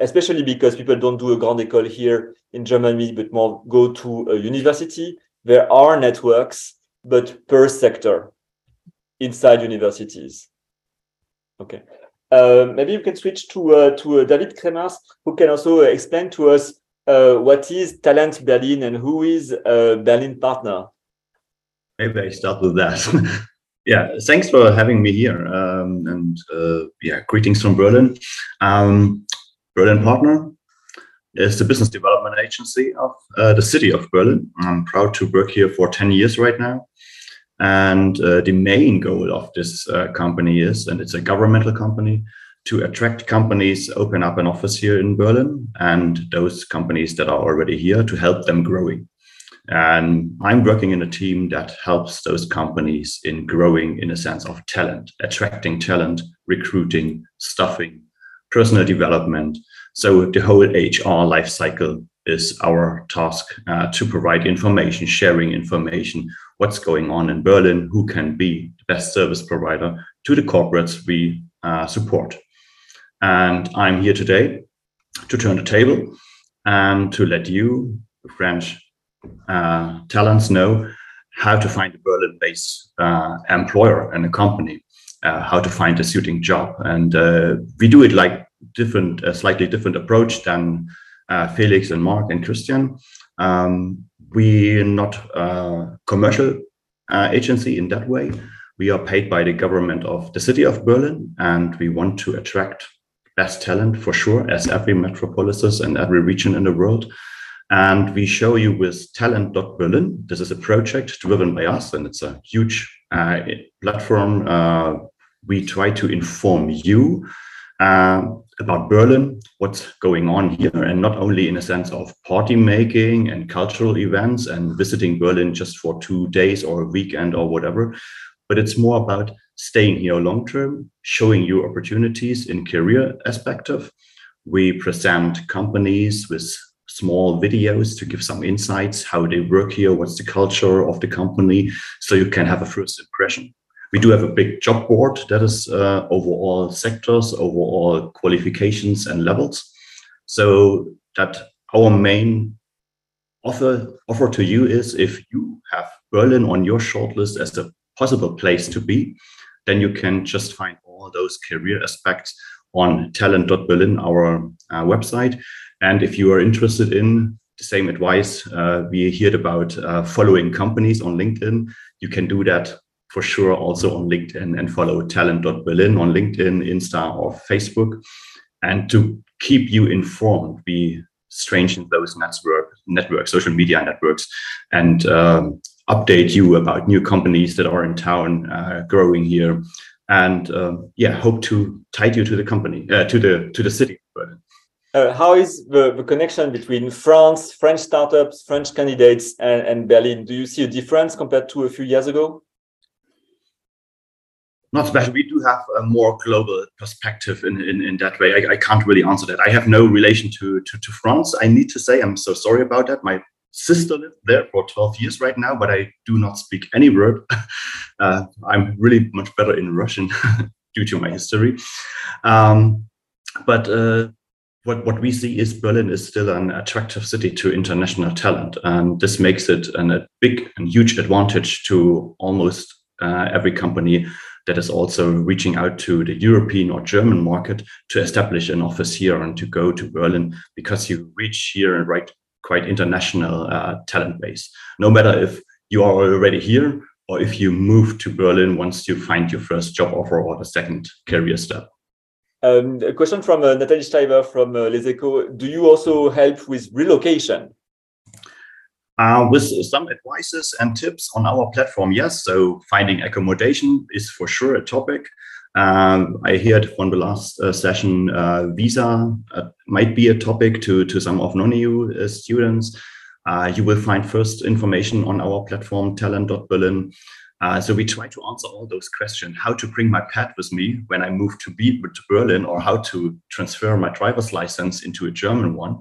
[0.00, 4.28] especially because people don't do a grande école here in Germany, but more go to
[4.30, 5.18] a university.
[5.44, 8.32] There are networks, but per sector
[9.18, 10.48] inside universities.
[11.60, 11.82] Okay.
[12.30, 14.94] Uh, maybe you can switch to uh, to uh, David Kremers,
[15.24, 16.72] who can also explain to us
[17.06, 20.86] uh, what is Talent Berlin and who is Berlin partner.
[21.98, 22.98] Maybe I start with that.
[23.84, 25.46] yeah, thanks for having me here.
[25.46, 28.16] Um, and uh, yeah, greetings from Berlin.
[28.60, 29.26] Um,
[29.74, 30.50] Berlin Partner
[31.34, 34.50] is the business development agency of uh, the city of Berlin.
[34.58, 36.86] I'm proud to work here for 10 years right now.
[37.58, 42.24] And uh, the main goal of this uh, company is, and it's a governmental company,
[42.66, 47.38] to attract companies, open up an office here in Berlin, and those companies that are
[47.38, 49.08] already here to help them growing.
[49.68, 54.44] And I'm working in a team that helps those companies in growing in a sense
[54.44, 58.02] of talent, attracting talent, recruiting, stuffing,
[58.52, 59.58] personal development.
[59.94, 66.28] So the whole HR life cycle is our task uh, to provide information, sharing information,
[66.58, 71.04] what's going on in Berlin, who can be the best service provider to the corporates
[71.06, 72.36] we uh, support.
[73.20, 74.62] And I'm here today
[75.28, 76.16] to turn the table
[76.64, 77.98] and to let you,
[78.36, 78.78] French
[79.48, 80.88] uh, talents, know
[81.34, 84.84] how to find a Berlin-based uh, employer and a company
[85.22, 86.74] uh, how to find a suiting job.
[86.80, 90.88] And uh, we do it like different, a slightly different approach than
[91.28, 92.98] uh, Felix and Mark and Christian.
[93.38, 96.60] Um, we're not a commercial
[97.10, 98.32] uh, agency in that way.
[98.78, 102.34] We are paid by the government of the city of Berlin, and we want to
[102.36, 102.88] attract
[103.36, 107.12] best talent for sure, as every metropolis and every region in the world.
[107.70, 110.24] And we show you with talent.berlin.
[110.26, 113.40] This is a project driven by us, and it's a huge uh,
[113.82, 114.46] platform.
[114.48, 114.94] Uh,
[115.46, 117.26] we try to inform you
[117.80, 118.22] uh,
[118.60, 123.28] about Berlin, what's going on here, and not only in a sense of party making
[123.28, 127.94] and cultural events and visiting Berlin just for two days or a weekend or whatever,
[128.48, 133.90] but it's more about staying here long term, showing you opportunities in career perspective.
[134.44, 136.54] We present companies with
[136.88, 141.08] small videos to give some insights how they work here, what's the culture of the
[141.08, 141.70] company,
[142.00, 143.54] so you can have a first impression.
[143.92, 148.10] We do have a big job board that is uh, over all sectors, over all
[148.10, 149.70] qualifications and levels,
[150.26, 151.36] so that
[151.74, 152.58] our main
[153.44, 158.34] offer offer to you is if you have Berlin on your shortlist as a possible
[158.34, 159.16] place to be,
[159.66, 162.34] then you can just find all those career aspects
[162.74, 165.38] on talent.berlin, our uh, website.
[165.82, 170.52] And if you are interested in the same advice uh, we heard about uh, following
[170.52, 171.70] companies on LinkedIn,
[172.00, 172.74] you can do that
[173.12, 178.02] for sure also on LinkedIn and follow talent.berlin on LinkedIn, Insta, or Facebook.
[178.62, 184.26] And to keep you informed, we strengthen those network, network social media networks,
[184.72, 185.60] and um,
[185.90, 189.62] update you about new companies that are in town uh, growing here.
[190.08, 193.70] And um, yeah hope to tie you to the company uh, to the to the
[193.70, 193.98] city
[194.94, 200.26] uh, how is the, the connection between france french startups french candidates and, and berlin?
[200.26, 202.41] Do you see a difference compared to a few years ago
[204.72, 205.12] not especially.
[205.12, 208.34] We do have a more global perspective in, in, in that way.
[208.34, 209.40] I, I can't really answer that.
[209.46, 211.34] I have no relation to, to, to France.
[211.40, 213.04] I need to say I'm so sorry about that.
[213.04, 216.90] My sister lived there for 12 years right now, but I do not speak any
[216.90, 217.22] word.
[218.00, 220.10] Uh, I'm really much better in Russian
[220.74, 221.56] due to my history.
[222.24, 222.86] Um,
[223.46, 224.08] but uh,
[224.64, 228.56] what, what we see is Berlin is still an attractive city to international talent.
[228.64, 234.06] And this makes it an, a big and huge advantage to almost uh, every company
[234.46, 238.94] that is also reaching out to the European or German market to establish an office
[238.94, 242.10] here and to go to Berlin because you reach here and right
[242.42, 244.50] quite international uh, talent base.
[244.78, 245.40] No matter if
[245.70, 249.74] you are already here or if you move to Berlin once you find your first
[249.74, 251.68] job offer or the second career step.
[252.42, 255.36] Um, a question from uh, Nathalie Steiber from uh, Les Echos.
[255.36, 257.54] Do you also help with relocation?
[258.98, 262.24] Uh, with some advices and tips on our platform, yes.
[262.24, 265.08] So finding accommodation is for sure a topic.
[265.54, 270.62] Um, I heard from the last uh, session, uh, visa uh, might be a topic
[270.62, 272.78] to, to some of non-EU uh, students.
[273.26, 276.92] Uh, you will find first information on our platform, talent.berlin.
[277.40, 280.52] Uh, so we try to answer all those questions, how to bring my pet with
[280.52, 284.84] me when I move to, be, to Berlin or how to transfer my driver's license
[284.84, 285.80] into a German one.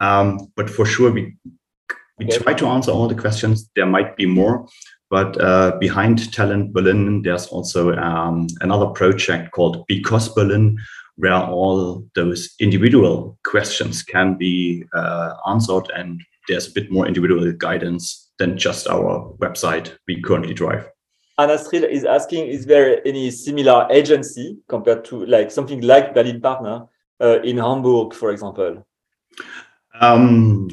[0.00, 1.36] Um, but for sure, we,
[2.18, 3.70] we try to answer all the questions.
[3.74, 4.66] There might be more.
[5.10, 10.78] But uh, behind Talent Berlin, there's also um, another project called Because Berlin,
[11.16, 17.52] where all those individual questions can be uh, answered, and there's a bit more individual
[17.52, 20.88] guidance than just our website we currently drive.
[21.38, 26.86] Anastril is asking, is there any similar agency compared to like something like Berlin Partner
[27.20, 28.86] uh, in Hamburg, for example?
[30.00, 30.68] Um,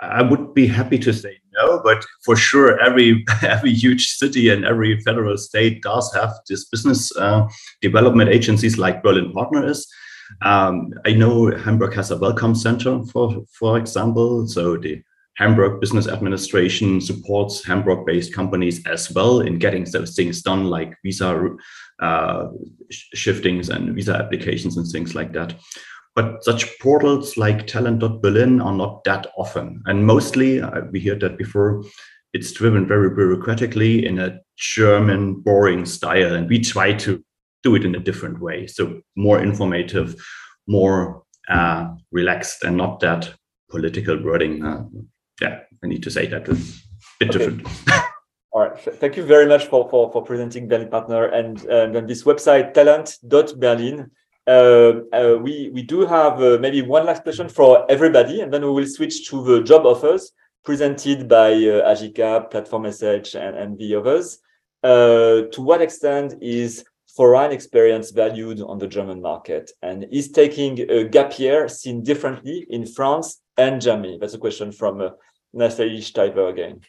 [0.00, 4.64] I would be happy to say no, but for sure, every every huge city and
[4.64, 7.46] every federal state does have this business uh,
[7.80, 9.86] development agencies like Berlin Partner is.
[10.42, 14.46] Um, I know Hamburg has a welcome center, for for example.
[14.46, 15.02] So the
[15.38, 21.56] Hamburg Business Administration supports Hamburg-based companies as well in getting those things done, like visa
[22.00, 22.48] uh,
[22.90, 25.54] shiftings and visa applications and things like that.
[26.18, 29.80] But such portals like talent.berlin are not that often.
[29.86, 31.84] And mostly, uh, we heard that before,
[32.32, 36.34] it's driven very bureaucratically in a German, boring style.
[36.34, 37.24] And we try to
[37.62, 38.66] do it in a different way.
[38.66, 40.16] So more informative,
[40.66, 43.32] more uh, relaxed, and not that
[43.70, 44.64] political wording.
[44.64, 44.86] Uh,
[45.40, 46.54] yeah, I need to say that a
[47.20, 47.38] bit okay.
[47.38, 47.68] different.
[48.50, 48.76] All right.
[48.76, 54.10] Thank you very much for, for, for presenting Berlin Partner and, and this website, talent.berlin.
[54.48, 58.62] Uh, uh, we, we do have uh, maybe one last question for everybody, and then
[58.62, 60.32] we will switch to the job offers
[60.64, 64.38] presented by uh, Platform SH, and, and the others.
[64.82, 66.84] To what extent is
[67.14, 69.70] foreign experience valued on the German market?
[69.82, 74.18] And is taking a gap year seen differently in France and Germany?
[74.20, 75.10] That's a question from uh,
[75.52, 76.80] Nathalie Steiber again.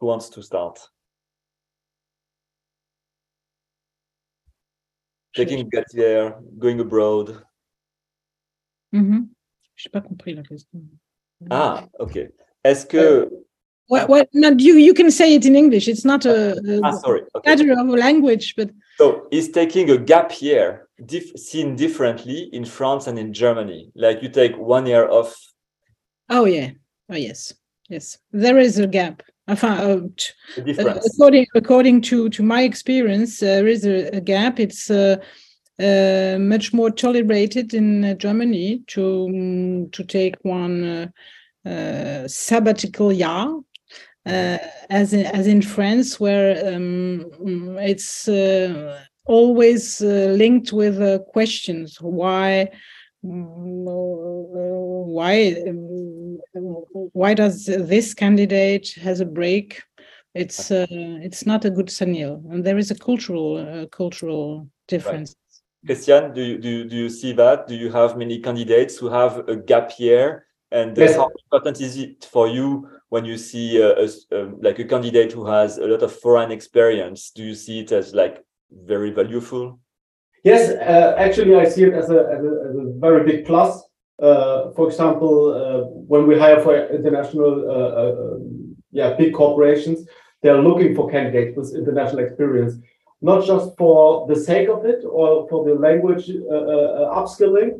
[0.00, 0.80] Who wants to start?
[5.34, 7.42] Taking gap year, going abroad.
[8.94, 9.24] Mm-hmm.
[9.76, 10.80] Je n'ai pas compris la question.
[11.50, 12.18] Ah, ok.
[12.64, 13.30] Est-ce que
[13.88, 15.88] well, well no, you you can say it in English.
[15.88, 17.22] It's not a, a ah, sorry.
[17.34, 17.50] Okay.
[17.50, 20.88] matter of language, but so he's taking a gap year,
[21.36, 23.90] seen differently in France and in Germany.
[23.94, 25.34] Like you take one year off.
[26.28, 26.70] Oh yeah.
[27.08, 27.54] Oh yes.
[27.88, 28.18] Yes.
[28.32, 29.22] There is a gap.
[29.48, 30.00] Enfin, uh,
[30.56, 31.06] A difference.
[31.06, 34.60] according according to to my experience, there is a, a gap.
[34.60, 35.16] It's uh,
[35.80, 41.06] uh, much more tolerated in uh, Germany to um, to take one uh,
[41.68, 43.60] uh, sabbatical year,
[44.26, 44.58] uh,
[44.90, 47.24] as in, as in France, where um,
[47.78, 51.98] it's uh, always uh, linked with uh, questions.
[52.00, 52.68] Why?
[55.18, 55.54] Why?
[57.12, 59.82] Why does this candidate has a break?
[60.34, 65.34] It's uh, it's not a good signal, and there is a cultural uh, cultural difference.
[65.86, 67.66] Christian, do you, do, you- do you see that?
[67.66, 70.44] Do you have many candidates who have a gap year?
[70.70, 71.16] And Yes.
[71.16, 74.84] how important is it for you when you see uh, a s- um, like a
[74.84, 77.30] candidate who has a lot of foreign experience?
[77.30, 79.80] Do you see it as like very valuable?
[80.48, 83.82] Yes, uh, actually, I see it as a, as a, as a very big plus.
[84.18, 85.80] Uh, for example, uh,
[86.12, 89.98] when we hire for international, uh, uh, um, yeah, big corporations,
[90.40, 92.72] they are looking for candidates with international experience,
[93.20, 97.70] not just for the sake of it or for the language uh, upskilling,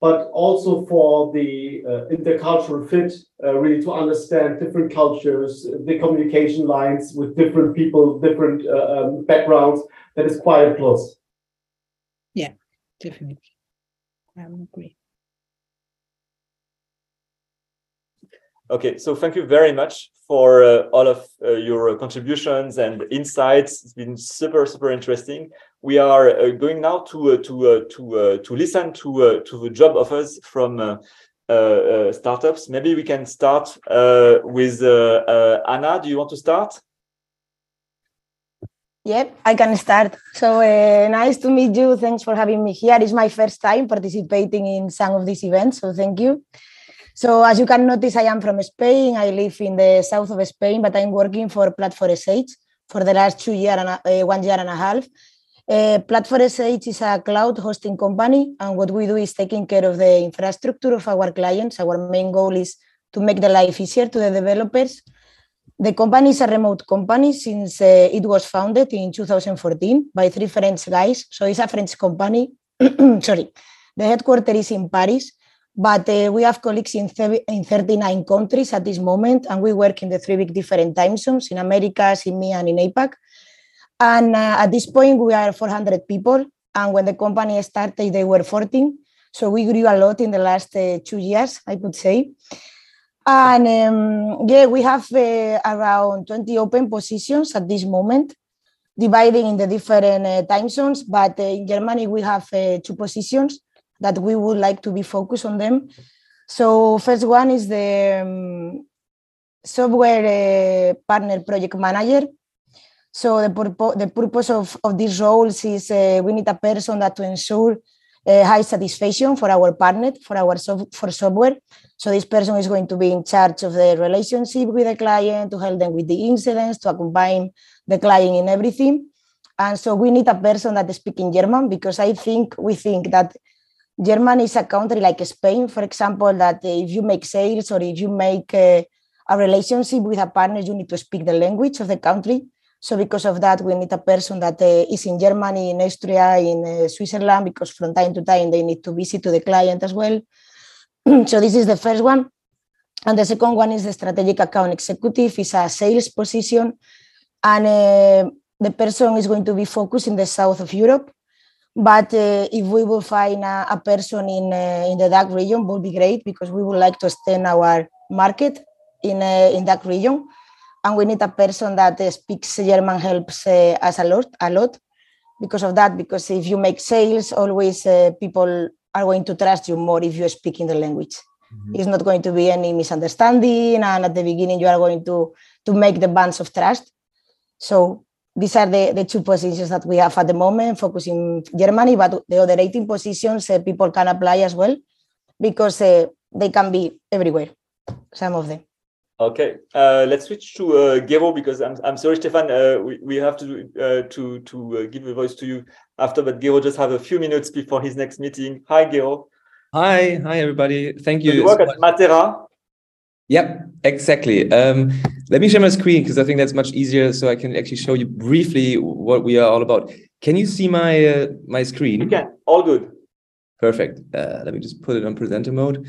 [0.00, 7.36] but also for the intercultural fit, really to understand different cultures, the communication lines with
[7.36, 9.82] different people, different um, backgrounds.
[10.16, 11.13] That is quite a plus.
[13.04, 13.52] Definitely.
[14.38, 14.96] I agree.
[18.70, 23.84] Okay, so thank you very much for uh, all of uh, your contributions and insights.
[23.84, 25.50] It's been super, super interesting.
[25.82, 29.58] We are uh, going now to uh, to uh, to uh, to listen to to
[29.58, 30.98] the job offers from
[31.46, 32.70] startups.
[32.70, 33.76] Maybe we can start
[34.44, 36.00] with Anna.
[36.02, 36.80] Do you want to start?
[39.06, 40.16] Yep, I can start.
[40.32, 41.94] So uh, nice to meet you.
[41.94, 42.96] Thanks for having me here.
[42.98, 46.42] It's my first time participating in some of these events, so thank you.
[47.14, 49.14] So as you can notice, I am from Spain.
[49.14, 52.56] I live in the south of Spain, but I'm working for Platform SH
[52.88, 55.06] for the last two year and a, uh, one year and a half.
[55.68, 59.84] Uh, Platform SH is a cloud hosting company, and what we do is taking care
[59.84, 61.78] of the infrastructure of our clients.
[61.78, 62.76] Our main goal is
[63.12, 65.02] to make the life easier to the developers
[65.78, 70.46] the company is a remote company since uh, it was founded in 2014 by three
[70.46, 71.26] French guys.
[71.30, 72.52] So it's a French company.
[73.20, 73.50] Sorry.
[73.96, 75.32] The headquarters is in Paris,
[75.76, 77.08] but uh, we have colleagues in,
[77.48, 81.16] in 39 countries at this moment, and we work in the three big different time
[81.16, 83.12] zones in Americas, in MEA, and in APAC.
[84.00, 86.44] And uh, at this point, we are 400 people.
[86.74, 88.98] And when the company started, they were 14.
[89.32, 92.32] So we grew a lot in the last uh, two years, I could say.
[93.26, 98.34] And um, yeah, we have uh, around 20 open positions at this moment,
[98.98, 101.02] dividing in the different uh, time zones.
[101.02, 103.60] But uh, in Germany, we have uh, two positions
[104.00, 105.88] that we would like to be focused on them.
[106.46, 108.86] So first one is the um,
[109.64, 112.28] software uh, partner project manager.
[113.10, 116.98] So the, purpo- the purpose of, of these roles is uh, we need a person
[116.98, 117.78] that to ensure
[118.26, 121.56] high satisfaction for our partner, for our sof- for software.
[121.96, 125.50] So this person is going to be in charge of the relationship with the client,
[125.50, 127.52] to help them with the incidents, to accompany
[127.86, 129.08] the client in everything.
[129.58, 133.10] And so we need a person that speaks in German because I think we think
[133.10, 133.36] that
[134.02, 138.00] Germany is a country like Spain, for example, that if you make sales or if
[138.00, 138.82] you make uh,
[139.28, 142.46] a relationship with a partner, you need to speak the language of the country.
[142.84, 146.36] So because of that, we need a person that uh, is in Germany, in Austria,
[146.36, 149.82] in uh, Switzerland, because from time to time they need to visit to the client
[149.82, 150.20] as well.
[151.26, 152.28] so this is the first one.
[153.06, 155.38] And the second one is the strategic account executive.
[155.38, 156.74] It's a sales position.
[157.42, 158.30] And uh,
[158.60, 161.10] the person is going to be focused in the south of Europe.
[161.74, 165.66] But uh, if we will find a, a person in, uh, in the DAC region,
[165.66, 168.58] would be great because we would like to extend our market
[169.02, 170.28] in, uh, in that region
[170.84, 174.78] and we need a person that speaks German helps uh, us a lot, a lot
[175.40, 175.96] because of that.
[175.96, 180.14] Because if you make sales, always uh, people are going to trust you more if
[180.14, 181.16] you speak in the language.
[181.72, 185.34] It's not going to be any misunderstanding, and at the beginning you are going to
[185.64, 186.90] to make the bonds of trust.
[187.58, 188.04] So
[188.34, 192.24] these are the, the two positions that we have at the moment, focusing Germany, but
[192.28, 194.76] the other 18 positions uh, people can apply as well
[195.40, 197.50] because uh, they can be everywhere,
[198.12, 198.64] some of them.
[199.20, 202.50] Okay, uh, let's switch to uh, Gero because I'm I'm sorry, Stefan.
[202.50, 205.64] Uh, we we have to uh, to to uh, give a voice to you
[205.98, 208.64] after, but Gero just have a few minutes before his next meeting.
[208.66, 209.28] Hi, Gero.
[209.72, 210.94] Hi, hi everybody.
[210.94, 211.30] Thank you.
[211.30, 212.46] So you work at Matera.
[213.28, 214.50] Yep, exactly.
[214.52, 214.90] Um,
[215.30, 217.76] let me share my screen because I think that's much easier, so I can actually
[217.76, 219.92] show you briefly what we are all about.
[220.22, 222.00] Can you see my uh, my screen?
[222.00, 222.32] You can.
[222.46, 222.93] All good.
[223.64, 224.14] Perfect.
[224.14, 225.88] Uh, let me just put it on presenter mode.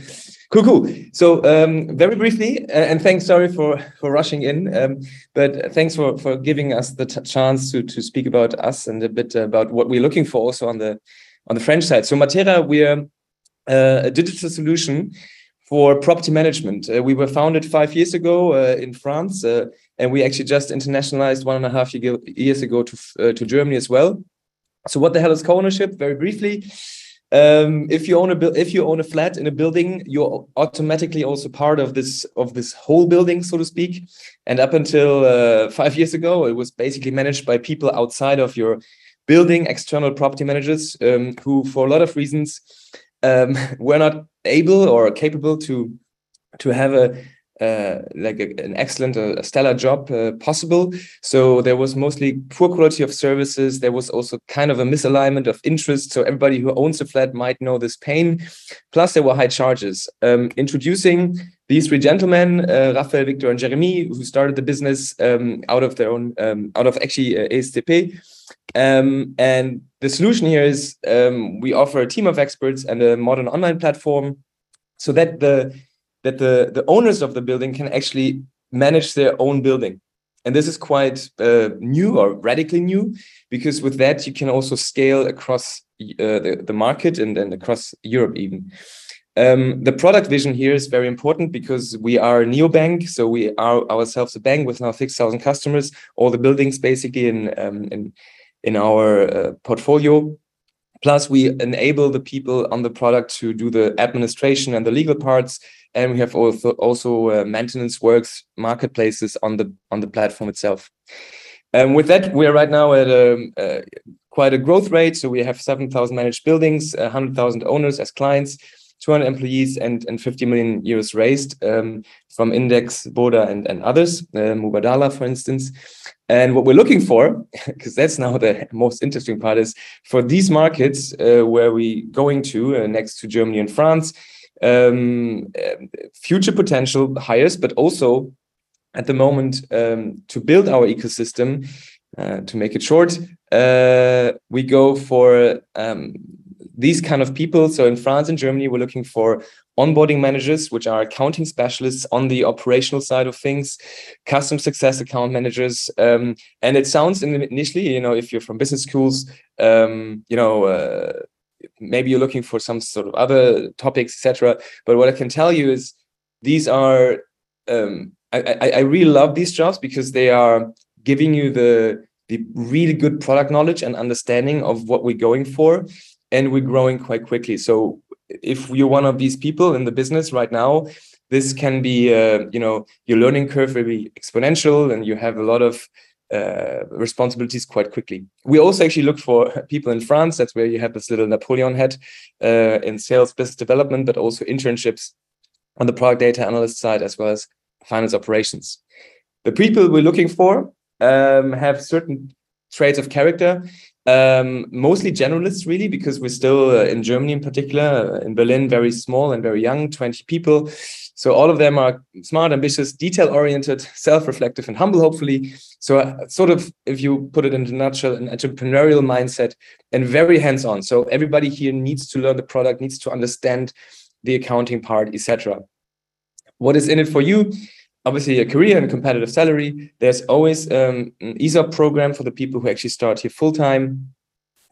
[0.50, 0.96] Cool, cool.
[1.12, 5.02] So um, very briefly, uh, and thanks, sorry for for rushing in, um,
[5.34, 9.10] but thanks for for giving us the chance to to speak about us and a
[9.10, 10.98] bit about what we're looking for also on the
[11.50, 12.06] on the French side.
[12.06, 13.00] So Matera, we're
[13.68, 15.12] uh, a digital solution
[15.68, 16.90] for property management.
[16.90, 19.66] Uh, we were founded five years ago uh, in France, uh,
[19.98, 23.90] and we actually just internationalized one and a half years ago to to Germany as
[23.90, 24.24] well.
[24.88, 25.98] So, what the hell is co-ownership?
[25.98, 26.64] Very briefly,
[27.36, 31.22] um, if you own a if you own a flat in a building, you're automatically
[31.22, 34.08] also part of this of this whole building, so to speak.
[34.46, 38.56] And up until uh, five years ago, it was basically managed by people outside of
[38.56, 38.80] your
[39.28, 42.62] building, external property managers, um, who, for a lot of reasons,
[43.22, 45.94] um, were not able or capable to
[46.60, 47.22] to have a
[47.62, 50.94] uh, like a, an excellent, uh, stellar job uh, possible.
[51.22, 53.80] So there was mostly poor quality of services.
[53.80, 56.12] There was also kind of a misalignment of interest.
[56.12, 58.46] So everybody who owns a flat might know this pain.
[58.92, 60.10] Plus, there were high charges.
[60.22, 61.38] Um, introducing
[61.68, 65.96] these three gentlemen, uh, Raphael, Victor, and Jeremy, who started the business um, out of
[65.96, 68.20] their own, um, out of actually uh, ESTP.
[68.76, 73.18] Um, and the solution here is um, we offer a team of experts and a
[73.18, 74.38] modern online platform
[74.98, 75.74] so that the
[76.26, 78.42] that the, the owners of the building can actually
[78.72, 80.02] manage their own building.
[80.44, 83.16] And this is quite uh, new or radically new,
[83.50, 87.94] because with that you can also scale across uh, the, the market and, and across
[88.02, 88.72] Europe even.
[89.38, 93.54] Um, the product vision here is very important because we are a neobank, so we
[93.56, 98.14] are ourselves a bank with now 6,000 customers, all the buildings basically in um, in,
[98.64, 100.36] in our uh, portfolio.
[101.06, 105.14] Plus, we enable the people on the product to do the administration and the legal
[105.14, 105.60] parts,
[105.94, 110.90] and we have also also uh, maintenance works marketplaces on the on the platform itself.
[111.74, 113.82] And with that, we are right now at a, um, uh,
[114.32, 115.16] quite a growth rate.
[115.16, 118.58] So we have 7,000 managed buildings, 100,000 owners as clients,
[119.02, 122.04] 200 employees, and, and 50 million euros raised um,
[122.36, 125.72] from Index, Boda, and, and others, uh, Mubadala, for instance.
[126.28, 130.50] And what we're looking for, because that's now the most interesting part, is for these
[130.50, 134.14] markets uh, where we going to uh, next to Germany and France,
[134.62, 135.52] um,
[136.14, 138.32] future potential hires, but also
[138.94, 141.68] at the moment um, to build our ecosystem.
[142.18, 143.20] Uh, to make it short,
[143.52, 146.14] uh, we go for um,
[146.78, 147.70] these kind of people.
[147.70, 149.44] So in France and Germany, we're looking for
[149.78, 153.78] onboarding managers, which are accounting specialists on the operational side of things,
[154.26, 155.90] custom success account managers.
[155.98, 159.30] Um, and it sounds initially, you know, if you're from business schools,
[159.60, 161.14] um, you know, uh,
[161.80, 164.58] maybe you're looking for some sort of other topics, etc.
[164.86, 165.94] But what I can tell you is
[166.42, 167.20] these are
[167.68, 170.72] um, I, I, I really love these jobs because they are
[171.04, 175.86] giving you the the really good product knowledge and understanding of what we're going for,
[176.36, 177.58] and we're growing quite quickly.
[177.58, 180.88] So if you're one of these people in the business right now,
[181.30, 185.38] this can be uh, you know your learning curve will be exponential, and you have
[185.38, 185.88] a lot of
[186.34, 188.26] uh, responsibilities quite quickly.
[188.44, 190.38] We also actually look for people in France.
[190.38, 191.98] That's where you have this little Napoleon head
[192.44, 195.14] uh, in sales, business development, but also internships
[195.78, 197.48] on the product data analyst side as well as
[197.86, 198.80] finance operations.
[199.44, 202.34] The people we're looking for um, have certain
[202.72, 203.64] traits of character,
[204.06, 208.70] um, mostly generalists, really, because we're still uh, in Germany in particular, uh, in Berlin,
[208.70, 210.70] very small and very young, 20 people.
[211.16, 215.54] So all of them are smart, ambitious, detail oriented, self reflective, and humble, hopefully.
[215.80, 219.56] So, uh, sort of, if you put it in a nutshell, an entrepreneurial mindset
[219.92, 220.84] and very hands on.
[220.84, 223.72] So, everybody here needs to learn the product, needs to understand
[224.24, 225.62] the accounting part, etc.
[226.58, 227.52] What is in it for you?
[228.06, 229.92] Obviously, a career and competitive salary.
[230.00, 234.14] There's always um, an ESOP program for the people who actually start here full time.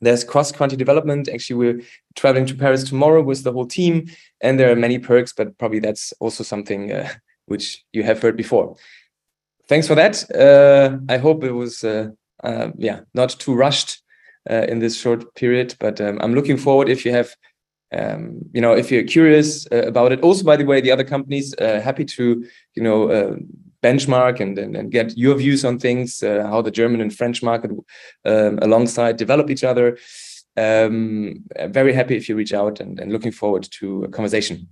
[0.01, 1.29] There's cross-country development.
[1.29, 1.81] Actually, we're
[2.15, 4.07] traveling to Paris tomorrow with the whole team,
[4.41, 7.09] and there are many perks, but probably that's also something uh,
[7.45, 8.75] which you have heard before.
[9.67, 10.29] Thanks for that.
[10.29, 12.09] Uh, I hope it was, uh,
[12.43, 14.01] uh yeah, not too rushed
[14.49, 17.33] uh, in this short period, but um, I'm looking forward if you have,
[17.93, 20.21] um, you know, if you're curious uh, about it.
[20.21, 22.45] Also, by the way, the other companies happy to,
[22.75, 23.37] you know,
[23.83, 27.43] benchmark and, and, and get your views on things, uh, how the German and French
[27.43, 27.71] market
[28.25, 29.97] um, alongside develop each other.
[30.55, 34.69] Um, very happy if you reach out and, and looking forward to a conversation.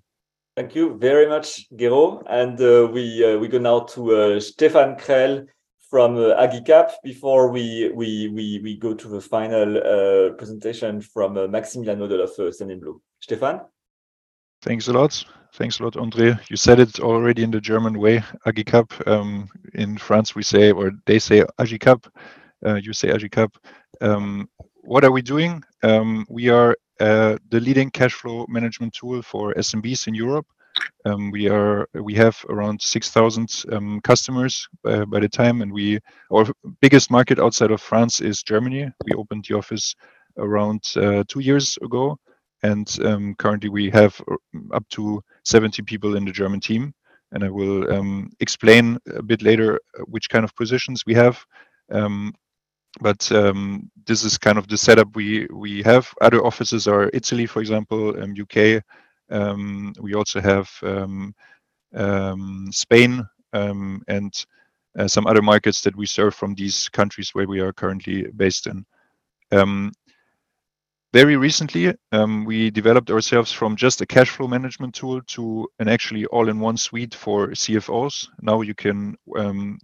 [0.55, 2.23] Thank you very much, Gero.
[2.27, 5.47] And uh, we uh, we go now to uh, Stefan Krell
[5.91, 11.37] from uh, Agicap before we we we we go to the final uh, presentation from
[11.37, 12.49] uh, Maximiliano de la Feu,
[12.79, 13.01] Blue.
[13.19, 13.59] Stefan.
[14.61, 15.25] Thanks a lot.
[15.53, 16.37] Thanks a lot, Andre.
[16.49, 19.05] You said it already in the German way, Agicap.
[19.05, 22.07] Um, in France, we say, or they say Agicap.
[22.65, 23.53] Uh, you say Agicap.
[23.99, 24.47] Um,
[24.83, 25.61] what are we doing?
[25.83, 30.47] Um, we are uh, the leading cash flow management tool for SMBs in Europe.
[31.05, 35.99] Um, we are we have around 6,000 um, customers uh, by the time, and we
[36.33, 36.45] our
[36.81, 38.89] biggest market outside of France is Germany.
[39.05, 39.95] We opened the office
[40.37, 42.17] around uh, two years ago,
[42.63, 44.35] and um, currently we have uh,
[44.73, 46.93] up to 70 people in the German team.
[47.33, 51.43] And I will um, explain a bit later which kind of positions we have.
[51.89, 52.33] Um,
[52.99, 56.13] but um, this is kind of the setup we we have.
[56.21, 58.83] Other offices are Italy, for example, UK.
[59.31, 61.33] Um, we also have um,
[61.95, 64.45] um, Spain and
[64.97, 68.67] uh, some other markets that we serve from these countries where we are currently based
[68.67, 68.85] in.
[71.13, 71.93] Very recently,
[72.45, 77.13] we developed ourselves from just a cash flow management tool to an actually all-in-one suite
[77.13, 78.29] for CFOs.
[78.41, 79.17] Now you can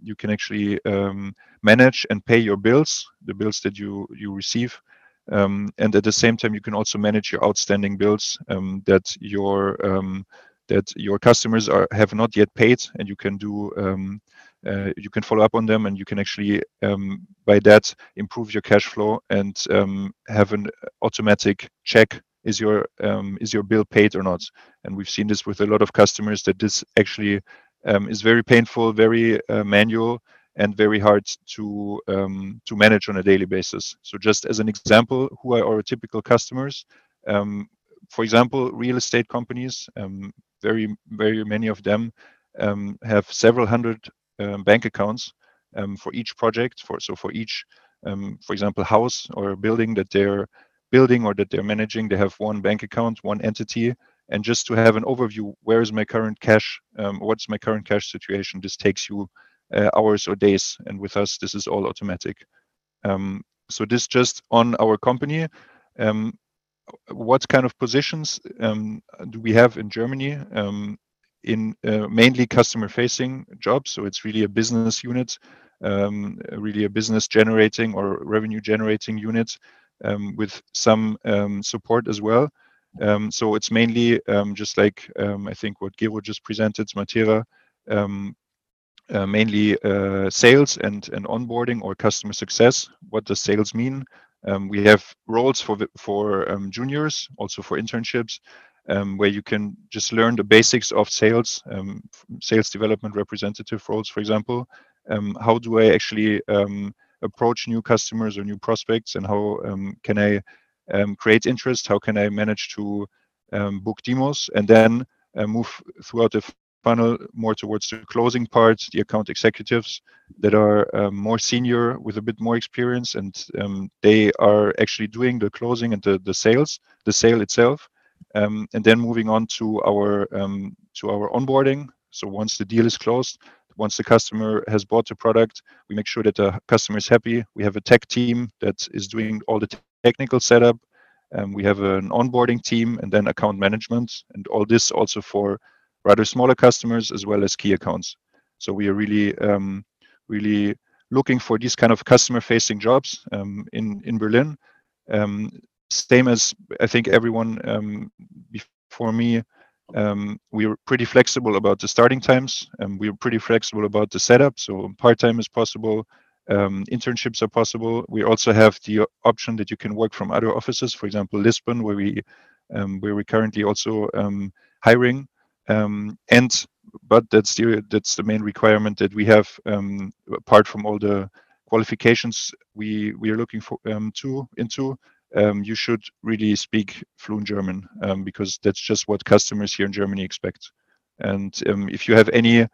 [0.02, 0.80] you can actually
[1.62, 4.80] manage and pay your bills, the bills that you receive,
[5.32, 9.04] um, and at the same time you can also manage your outstanding bills um, that
[9.20, 10.24] your um,
[10.68, 13.72] that your customers are have not yet paid, and you can do
[14.66, 18.52] uh, you can follow up on them and you can actually um, by that improve
[18.52, 20.66] your cash flow and um, have an
[21.02, 24.40] automatic check is your um, is your bill paid or not.
[24.84, 27.40] And we've seen this with a lot of customers that this actually
[27.84, 30.20] um, is very painful very uh, manual
[30.58, 34.68] and very hard to um, to manage on a daily basis so just as an
[34.68, 36.84] example who are our typical customers
[37.26, 37.68] um,
[38.10, 39.88] for example real estate companies
[40.62, 42.12] very very many of them
[42.58, 44.00] um, have several hundred
[44.38, 45.32] um, bank accounts
[45.76, 46.82] um, for each project.
[46.82, 47.64] For so for each,
[48.06, 50.46] um, for example, house or building that they're
[50.90, 53.94] building or that they're managing, they have one bank account, one entity,
[54.30, 56.80] and just to have an overview, where is my current cash?
[56.98, 58.60] Um, what's my current cash situation?
[58.60, 59.28] This takes you
[59.74, 62.36] uh, hours or days, and with us, this is all automatic.
[63.04, 65.46] Um, so this just on our company.
[65.98, 66.38] Um,
[67.10, 70.38] what kind of positions do we have in Germany?
[71.44, 73.90] in uh, mainly customer facing jobs.
[73.90, 75.38] So it's really a business unit,
[75.82, 79.56] um, really a business generating or revenue generating unit
[80.04, 82.48] um, with some um, support as well.
[83.00, 87.44] Um, so it's mainly um, just like um, I think what Gero just presented, Matera,
[89.10, 92.88] uh, mainly uh, sales and, and onboarding or customer success.
[93.10, 94.04] What does sales mean?
[94.68, 98.40] we have roles for for juniors, also for internships,
[98.88, 102.02] um, where you can just learn the basics of sales, um,
[102.40, 104.66] sales development representative roles, for example.
[105.10, 109.96] Um, how do I actually um, approach new customers or new prospects, and how um,
[110.02, 110.40] can I
[110.92, 111.88] um, create interest?
[111.88, 113.06] How can I manage to
[113.82, 115.04] book demos, and then
[115.36, 115.70] uh, move
[116.04, 116.42] throughout the
[116.82, 120.02] funnel more towards the closing part, the account executives
[120.40, 125.08] that are um, more senior with a bit more experience, and um, they are actually
[125.08, 127.88] doing the closing and the, the sales, the sale itself.
[128.34, 131.88] Um, and then moving on to our um, to our onboarding.
[132.10, 133.38] So once the deal is closed,
[133.76, 137.44] once the customer has bought the product, we make sure that the customer is happy.
[137.54, 139.68] We have a tech team that is doing all the
[140.04, 140.76] technical setup.
[141.54, 145.58] We have an onboarding team and then account management, and all this also for
[146.08, 148.16] rather smaller customers as well as key accounts.
[148.58, 149.84] So we are really, um,
[150.28, 150.74] really
[151.10, 154.56] looking for these kind of customer-facing jobs um, in in Berlin.
[155.10, 155.50] Um,
[155.90, 158.10] same as I think everyone um,
[158.50, 159.42] before me.
[159.94, 164.10] Um, we are pretty flexible about the starting times, and we are pretty flexible about
[164.10, 164.54] the setup.
[164.58, 166.04] So part time is possible.
[166.50, 168.04] Um, internships are possible.
[168.08, 170.94] We also have the option that you can work from other offices.
[170.94, 172.20] For example, Lisbon, where we
[172.74, 174.52] um, where we currently also um,
[174.84, 175.28] hiring.
[175.68, 176.66] Um, and
[177.02, 179.48] but that's the that's the main requirement that we have.
[180.36, 181.30] apart from all the
[181.66, 183.78] qualifications we we are looking for
[184.14, 184.98] to into
[185.36, 189.92] um, you should really speak fluent German um, because that's just what customers here in
[189.92, 190.70] Germany expect.
[191.20, 192.66] And um, if you have any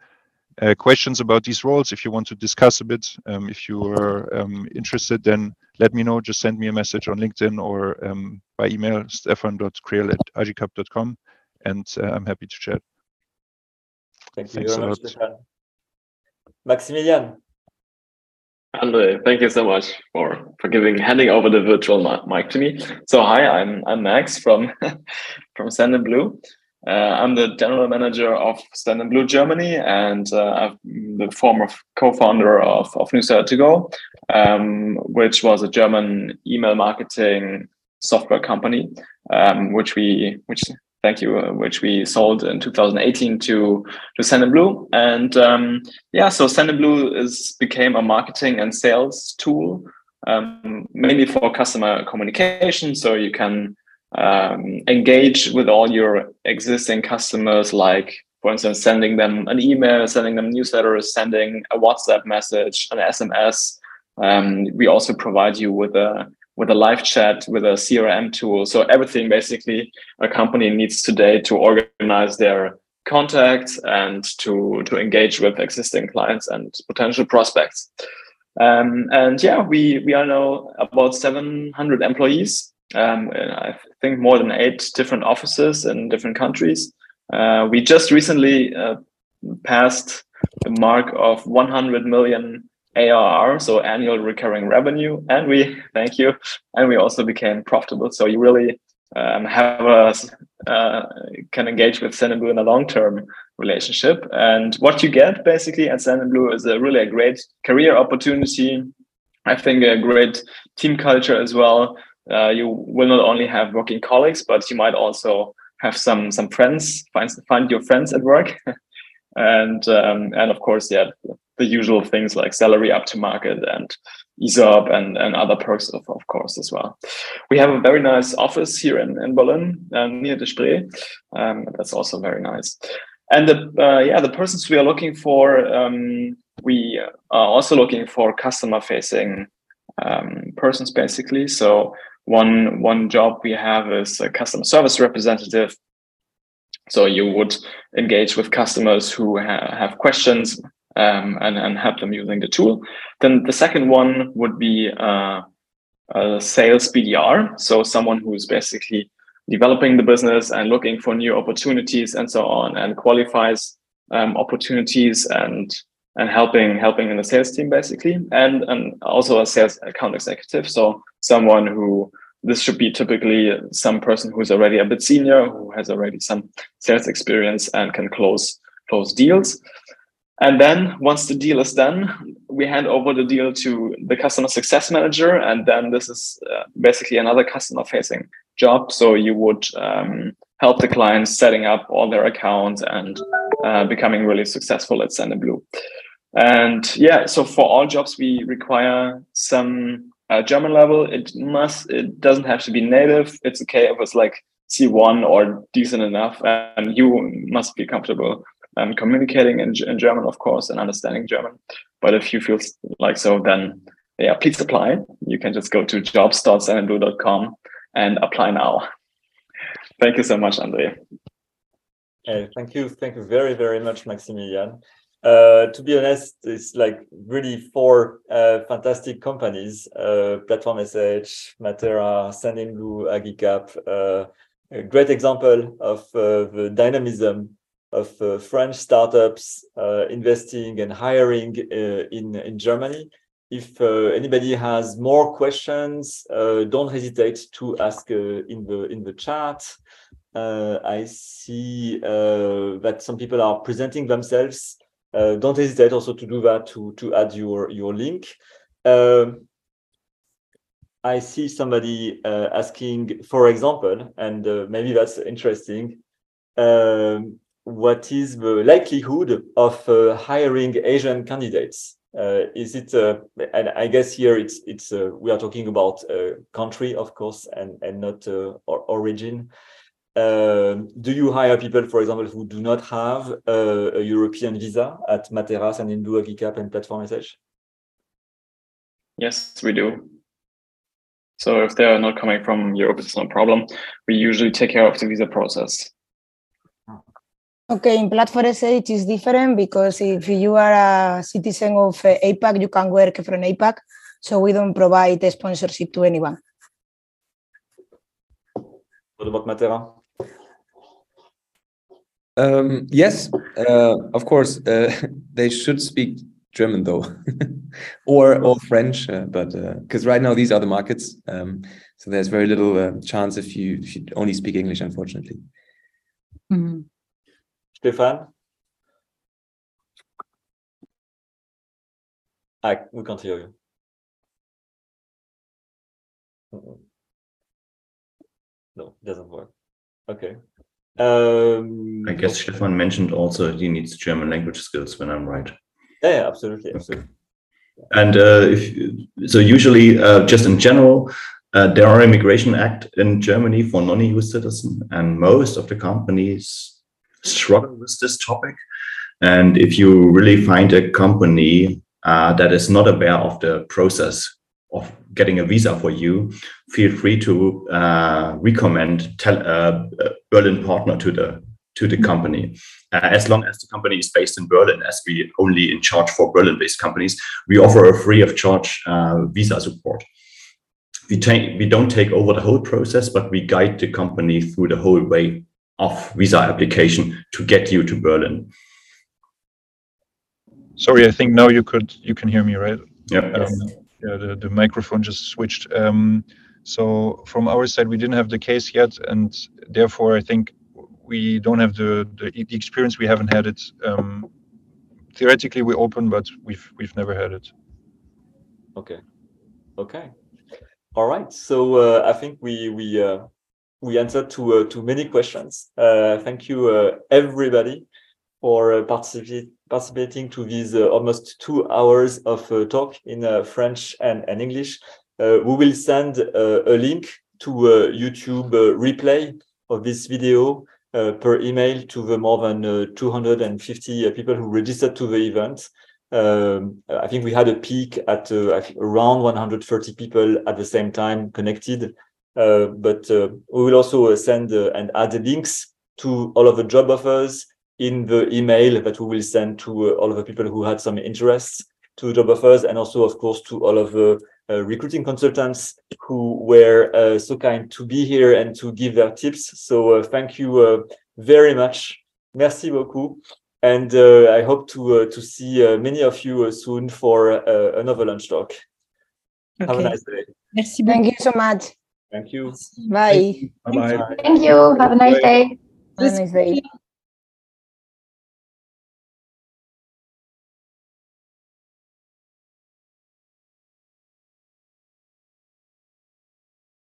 [0.61, 3.83] uh, questions about these roles, if you want to discuss a bit, um, if you
[3.83, 6.21] are um, interested, then let me know.
[6.21, 11.17] Just send me a message on LinkedIn or um, by email, stefan.creel at agicap.com,
[11.65, 12.81] and uh, I'm happy to chat.
[14.35, 15.37] Thank you Thanks very much, Stefan.
[16.65, 17.37] Maximilian.
[18.81, 22.79] Andre, thank you so much for for giving handing over the virtual mic to me.
[23.07, 24.71] So hi, I'm I'm Max from
[25.55, 26.39] from Stand Blue.
[26.87, 30.51] Uh, I'm the general manager of Stand Blue Germany, and uh,
[30.83, 33.93] I'm the former co-founder of of Newsletter2Go,
[34.33, 37.67] um, which was a German email marketing
[37.99, 38.89] software company,
[39.31, 40.61] um, which we which
[41.05, 44.87] thank you, uh, which we sold in 2018 to to Sendinblue.
[44.91, 45.83] And um,
[46.13, 49.83] yeah, so Sendinblue is became a marketing and sales tool
[50.27, 52.95] um, mainly for customer communication.
[52.95, 53.75] So you can
[54.17, 60.35] um, engage with all your existing customers, like for instance, sending them an email, sending
[60.35, 63.77] them newsletters, sending a WhatsApp message, an SMS.
[64.21, 68.65] Um, we also provide you with a with a live chat, with a CRM tool.
[68.65, 69.91] So everything basically
[70.21, 76.47] a company needs today to organize their contacts and to to engage with existing clients
[76.47, 77.91] and potential prospects.
[78.59, 82.71] Um, and yeah, we we are now about 700 employees.
[82.93, 86.93] Um, I think more than eight different offices in different countries.
[87.33, 88.95] Uh, we just recently uh,
[89.63, 90.23] passed
[90.63, 96.33] the mark of 100 million ARR, so annual recurring revenue, and we thank you,
[96.75, 98.11] and we also became profitable.
[98.11, 98.79] So you really
[99.15, 100.13] um, have a
[100.67, 101.05] uh,
[101.51, 103.25] can engage with Sendinblue in a long term
[103.57, 104.25] relationship.
[104.31, 108.83] And what you get basically at Sendinblue is a really a great career opportunity.
[109.45, 110.43] I think a great
[110.75, 111.97] team culture as well.
[112.31, 116.49] Uh, you will not only have working colleagues, but you might also have some some
[116.49, 117.05] friends.
[117.13, 118.57] Find find your friends at work,
[119.35, 121.11] and um, and of course, yeah,
[121.57, 123.95] the usual things like salary up to market and
[124.43, 126.97] ESOP and, and other perks, of, of course, as well.
[127.49, 130.89] We have a very nice office here in, in Berlin uh, near the Spree.
[131.35, 132.77] Um, that's also very nice.
[133.31, 137.01] And the uh, yeah, the persons we are looking for, um, we
[137.31, 139.47] are also looking for customer facing
[140.03, 141.47] um, persons, basically.
[141.47, 141.95] So
[142.25, 145.75] one one job we have is a customer service representative.
[146.89, 147.55] So you would
[147.97, 150.59] engage with customers who ha have questions
[150.95, 152.81] um, and, and help them using the tool.
[153.21, 155.41] Then the second one would be uh,
[156.13, 157.59] a sales BDR.
[157.59, 159.09] So someone who's basically
[159.49, 163.77] developing the business and looking for new opportunities and so on and qualifies
[164.11, 165.75] um, opportunities and
[166.17, 170.69] and helping helping in the sales team basically and and also a sales account executive
[170.69, 172.11] so someone who
[172.43, 176.47] this should be typically some person who's already a bit senior who has already some
[176.79, 178.59] sales experience and can close
[178.89, 179.61] close deals
[180.41, 184.49] and then once the deal is done, we hand over the deal to the customer
[184.49, 185.35] success manager.
[185.35, 188.91] And then this is uh, basically another customer facing job.
[188.91, 193.19] So you would um, help the clients setting up all their accounts and
[193.63, 195.17] uh, becoming really successful at.
[195.19, 195.63] And Blue.
[196.35, 201.09] And yeah, so for all jobs, we require some uh, German level.
[201.09, 203.37] It must, it doesn't have to be native.
[203.43, 208.43] It's okay if it's like C1 or decent enough, and you must be comfortable
[208.77, 211.53] um, communicating in, in German, of course, and understanding German.
[212.01, 212.59] But if you feel
[212.99, 213.81] like so, then
[214.17, 214.97] yeah, please apply.
[215.25, 217.55] You can just go to jobs.sendinblue.com
[217.95, 218.87] and apply now.
[219.99, 220.95] Thank you so much, Andre.
[222.25, 222.89] Hey, thank you.
[222.89, 224.79] Thank you very, very much, Maximilian.
[225.23, 232.31] Uh, to be honest, it's like really four uh, fantastic companies, uh, Platform SH, Matera,
[232.31, 234.27] Sendinblue, Agicap, uh,
[234.71, 237.54] a great example of uh, the dynamism
[237.95, 243.09] of uh, French startups uh, investing and hiring uh, in, in Germany.
[243.51, 249.59] If anybody has more questions, don't hesitate to ask in the in the chat.
[250.33, 254.77] I see that some people are presenting themselves.
[255.13, 258.25] don't hesitate also to do that to to add your your link.
[258.83, 259.47] Um,
[261.05, 265.99] I see somebody uh, asking, for example, and uh, maybe that's interesting.
[266.57, 271.97] Um, what is the likelihood of uh, hiring Asian candidates?
[272.17, 273.17] Uh, is it, uh,
[273.53, 277.47] and I guess here it's, it's uh, we are talking about uh, country, of course,
[277.51, 279.49] and, and not uh, or origin.
[280.15, 285.29] Um, do you hire people, for example, who do not have a European visa at
[285.29, 287.35] Materas and Indu, Agicap, and Platform SH?
[289.17, 290.09] Yes, we do.
[291.37, 293.65] So if they are not coming from Europe, it's no problem.
[294.07, 295.91] We usually take care of the visa process.
[297.67, 302.15] Okay, in Platform SH it is different because if you are a citizen of uh,
[302.23, 303.77] APAC, you can work from APAC.
[304.21, 306.37] So we don't provide a sponsorship to anyone.
[309.17, 309.93] What about Matera?
[312.37, 314.59] Um, yes, uh, of course.
[314.67, 314.91] Uh,
[315.33, 316.19] they should speak
[316.51, 317.03] German though,
[318.05, 321.63] or or French, uh, but because uh, right now these are the markets, um,
[321.97, 325.39] so there's very little uh, chance if you if you only speak English, unfortunately.
[326.51, 326.94] Mm -hmm.
[327.85, 328.27] Stéphane
[332.63, 333.53] I, we can't hear you.
[338.75, 339.51] No, it doesn't work.
[340.09, 340.37] Okay.
[340.97, 345.51] Um, I guess Stefan mentioned also he needs German language skills when I'm right.
[346.01, 347.09] Yeah, yeah absolutely, absolutely.
[347.91, 351.11] And uh, if, so usually, uh, just in general,
[351.53, 356.74] uh, there are immigration act in Germany for non-EU citizen, and most of the companies
[357.27, 358.55] struggle with this topic.
[359.21, 364.27] And if you really find a company uh, that is not aware of the process
[364.73, 366.31] of getting a visa for you,
[366.69, 369.85] feel free to uh, recommend tell, uh,
[370.31, 371.43] Berlin partner to the
[371.75, 372.57] to the company.
[372.93, 376.09] Uh, as long as the company is based in Berlin, as we only in charge
[376.09, 380.03] for Berlin-based companies, we offer a free of charge uh, visa support.
[381.09, 384.69] We take we don't take over the whole process, but we guide the company through
[384.69, 385.43] the whole way
[385.79, 388.51] of visa application to get you to Berlin.
[390.75, 392.79] Sorry, I think now you could you can hear me, right?
[393.09, 393.19] Yeah.
[393.19, 393.51] Um,
[394.03, 395.71] yeah, the, the microphone just switched.
[395.73, 396.23] Um,
[396.63, 399.33] so from our side, we didn't have the case yet, and
[399.69, 400.53] therefore I think
[401.03, 402.99] we don't have the the, the experience.
[402.99, 403.61] We haven't had it.
[403.83, 404.29] Um,
[405.15, 407.51] theoretically, we're open, but we've we've never had it.
[408.75, 408.99] Okay.
[409.77, 410.09] Okay.
[410.95, 411.31] All right.
[411.31, 413.27] So uh, I think we we uh,
[413.81, 415.71] we answered to uh, to many questions.
[415.77, 417.85] Uh, thank you, uh, everybody,
[418.41, 424.79] for uh, participating to these almost two hours of talk in French and, and English.
[425.19, 427.07] we will send a link
[427.39, 429.33] to a YouTube replay
[429.69, 430.65] of this video
[430.95, 435.17] uh, per email to the more than uh, 250 uh, people who registered to the
[435.17, 435.67] event.
[436.11, 441.31] Um, I think we had a peak at around 130 people at the same time
[441.31, 441.95] connected.
[442.35, 446.63] Uh, but uh, we will also uh, send and add links to all of the
[446.63, 447.45] job offers
[447.79, 450.97] in the email that we will send to all of the people who had some
[450.97, 451.63] interests
[451.97, 456.37] to job offers and also of course to all of the uh, recruiting consultants who
[456.43, 459.57] were uh, so kind to be here and to give their tips.
[459.59, 460.85] So uh, thank you
[461.17, 461.97] very much.
[462.33, 463.17] Merci beaucoup.
[463.63, 467.31] And I hope to to see many of you soon for
[467.79, 468.51] another lunch talk.
[469.59, 469.71] Okay.
[469.71, 470.25] Have a nice day.
[470.53, 470.93] Merci beaucoup.
[470.93, 471.84] Thank you so much.
[472.11, 472.53] Thank you.
[472.89, 473.49] Bye.
[473.65, 474.15] Bye bye.
[474.23, 474.75] Thank you.
[474.79, 475.57] Have a nice day.
[475.97, 476.61] Have a nice day.